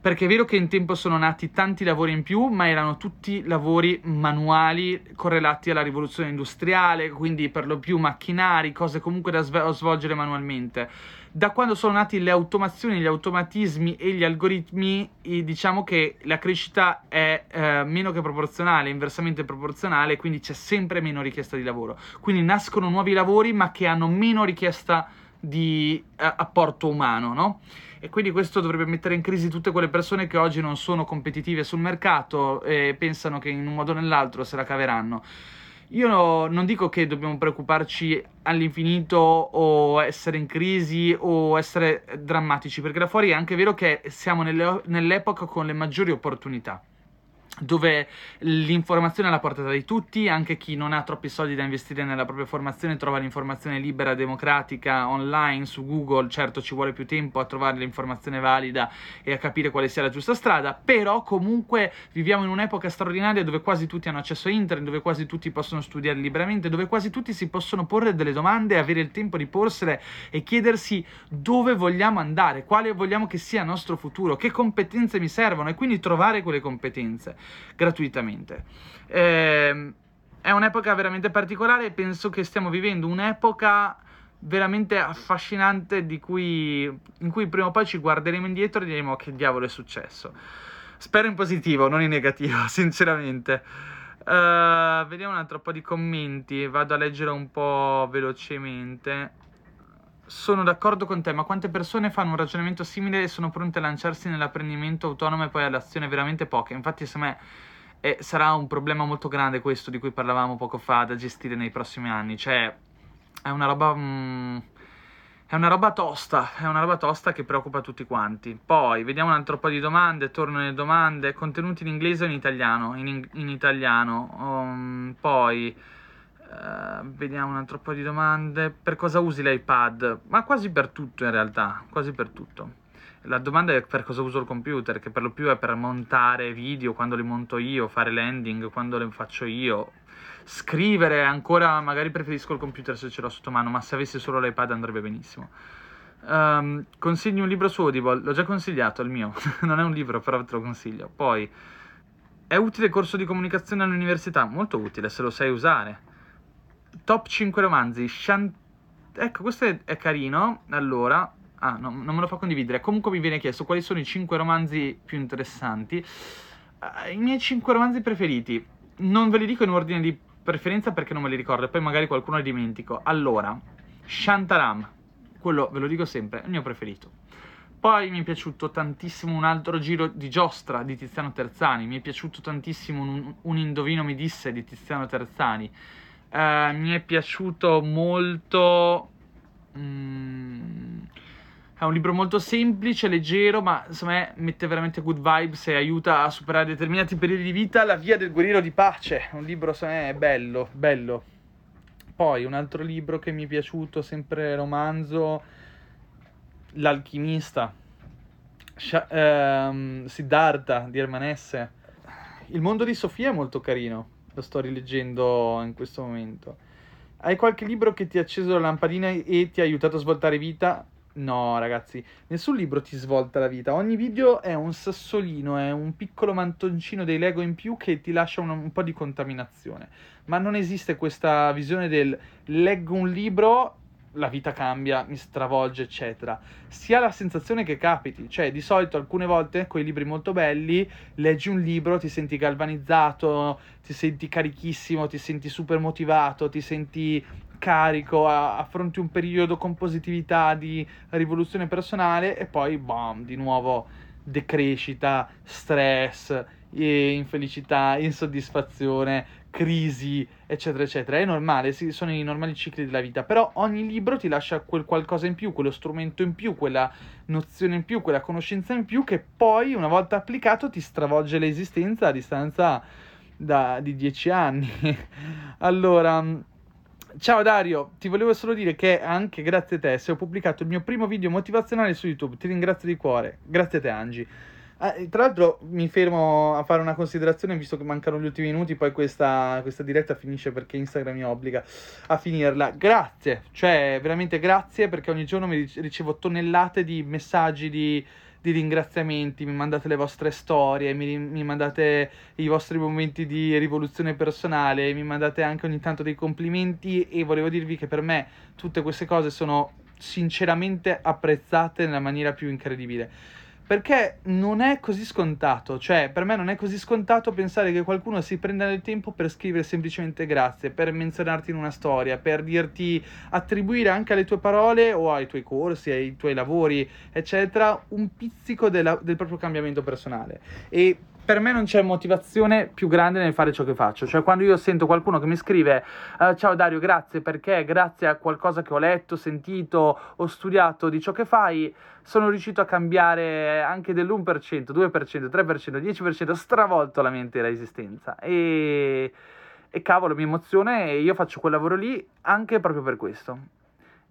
Perché 0.02 0.24
è 0.24 0.28
vero 0.30 0.46
che 0.46 0.56
in 0.56 0.70
tempo 0.70 0.96
sono 0.96 1.18
nati 1.18 1.52
tanti 1.52 1.84
lavori 1.84 2.14
in 2.14 2.24
più, 2.24 2.46
ma 2.46 2.70
erano 2.70 2.96
tutti 2.96 3.44
lavori 3.46 4.00
manuali 4.06 5.12
correlati 5.14 5.70
alla 5.70 5.82
rivoluzione 5.82 6.30
industriale, 6.30 7.10
quindi 7.10 7.50
per 7.50 7.68
lo 7.68 7.80
più 7.80 7.98
macchinari, 7.98 8.72
cose 8.72 9.02
comunque 9.02 9.34
da 9.34 9.42
svolgere 9.42 10.14
manualmente. 10.14 10.90
Da 11.32 11.52
quando 11.52 11.76
sono 11.76 11.94
nati 11.94 12.20
le 12.20 12.32
automazioni, 12.32 13.00
gli 13.00 13.06
automatismi 13.06 13.96
e 13.96 14.14
gli 14.14 14.24
algoritmi, 14.24 15.08
diciamo 15.22 15.84
che 15.84 16.18
la 16.24 16.40
crescita 16.40 17.04
è 17.08 17.46
eh, 17.48 17.84
meno 17.84 18.12
che 18.12 18.22
proporzionale, 18.22 18.90
inversamente 18.90 19.44
proporzionale, 19.44 20.18
quindi 20.18 20.40
c'è 20.40 20.54
sempre 20.54 21.02
meno 21.02 21.22
richiesta 21.22 21.56
di 21.56 21.64
lavoro. 21.64 22.00
Quindi 22.20 22.42
nascono 22.42 22.90
nuovi 22.90 23.14
lavori, 23.14 23.54
ma 23.54 23.72
che 23.72 23.86
hanno 23.86 24.08
meno 24.08 24.44
richiesta 24.44 25.08
di 25.40 26.04
eh, 26.16 26.34
apporto 26.36 26.90
umano, 26.90 27.34
no? 27.34 27.60
e 28.00 28.10
quindi 28.10 28.32
questo 28.32 28.62
dovrebbe 28.62 28.86
mettere 28.86 29.14
in 29.14 29.22
crisi 29.22 29.50
tutte 29.50 29.72
quelle 29.72 29.90
persone 29.90 30.26
che 30.26 30.38
oggi 30.38 30.62
non 30.62 30.78
sono 30.78 31.04
competitive 31.04 31.64
sul 31.64 31.80
mercato 31.80 32.62
e 32.64 32.96
pensano 32.98 33.40
che 33.40 33.50
in 33.50 33.68
un 33.68 33.76
modo 33.76 33.92
o 33.92 33.96
nell'altro 33.96 34.44
se 34.44 34.56
la 34.56 34.64
caveranno. 34.64 35.22
Io 35.92 36.48
non 36.48 36.66
dico 36.66 36.88
che 36.88 37.08
dobbiamo 37.08 37.38
preoccuparci 37.40 38.24
all'infinito 38.44 39.18
o 39.18 40.02
essere 40.04 40.38
in 40.38 40.46
crisi 40.46 41.16
o 41.18 41.58
essere 41.58 42.04
drammatici, 42.20 42.82
perché 42.82 43.00
da 43.00 43.08
fuori 43.08 43.30
è 43.30 43.34
anche 43.34 43.56
vero 43.56 43.74
che 43.74 44.02
siamo 44.06 44.44
nelle, 44.44 44.82
nell'epoca 44.86 45.46
con 45.46 45.66
le 45.66 45.74
maggiori 45.74 46.12
opportunità 46.12 46.84
dove 47.60 48.08
l'informazione 48.40 49.30
è 49.30 49.32
alla 49.32 49.42
portata 49.42 49.70
di 49.72 49.86
tutti, 49.86 50.28
anche 50.28 50.58
chi 50.58 50.76
non 50.76 50.94
ha 50.94 51.04
troppi 51.04 51.30
soldi 51.30 51.56
da 51.56 51.64
investire 51.64 52.04
nella 52.04 52.26
propria 52.26 52.46
formazione 52.46 52.98
trova 52.98 53.18
l'informazione 53.18 53.80
libera, 53.80 54.16
democratica, 54.16 55.08
online, 55.10 55.66
su 55.66 55.86
Google, 55.86 56.30
certo 56.30 56.62
ci 56.62 56.74
vuole 56.74 56.94
più 56.94 57.06
tempo 57.06 57.40
a 57.40 57.46
trovare 57.46 57.78
l'informazione 57.78 58.40
valida 58.40 58.90
e 59.24 59.34
a 59.34 59.38
capire 59.38 59.70
quale 59.70 59.90
sia 59.90 60.02
la 60.02 60.10
giusta 60.10 60.34
strada, 60.34 60.74
però 60.74 61.24
comunque 61.24 61.92
viviamo 62.12 62.44
in 62.44 62.50
un'epoca 62.50 62.90
straordinaria 62.90 63.44
dove 63.44 63.62
quasi 63.62 63.88
tutti 63.88 64.10
hanno 64.10 64.20
accesso 64.20 64.48
a 64.48 64.52
internet, 64.52 64.86
dove 64.86 65.02
quasi 65.02 65.26
tutti 65.26 65.52
possono 65.52 65.82
studiare 65.82 66.20
liberamente, 66.20 66.70
dove 66.70 66.88
quasi 66.88 67.10
tutti 67.10 67.34
si 67.34 67.50
possono 67.50 67.86
porre 67.86 68.16
delle 68.16 68.34
domande, 68.34 68.78
avere 68.78 69.02
il 69.02 69.12
tempo 69.12 69.38
di 69.38 69.46
porsele 69.46 70.02
e 70.30 70.44
chiedersi 70.44 71.06
dove 71.30 71.76
vogliamo 71.76 72.20
andare, 72.20 72.64
quale 72.64 72.92
vogliamo 72.92 73.28
che 73.28 73.38
sia 73.38 73.62
il 73.62 73.68
nostro 73.68 73.98
futuro, 73.98 74.36
che 74.36 74.52
competenze 74.52 75.20
mi 75.20 75.28
servono 75.28 75.70
e 75.70 75.76
quindi 75.76 76.00
trovare 76.00 76.42
quelle 76.42 76.60
competenze 76.60 77.36
gratuitamente. 77.76 78.64
Eh, 79.08 79.94
è 80.42 80.52
un'epoca 80.52 80.94
veramente 80.94 81.30
particolare 81.30 81.88
e 81.88 81.92
penso 81.92 82.30
che 82.30 82.44
stiamo 82.44 82.70
vivendo 82.70 83.08
un'epoca 83.08 83.98
veramente 84.40 84.98
affascinante 84.98 86.06
cui, 86.20 86.84
in 86.84 87.30
cui 87.30 87.48
prima 87.48 87.68
o 87.68 87.72
poi 87.72 87.86
ci 87.86 87.98
guarderemo 87.98 88.46
indietro 88.46 88.82
e 88.82 88.86
diremo 88.86 89.16
che 89.16 89.36
diavolo 89.36 89.66
è 89.66 89.70
successo. 89.70 90.34
Spero 90.98 91.28
in 91.28 91.36
positivo, 91.36 91.88
non 91.88 92.02
in 92.02 92.10
negativo, 92.10 92.58
sinceramente. 92.68 93.64
Uh, 94.20 95.08
vediamo 95.08 95.32
un 95.32 95.38
altro 95.38 95.60
po' 95.60 95.72
di 95.72 95.82
commenti, 95.82 96.68
vado 96.68 96.94
a 96.94 96.98
leggere 96.98 97.32
un 97.32 97.52
po' 97.52 98.08
velocemente. 98.12 99.32
Sono 100.30 100.62
d'accordo 100.62 101.08
con 101.08 101.24
te, 101.24 101.34
ma 101.34 101.42
quante 101.42 101.70
persone 101.70 102.12
fanno 102.12 102.30
un 102.30 102.36
ragionamento 102.36 102.84
simile 102.84 103.24
e 103.24 103.28
sono 103.28 103.50
pronte 103.50 103.80
a 103.80 103.82
lanciarsi 103.82 104.30
nell'apprendimento 104.30 105.08
autonomo 105.08 105.46
e 105.46 105.50
poi 105.50 105.64
all'azione? 105.64 106.08
Veramente 106.08 106.46
poche. 106.46 106.76
Infatti, 106.76 107.08
secondo 107.08 107.30
me 107.30 107.38
eh, 108.00 108.18
sarà 108.20 108.54
un 108.54 108.68
problema 108.68 109.06
molto 109.06 109.28
grande 109.28 109.60
questo 109.60 109.90
di 109.90 109.98
cui 109.98 110.12
parlavamo 110.12 110.56
poco 110.56 110.78
fa 110.78 111.04
da 111.06 111.16
gestire 111.16 111.56
nei 111.56 111.72
prossimi 111.72 112.12
anni. 112.12 112.38
Cioè, 112.38 112.76
è 113.42 113.50
una 113.50 113.66
roba. 113.66 113.96
Mm, 113.96 114.58
è 115.48 115.56
una 115.56 115.68
roba 115.68 115.94
tosta, 115.94 116.52
è 116.58 116.68
una 116.68 116.82
roba 116.82 116.98
tosta 116.98 117.32
che 117.32 117.44
preoccupa 117.44 117.82
tutti 117.82 118.06
quanti. 118.06 118.56
Poi 118.64 119.04
vediamo 119.04 119.32
un 119.32 119.36
altro 119.36 119.58
po' 119.58 119.70
di 119.70 119.80
domande, 119.80 120.30
torno 120.30 120.60
alle 120.60 120.76
domande, 120.76 121.34
contenuti 121.34 121.82
in 121.82 121.90
inglese 121.90 122.26
o 122.26 122.28
in 122.28 122.34
italiano? 122.34 122.96
In, 122.96 123.28
in 123.34 123.50
italiano. 123.50 124.30
Um, 124.38 125.16
poi 125.20 125.76
Uh, 126.50 127.06
vediamo 127.14 127.52
un 127.52 127.58
altro 127.58 127.78
po' 127.78 127.94
di 127.94 128.02
domande. 128.02 128.72
Per 128.72 128.96
cosa 128.96 129.20
usi 129.20 129.44
l'iPad? 129.44 130.22
Ma 130.30 130.44
quasi 130.44 130.72
per 130.72 130.88
tutto 130.88 131.24
in 131.24 131.30
realtà, 131.30 131.84
quasi 131.92 132.12
per 132.12 132.30
tutto. 132.30 132.88
La 133.24 133.38
domanda 133.38 133.74
è 133.74 133.82
per 133.86 134.04
cosa 134.04 134.24
uso 134.24 134.40
il 134.40 134.46
computer, 134.46 135.00
che 135.00 135.12
per 135.12 135.22
lo 135.22 135.30
più 135.30 135.48
è 135.48 135.58
per 135.58 135.76
montare 135.76 136.52
video 136.54 136.94
quando 136.94 137.16
li 137.16 137.22
monto 137.22 137.60
io, 137.60 137.88
fare 137.88 138.12
landing 138.12 138.72
quando 138.72 138.98
le 138.98 139.12
faccio 139.12 139.46
io. 139.46 139.92
Scrivere 140.44 141.24
ancora, 141.24 141.80
magari 141.82 142.10
preferisco 142.10 142.54
il 142.54 142.60
computer 142.60 142.98
se 142.98 143.12
ce 143.12 143.22
l'ho 143.22 143.30
sotto 143.30 143.52
mano, 143.52 143.70
ma 143.70 143.82
se 143.82 143.94
avessi 143.94 144.18
solo 144.18 144.40
l'iPad 144.40 144.72
andrebbe 144.72 145.02
benissimo. 145.02 145.50
Um, 146.22 146.84
consigli 146.98 147.40
un 147.40 147.48
libro 147.48 147.68
su 147.68 147.82
Audible, 147.82 148.22
l'ho 148.24 148.34
già 148.34 148.44
consigliato, 148.44 149.04
il 149.04 149.10
mio. 149.10 149.34
non 149.62 149.80
è 149.80 149.84
un 149.84 149.92
libro, 149.92 150.20
però 150.20 150.44
te 150.44 150.54
lo 150.54 150.62
consiglio. 150.62 151.12
Poi, 151.16 151.48
è 152.48 152.56
utile 152.56 152.88
il 152.88 152.92
corso 152.92 153.18
di 153.18 153.26
comunicazione 153.26 153.84
all'università? 153.84 154.46
Molto 154.46 154.80
utile 154.80 155.10
se 155.10 155.22
lo 155.22 155.30
sai 155.30 155.52
usare 155.52 156.08
Top 157.04 157.28
5 157.28 157.62
romanzi. 157.62 158.08
Shan... 158.08 158.54
Ecco, 159.14 159.42
questo 159.42 159.66
è, 159.66 159.80
è, 159.84 159.98
carino. 159.98 160.64
Allora, 160.70 161.34
ah, 161.56 161.78
no, 161.78 161.90
non 161.90 162.16
me 162.16 162.22
lo 162.22 162.28
fa 162.28 162.38
condividere. 162.38 162.80
Comunque 162.80 163.12
mi 163.12 163.20
viene 163.20 163.40
chiesto 163.40 163.66
quali 163.66 163.82
sono 163.82 164.00
i 164.00 164.06
5 164.06 164.38
romanzi 164.38 164.98
più 165.04 165.18
interessanti. 165.18 166.04
Uh, 166.80 167.12
I 167.12 167.18
miei 167.18 167.40
5 167.40 167.74
romanzi 167.74 168.02
preferiti. 168.02 168.66
Non 168.98 169.30
ve 169.30 169.38
li 169.38 169.46
dico 169.46 169.64
in 169.64 169.70
ordine 169.70 170.02
di 170.02 170.18
preferenza 170.42 170.92
perché 170.92 171.14
non 171.14 171.22
me 171.22 171.30
li 171.30 171.36
ricordo, 171.36 171.66
e 171.66 171.70
poi 171.70 171.82
magari 171.82 172.08
qualcuno 172.08 172.38
li 172.38 172.44
dimentico. 172.44 173.02
Allora, 173.04 173.58
Shantaram, 174.06 174.88
quello 175.40 175.70
ve 175.72 175.80
lo 175.80 175.88
dico 175.88 176.06
sempre, 176.06 176.42
è 176.42 176.46
il 176.46 176.50
mio 176.50 176.62
preferito. 176.62 177.12
Poi 177.80 178.10
mi 178.10 178.20
è 178.20 178.24
piaciuto 178.24 178.72
tantissimo 178.72 179.38
un 179.38 179.46
altro 179.46 179.80
giro 179.80 180.08
di 180.08 180.30
giostra 180.30 180.84
di 180.84 180.98
Tiziano 180.98 181.32
Terzani, 181.32 181.86
mi 181.86 181.98
è 181.98 182.02
piaciuto 182.02 182.42
tantissimo 182.42 183.02
un, 183.02 183.36
un 183.44 183.58
indovino 183.58 184.04
mi 184.04 184.16
disse 184.16 184.52
di 184.52 184.66
Tiziano 184.66 185.06
Terzani. 185.06 185.72
Uh, 186.32 186.76
mi 186.76 186.92
è 186.92 187.00
piaciuto 187.00 187.82
molto. 187.82 189.10
Mm, 189.78 191.00
è 191.80 191.84
un 191.84 191.94
libro 191.94 192.14
molto 192.14 192.38
semplice, 192.38 193.08
leggero, 193.08 193.62
ma 193.62 193.86
secondo 193.90 194.14
me 194.14 194.34
mette 194.36 194.68
veramente 194.68 195.02
good 195.02 195.18
vibes 195.18 195.68
e 195.70 195.76
aiuta 195.76 196.24
a 196.24 196.30
superare 196.30 196.66
determinati 196.66 197.16
periodi 197.16 197.42
di 197.42 197.52
vita. 197.52 197.84
La 197.84 197.96
via 197.96 198.16
del 198.16 198.32
guerriero 198.32 198.60
di 198.60 198.70
pace. 198.70 199.30
Un 199.32 199.44
libro, 199.44 199.74
secondo 199.74 200.02
me, 200.02 200.14
bello, 200.14 200.70
bello. 200.72 201.24
Poi 202.16 202.46
un 202.46 202.54
altro 202.54 202.84
libro 202.84 203.18
che 203.18 203.32
mi 203.32 203.46
è 203.46 203.48
piaciuto, 203.48 204.02
sempre 204.02 204.56
romanzo, 204.56 205.42
L'alchimista. 206.74 207.74
Sh- 208.76 209.08
ehm, 209.10 210.06
Siddhartha 210.06 210.86
di 210.90 211.00
Ermanesse. 211.00 211.72
Il 212.48 212.62
mondo 212.62 212.84
di 212.84 212.94
Sofia 212.94 213.30
è 213.30 213.34
molto 213.34 213.60
carino 213.60 214.18
lo 214.34 214.42
sto 214.42 214.60
rileggendo 214.60 215.62
in 215.64 215.74
questo 215.74 216.02
momento. 216.02 216.58
Hai 217.18 217.36
qualche 217.36 217.66
libro 217.66 217.94
che 217.94 218.08
ti 218.08 218.18
ha 218.18 218.22
acceso 218.22 218.54
la 218.54 218.60
lampadina 218.60 219.10
e 219.10 219.50
ti 219.52 219.60
ha 219.60 219.64
aiutato 219.64 219.98
a 219.98 220.00
svoltare 220.00 220.38
vita? 220.38 220.86
No, 221.12 221.60
ragazzi, 221.60 222.04
nessun 222.28 222.56
libro 222.56 222.82
ti 222.82 222.96
svolta 222.96 223.40
la 223.40 223.48
vita. 223.48 223.74
Ogni 223.74 223.98
video 223.98 224.42
è 224.42 224.54
un 224.54 224.72
sassolino, 224.74 225.58
è 225.58 225.72
un 225.72 225.96
piccolo 225.96 226.34
mantoncino 226.34 227.04
dei 227.04 227.18
Lego 227.18 227.42
in 227.42 227.56
più 227.56 227.76
che 227.76 228.00
ti 228.00 228.12
lascia 228.12 228.42
un, 228.42 228.50
un 228.50 228.72
po' 228.72 228.84
di 228.84 228.94
contaminazione. 228.94 229.90
Ma 230.26 230.38
non 230.38 230.56
esiste 230.56 230.96
questa 230.96 231.52
visione 231.52 231.90
del 231.90 232.18
leggo 232.46 232.94
un 232.94 233.10
libro 233.10 233.76
la 234.20 234.28
vita 234.28 234.52
cambia, 234.54 235.04
mi 235.04 235.16
stravolge, 235.16 235.84
eccetera. 235.84 236.40
Si 236.68 236.94
ha 236.94 237.00
la 237.00 237.12
sensazione 237.12 237.64
che 237.64 237.78
capiti, 237.78 238.30
cioè 238.30 238.52
di 238.52 238.62
solito 238.62 238.98
alcune 238.98 239.26
volte 239.26 239.66
con 239.68 239.82
i 239.82 239.84
libri 239.84 240.06
molto 240.06 240.32
belli 240.34 240.90
leggi 241.16 241.50
un 241.50 241.62
libro, 241.62 241.98
ti 241.98 242.10
senti 242.10 242.38
galvanizzato, 242.38 243.60
ti 243.82 243.94
senti 243.94 244.28
carichissimo, 244.28 245.08
ti 245.08 245.18
senti 245.18 245.50
super 245.50 245.80
motivato, 245.80 246.50
ti 246.50 246.62
senti 246.62 247.26
carico, 247.58 248.28
affronti 248.28 249.00
un 249.00 249.10
periodo 249.10 249.58
con 249.58 249.74
positività 249.76 250.54
di 250.56 250.88
rivoluzione 251.10 251.68
personale 251.68 252.38
e 252.38 252.46
poi 252.48 252.78
boom, 252.78 253.24
di 253.26 253.36
nuovo 253.36 253.90
decrescita, 254.22 255.30
stress, 255.44 256.46
infelicità, 256.72 257.98
insoddisfazione, 257.98 259.26
crisi, 259.50 260.28
eccetera, 260.46 260.84
eccetera. 260.84 261.18
È 261.18 261.26
normale, 261.26 261.72
sì, 261.72 261.92
sono 261.92 262.12
i 262.12 262.24
normali 262.24 262.54
cicli 262.56 262.86
della 262.86 263.02
vita, 263.02 263.24
però 263.24 263.52
ogni 263.56 263.88
libro 263.88 264.18
ti 264.18 264.28
lascia 264.28 264.60
quel 264.62 264.86
qualcosa 264.86 265.28
in 265.28 265.36
più, 265.36 265.54
quello 265.54 265.72
strumento 265.72 266.24
in 266.24 266.36
più, 266.36 266.56
quella 266.56 266.92
nozione 267.26 267.76
in 267.76 267.86
più, 267.86 268.02
quella 268.02 268.22
conoscenza 268.22 268.74
in 268.74 268.86
più 268.86 269.04
che 269.04 269.24
poi, 269.36 269.74
una 269.74 269.88
volta 269.88 270.18
applicato, 270.18 270.70
ti 270.70 270.82
stravolge 270.82 271.40
l'esistenza 271.40 272.08
a 272.08 272.12
distanza 272.12 272.84
da, 273.36 273.80
di 273.82 273.96
dieci 273.96 274.30
anni. 274.30 274.70
allora... 275.60 276.48
Ciao 277.18 277.42
Dario, 277.42 277.94
ti 277.98 278.08
volevo 278.08 278.36
solo 278.36 278.54
dire 278.54 278.76
che 278.76 279.02
anche 279.02 279.42
grazie 279.42 279.78
a 279.78 279.80
te 279.80 279.98
se 279.98 280.12
ho 280.12 280.16
pubblicato 280.16 280.62
il 280.62 280.70
mio 280.70 280.82
primo 280.82 281.08
video 281.08 281.32
motivazionale 281.32 281.96
su 281.96 282.06
YouTube, 282.06 282.38
ti 282.38 282.48
ringrazio 282.48 282.88
di 282.88 282.96
cuore, 282.98 283.40
grazie 283.44 283.80
a 283.80 283.82
te 283.82 283.90
Angie. 283.90 284.28
Ah, 284.82 284.96
tra 285.10 285.24
l'altro 285.24 285.60
mi 285.64 285.90
fermo 285.90 286.56
a 286.56 286.64
fare 286.64 286.82
una 286.82 286.94
considerazione, 286.96 287.58
visto 287.58 287.76
che 287.76 287.84
mancano 287.84 288.18
gli 288.18 288.26
ultimi 288.26 288.50
minuti, 288.50 288.76
poi 288.76 288.94
questa, 288.94 289.60
questa 289.62 289.84
diretta 289.84 290.16
finisce 290.16 290.54
perché 290.54 290.78
Instagram 290.78 291.16
mi 291.16 291.24
obbliga 291.26 291.62
a 292.08 292.18
finirla. 292.18 292.72
Grazie, 292.72 293.44
cioè 293.52 294.00
veramente 294.02 294.40
grazie 294.40 294.88
perché 294.88 295.12
ogni 295.12 295.26
giorno 295.26 295.48
mi 295.48 295.70
ricevo 295.76 296.16
tonnellate 296.16 296.86
di 296.86 297.04
messaggi, 297.04 297.70
di, 297.70 298.06
di 298.40 298.52
ringraziamenti, 298.52 299.46
mi 299.46 299.52
mandate 299.52 299.90
le 299.90 299.98
vostre 299.98 300.32
storie, 300.32 300.94
mi, 300.94 301.18
mi, 301.18 301.44
mandate 301.44 302.10
i 302.36 302.48
vostri 302.48 302.78
momenti 302.78 303.26
di 303.26 303.58
rivoluzione 303.58 304.14
personale, 304.14 304.94
mi 304.94 305.04
mandate 305.04 305.44
anche 305.44 305.66
ogni 305.66 305.82
tanto 305.82 306.04
dei 306.04 306.16
complimenti 306.16 307.06
e 307.10 307.26
volevo 307.26 307.50
dirvi 307.50 307.76
che 307.76 307.88
per 307.88 308.00
me 308.00 308.28
tutte 308.56 308.82
queste 308.82 309.04
cose 309.04 309.30
sono 309.30 309.74
sinceramente 309.98 310.98
apprezzate 311.02 311.86
nella 311.86 312.00
maniera 312.00 312.32
più 312.32 312.48
incredibile 312.48 313.39
perché 313.70 314.18
non 314.24 314.62
è 314.62 314.80
così 314.80 315.06
scontato, 315.06 315.78
cioè 315.78 316.10
per 316.12 316.24
me 316.24 316.36
non 316.36 316.50
è 316.50 316.56
così 316.56 316.80
scontato 316.80 317.32
pensare 317.32 317.72
che 317.72 317.84
qualcuno 317.84 318.20
si 318.20 318.40
prenda 318.40 318.66
del 318.68 318.82
tempo 318.82 319.12
per 319.12 319.30
scrivere 319.30 319.62
semplicemente 319.62 320.26
grazie, 320.26 320.72
per 320.72 320.92
menzionarti 320.92 321.52
in 321.52 321.56
una 321.56 321.70
storia, 321.70 322.18
per 322.18 322.42
dirti, 322.42 323.00
attribuire 323.30 323.90
anche 323.90 324.14
alle 324.14 324.26
tue 324.26 324.40
parole 324.40 324.92
o 324.92 325.14
ai 325.14 325.28
tuoi 325.28 325.44
corsi, 325.44 325.92
ai 325.92 326.16
tuoi 326.16 326.34
lavori, 326.34 326.90
eccetera, 327.12 327.80
un 327.90 328.10
pizzico 328.18 328.70
della, 328.70 328.98
del 329.00 329.16
proprio 329.16 329.38
cambiamento 329.38 329.84
personale. 329.84 330.42
E 330.70 330.98
per 331.30 331.40
me 331.40 331.52
non 331.52 331.66
c'è 331.66 331.84
motivazione 331.84 332.72
più 332.74 332.88
grande 332.88 333.20
nel 333.20 333.36
fare 333.36 333.52
ciò 333.52 333.64
che 333.64 333.76
faccio. 333.76 334.08
Cioè, 334.08 334.24
quando 334.24 334.44
io 334.44 334.58
sento 334.58 334.88
qualcuno 334.88 335.20
che 335.20 335.28
mi 335.28 335.36
scrive: 335.36 335.86
uh, 336.18 336.34
Ciao 336.34 336.56
Dario, 336.56 336.80
grazie 336.80 337.22
perché 337.22 337.64
grazie 337.66 338.08
a 338.08 338.16
qualcosa 338.16 338.64
che 338.64 338.74
ho 338.74 338.80
letto, 338.80 339.16
sentito 339.16 340.00
o 340.16 340.26
studiato 340.26 340.90
di 340.90 341.00
ciò 341.00 341.12
che 341.12 341.26
fai, 341.26 341.72
sono 342.02 342.30
riuscito 342.30 342.62
a 342.62 342.66
cambiare 342.66 343.62
anche 343.62 343.94
dell'1%, 343.94 344.72
2%, 344.72 345.30
3%, 345.30 345.78
10%, 345.78 346.32
stravolto 346.32 347.04
la 347.04 347.12
mia 347.12 347.22
intera 347.22 347.48
esistenza. 347.48 348.18
E, 348.18 349.14
e 349.70 349.82
cavolo, 349.84 350.16
mi 350.16 350.24
emoziona 350.24 350.86
e 350.86 351.00
io 351.00 351.14
faccio 351.14 351.40
quel 351.40 351.52
lavoro 351.52 351.76
lì 351.76 352.04
anche 352.22 352.60
proprio 352.60 352.82
per 352.82 352.96
questo. 352.96 353.38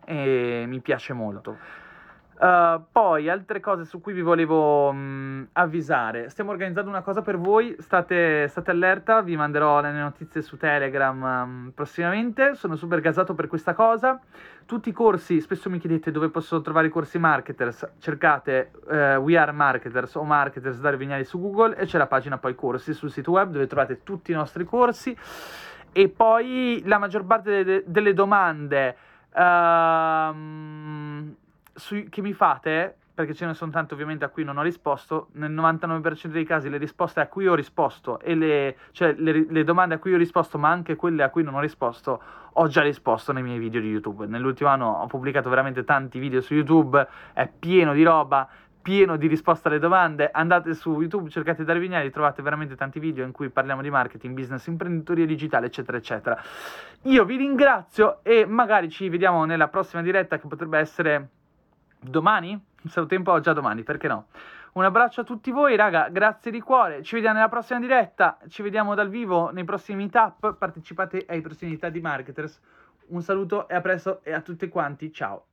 E 0.04 0.66
mi 0.68 0.78
piace 0.78 1.14
molto. 1.14 1.56
Uh, 2.40 2.80
poi 2.92 3.28
altre 3.28 3.58
cose 3.58 3.84
su 3.84 4.00
cui 4.00 4.12
vi 4.12 4.22
volevo 4.22 4.90
um, 4.90 5.44
avvisare. 5.54 6.28
Stiamo 6.28 6.52
organizzando 6.52 6.88
una 6.88 7.02
cosa 7.02 7.20
per 7.20 7.36
voi, 7.36 7.74
state, 7.80 8.46
state 8.46 8.70
allerta, 8.70 9.22
vi 9.22 9.34
manderò 9.34 9.80
le 9.80 9.90
notizie 9.90 10.40
su 10.42 10.56
Telegram 10.56 11.20
um, 11.20 11.72
prossimamente. 11.74 12.54
Sono 12.54 12.76
super 12.76 13.00
gasato 13.00 13.34
per 13.34 13.48
questa 13.48 13.74
cosa. 13.74 14.20
Tutti 14.66 14.90
i 14.90 14.92
corsi, 14.92 15.40
spesso 15.40 15.68
mi 15.68 15.80
chiedete 15.80 16.12
dove 16.12 16.28
posso 16.28 16.60
trovare 16.60 16.86
i 16.86 16.90
corsi 16.90 17.18
marketers, 17.18 17.94
cercate 17.98 18.70
uh, 18.86 19.16
We 19.16 19.36
Are 19.36 19.50
Marketers 19.50 20.14
o 20.14 20.22
Marketers 20.22 20.78
Dario 20.78 20.98
Vignali 20.98 21.24
su 21.24 21.40
Google 21.40 21.74
e 21.74 21.86
c'è 21.86 21.98
la 21.98 22.06
pagina 22.06 22.38
poi 22.38 22.54
corsi 22.54 22.92
sul 22.92 23.10
sito 23.10 23.32
web 23.32 23.50
dove 23.50 23.66
trovate 23.66 24.04
tutti 24.04 24.30
i 24.30 24.34
nostri 24.34 24.62
corsi. 24.62 25.16
E 25.90 26.08
poi 26.08 26.82
la 26.84 26.98
maggior 26.98 27.24
parte 27.24 27.64
de- 27.64 27.82
delle 27.84 28.14
domande. 28.14 28.96
Uh, 29.34 31.46
su, 31.78 32.06
che 32.08 32.20
mi 32.20 32.32
fate, 32.32 32.96
perché 33.18 33.34
ce 33.34 33.46
ne 33.46 33.54
sono 33.54 33.72
tante 33.72 33.94
ovviamente 33.94 34.24
a 34.24 34.28
cui 34.28 34.44
non 34.44 34.58
ho 34.58 34.62
risposto, 34.62 35.30
nel 35.32 35.50
99% 35.50 36.28
dei 36.28 36.44
casi 36.44 36.68
le 36.68 36.76
risposte 36.76 37.18
a 37.18 37.26
cui 37.26 37.48
ho 37.48 37.54
risposto, 37.54 38.20
e 38.20 38.34
le, 38.36 38.76
cioè 38.92 39.14
le, 39.14 39.46
le, 39.48 39.64
domande 39.64 39.96
a 39.96 39.98
cui 39.98 40.14
ho 40.14 40.16
risposto, 40.16 40.56
ma 40.56 40.68
anche 40.68 40.94
quelle 40.94 41.24
a 41.24 41.30
cui 41.30 41.42
non 41.42 41.54
ho 41.54 41.60
risposto, 41.60 42.22
ho 42.52 42.68
già 42.68 42.82
risposto 42.82 43.32
nei 43.32 43.42
miei 43.42 43.58
video 43.58 43.80
di 43.80 43.88
YouTube. 43.88 44.26
Nell'ultimo 44.26 44.68
anno 44.70 44.90
ho 44.90 45.06
pubblicato 45.06 45.48
veramente 45.48 45.82
tanti 45.84 46.20
video 46.20 46.40
su 46.40 46.54
YouTube, 46.54 47.04
è 47.32 47.48
pieno 47.48 47.92
di 47.92 48.04
roba, 48.04 48.48
pieno 48.80 49.16
di 49.16 49.26
risposte 49.26 49.68
alle 49.68 49.78
domande. 49.78 50.30
Andate 50.32 50.72
su 50.74 51.00
YouTube, 51.00 51.28
cercate 51.28 51.64
Dario 51.64 51.82
Vignali, 51.82 52.10
trovate 52.10 52.40
veramente 52.40 52.76
tanti 52.76 53.00
video 53.00 53.24
in 53.24 53.32
cui 53.32 53.50
parliamo 53.50 53.82
di 53.82 53.90
marketing, 53.90 54.32
business, 54.34 54.66
imprenditoria 54.66 55.26
digitale, 55.26 55.66
eccetera, 55.66 55.96
eccetera. 55.96 56.40
Io 57.02 57.24
vi 57.24 57.36
ringrazio 57.36 58.20
e 58.22 58.46
magari 58.46 58.88
ci 58.88 59.08
vediamo 59.08 59.44
nella 59.44 59.68
prossima 59.68 60.02
diretta 60.02 60.38
che 60.38 60.46
potrebbe 60.46 60.78
essere 60.78 61.28
domani? 62.00 62.60
Se 62.88 63.00
ho 63.00 63.06
tempo, 63.06 63.38
già 63.40 63.52
domani, 63.52 63.82
perché 63.82 64.08
no? 64.08 64.26
Un 64.72 64.84
abbraccio 64.84 65.22
a 65.22 65.24
tutti 65.24 65.50
voi, 65.50 65.74
raga, 65.76 66.08
grazie 66.08 66.50
di 66.50 66.60
cuore. 66.60 67.02
Ci 67.02 67.16
vediamo 67.16 67.36
nella 67.36 67.48
prossima 67.48 67.80
diretta, 67.80 68.38
ci 68.48 68.62
vediamo 68.62 68.94
dal 68.94 69.08
vivo 69.08 69.50
nei 69.50 69.64
prossimi 69.64 70.02
meetup. 70.02 70.54
Partecipate 70.54 71.24
ai 71.28 71.40
prossimi 71.40 71.72
meetup 71.72 71.90
di 71.90 72.00
marketers. 72.00 72.60
Un 73.08 73.22
saluto 73.22 73.68
e 73.68 73.74
a 73.74 73.80
presto 73.80 74.20
e 74.22 74.32
a 74.32 74.40
tutti 74.40 74.68
quanti. 74.68 75.12
Ciao. 75.12 75.47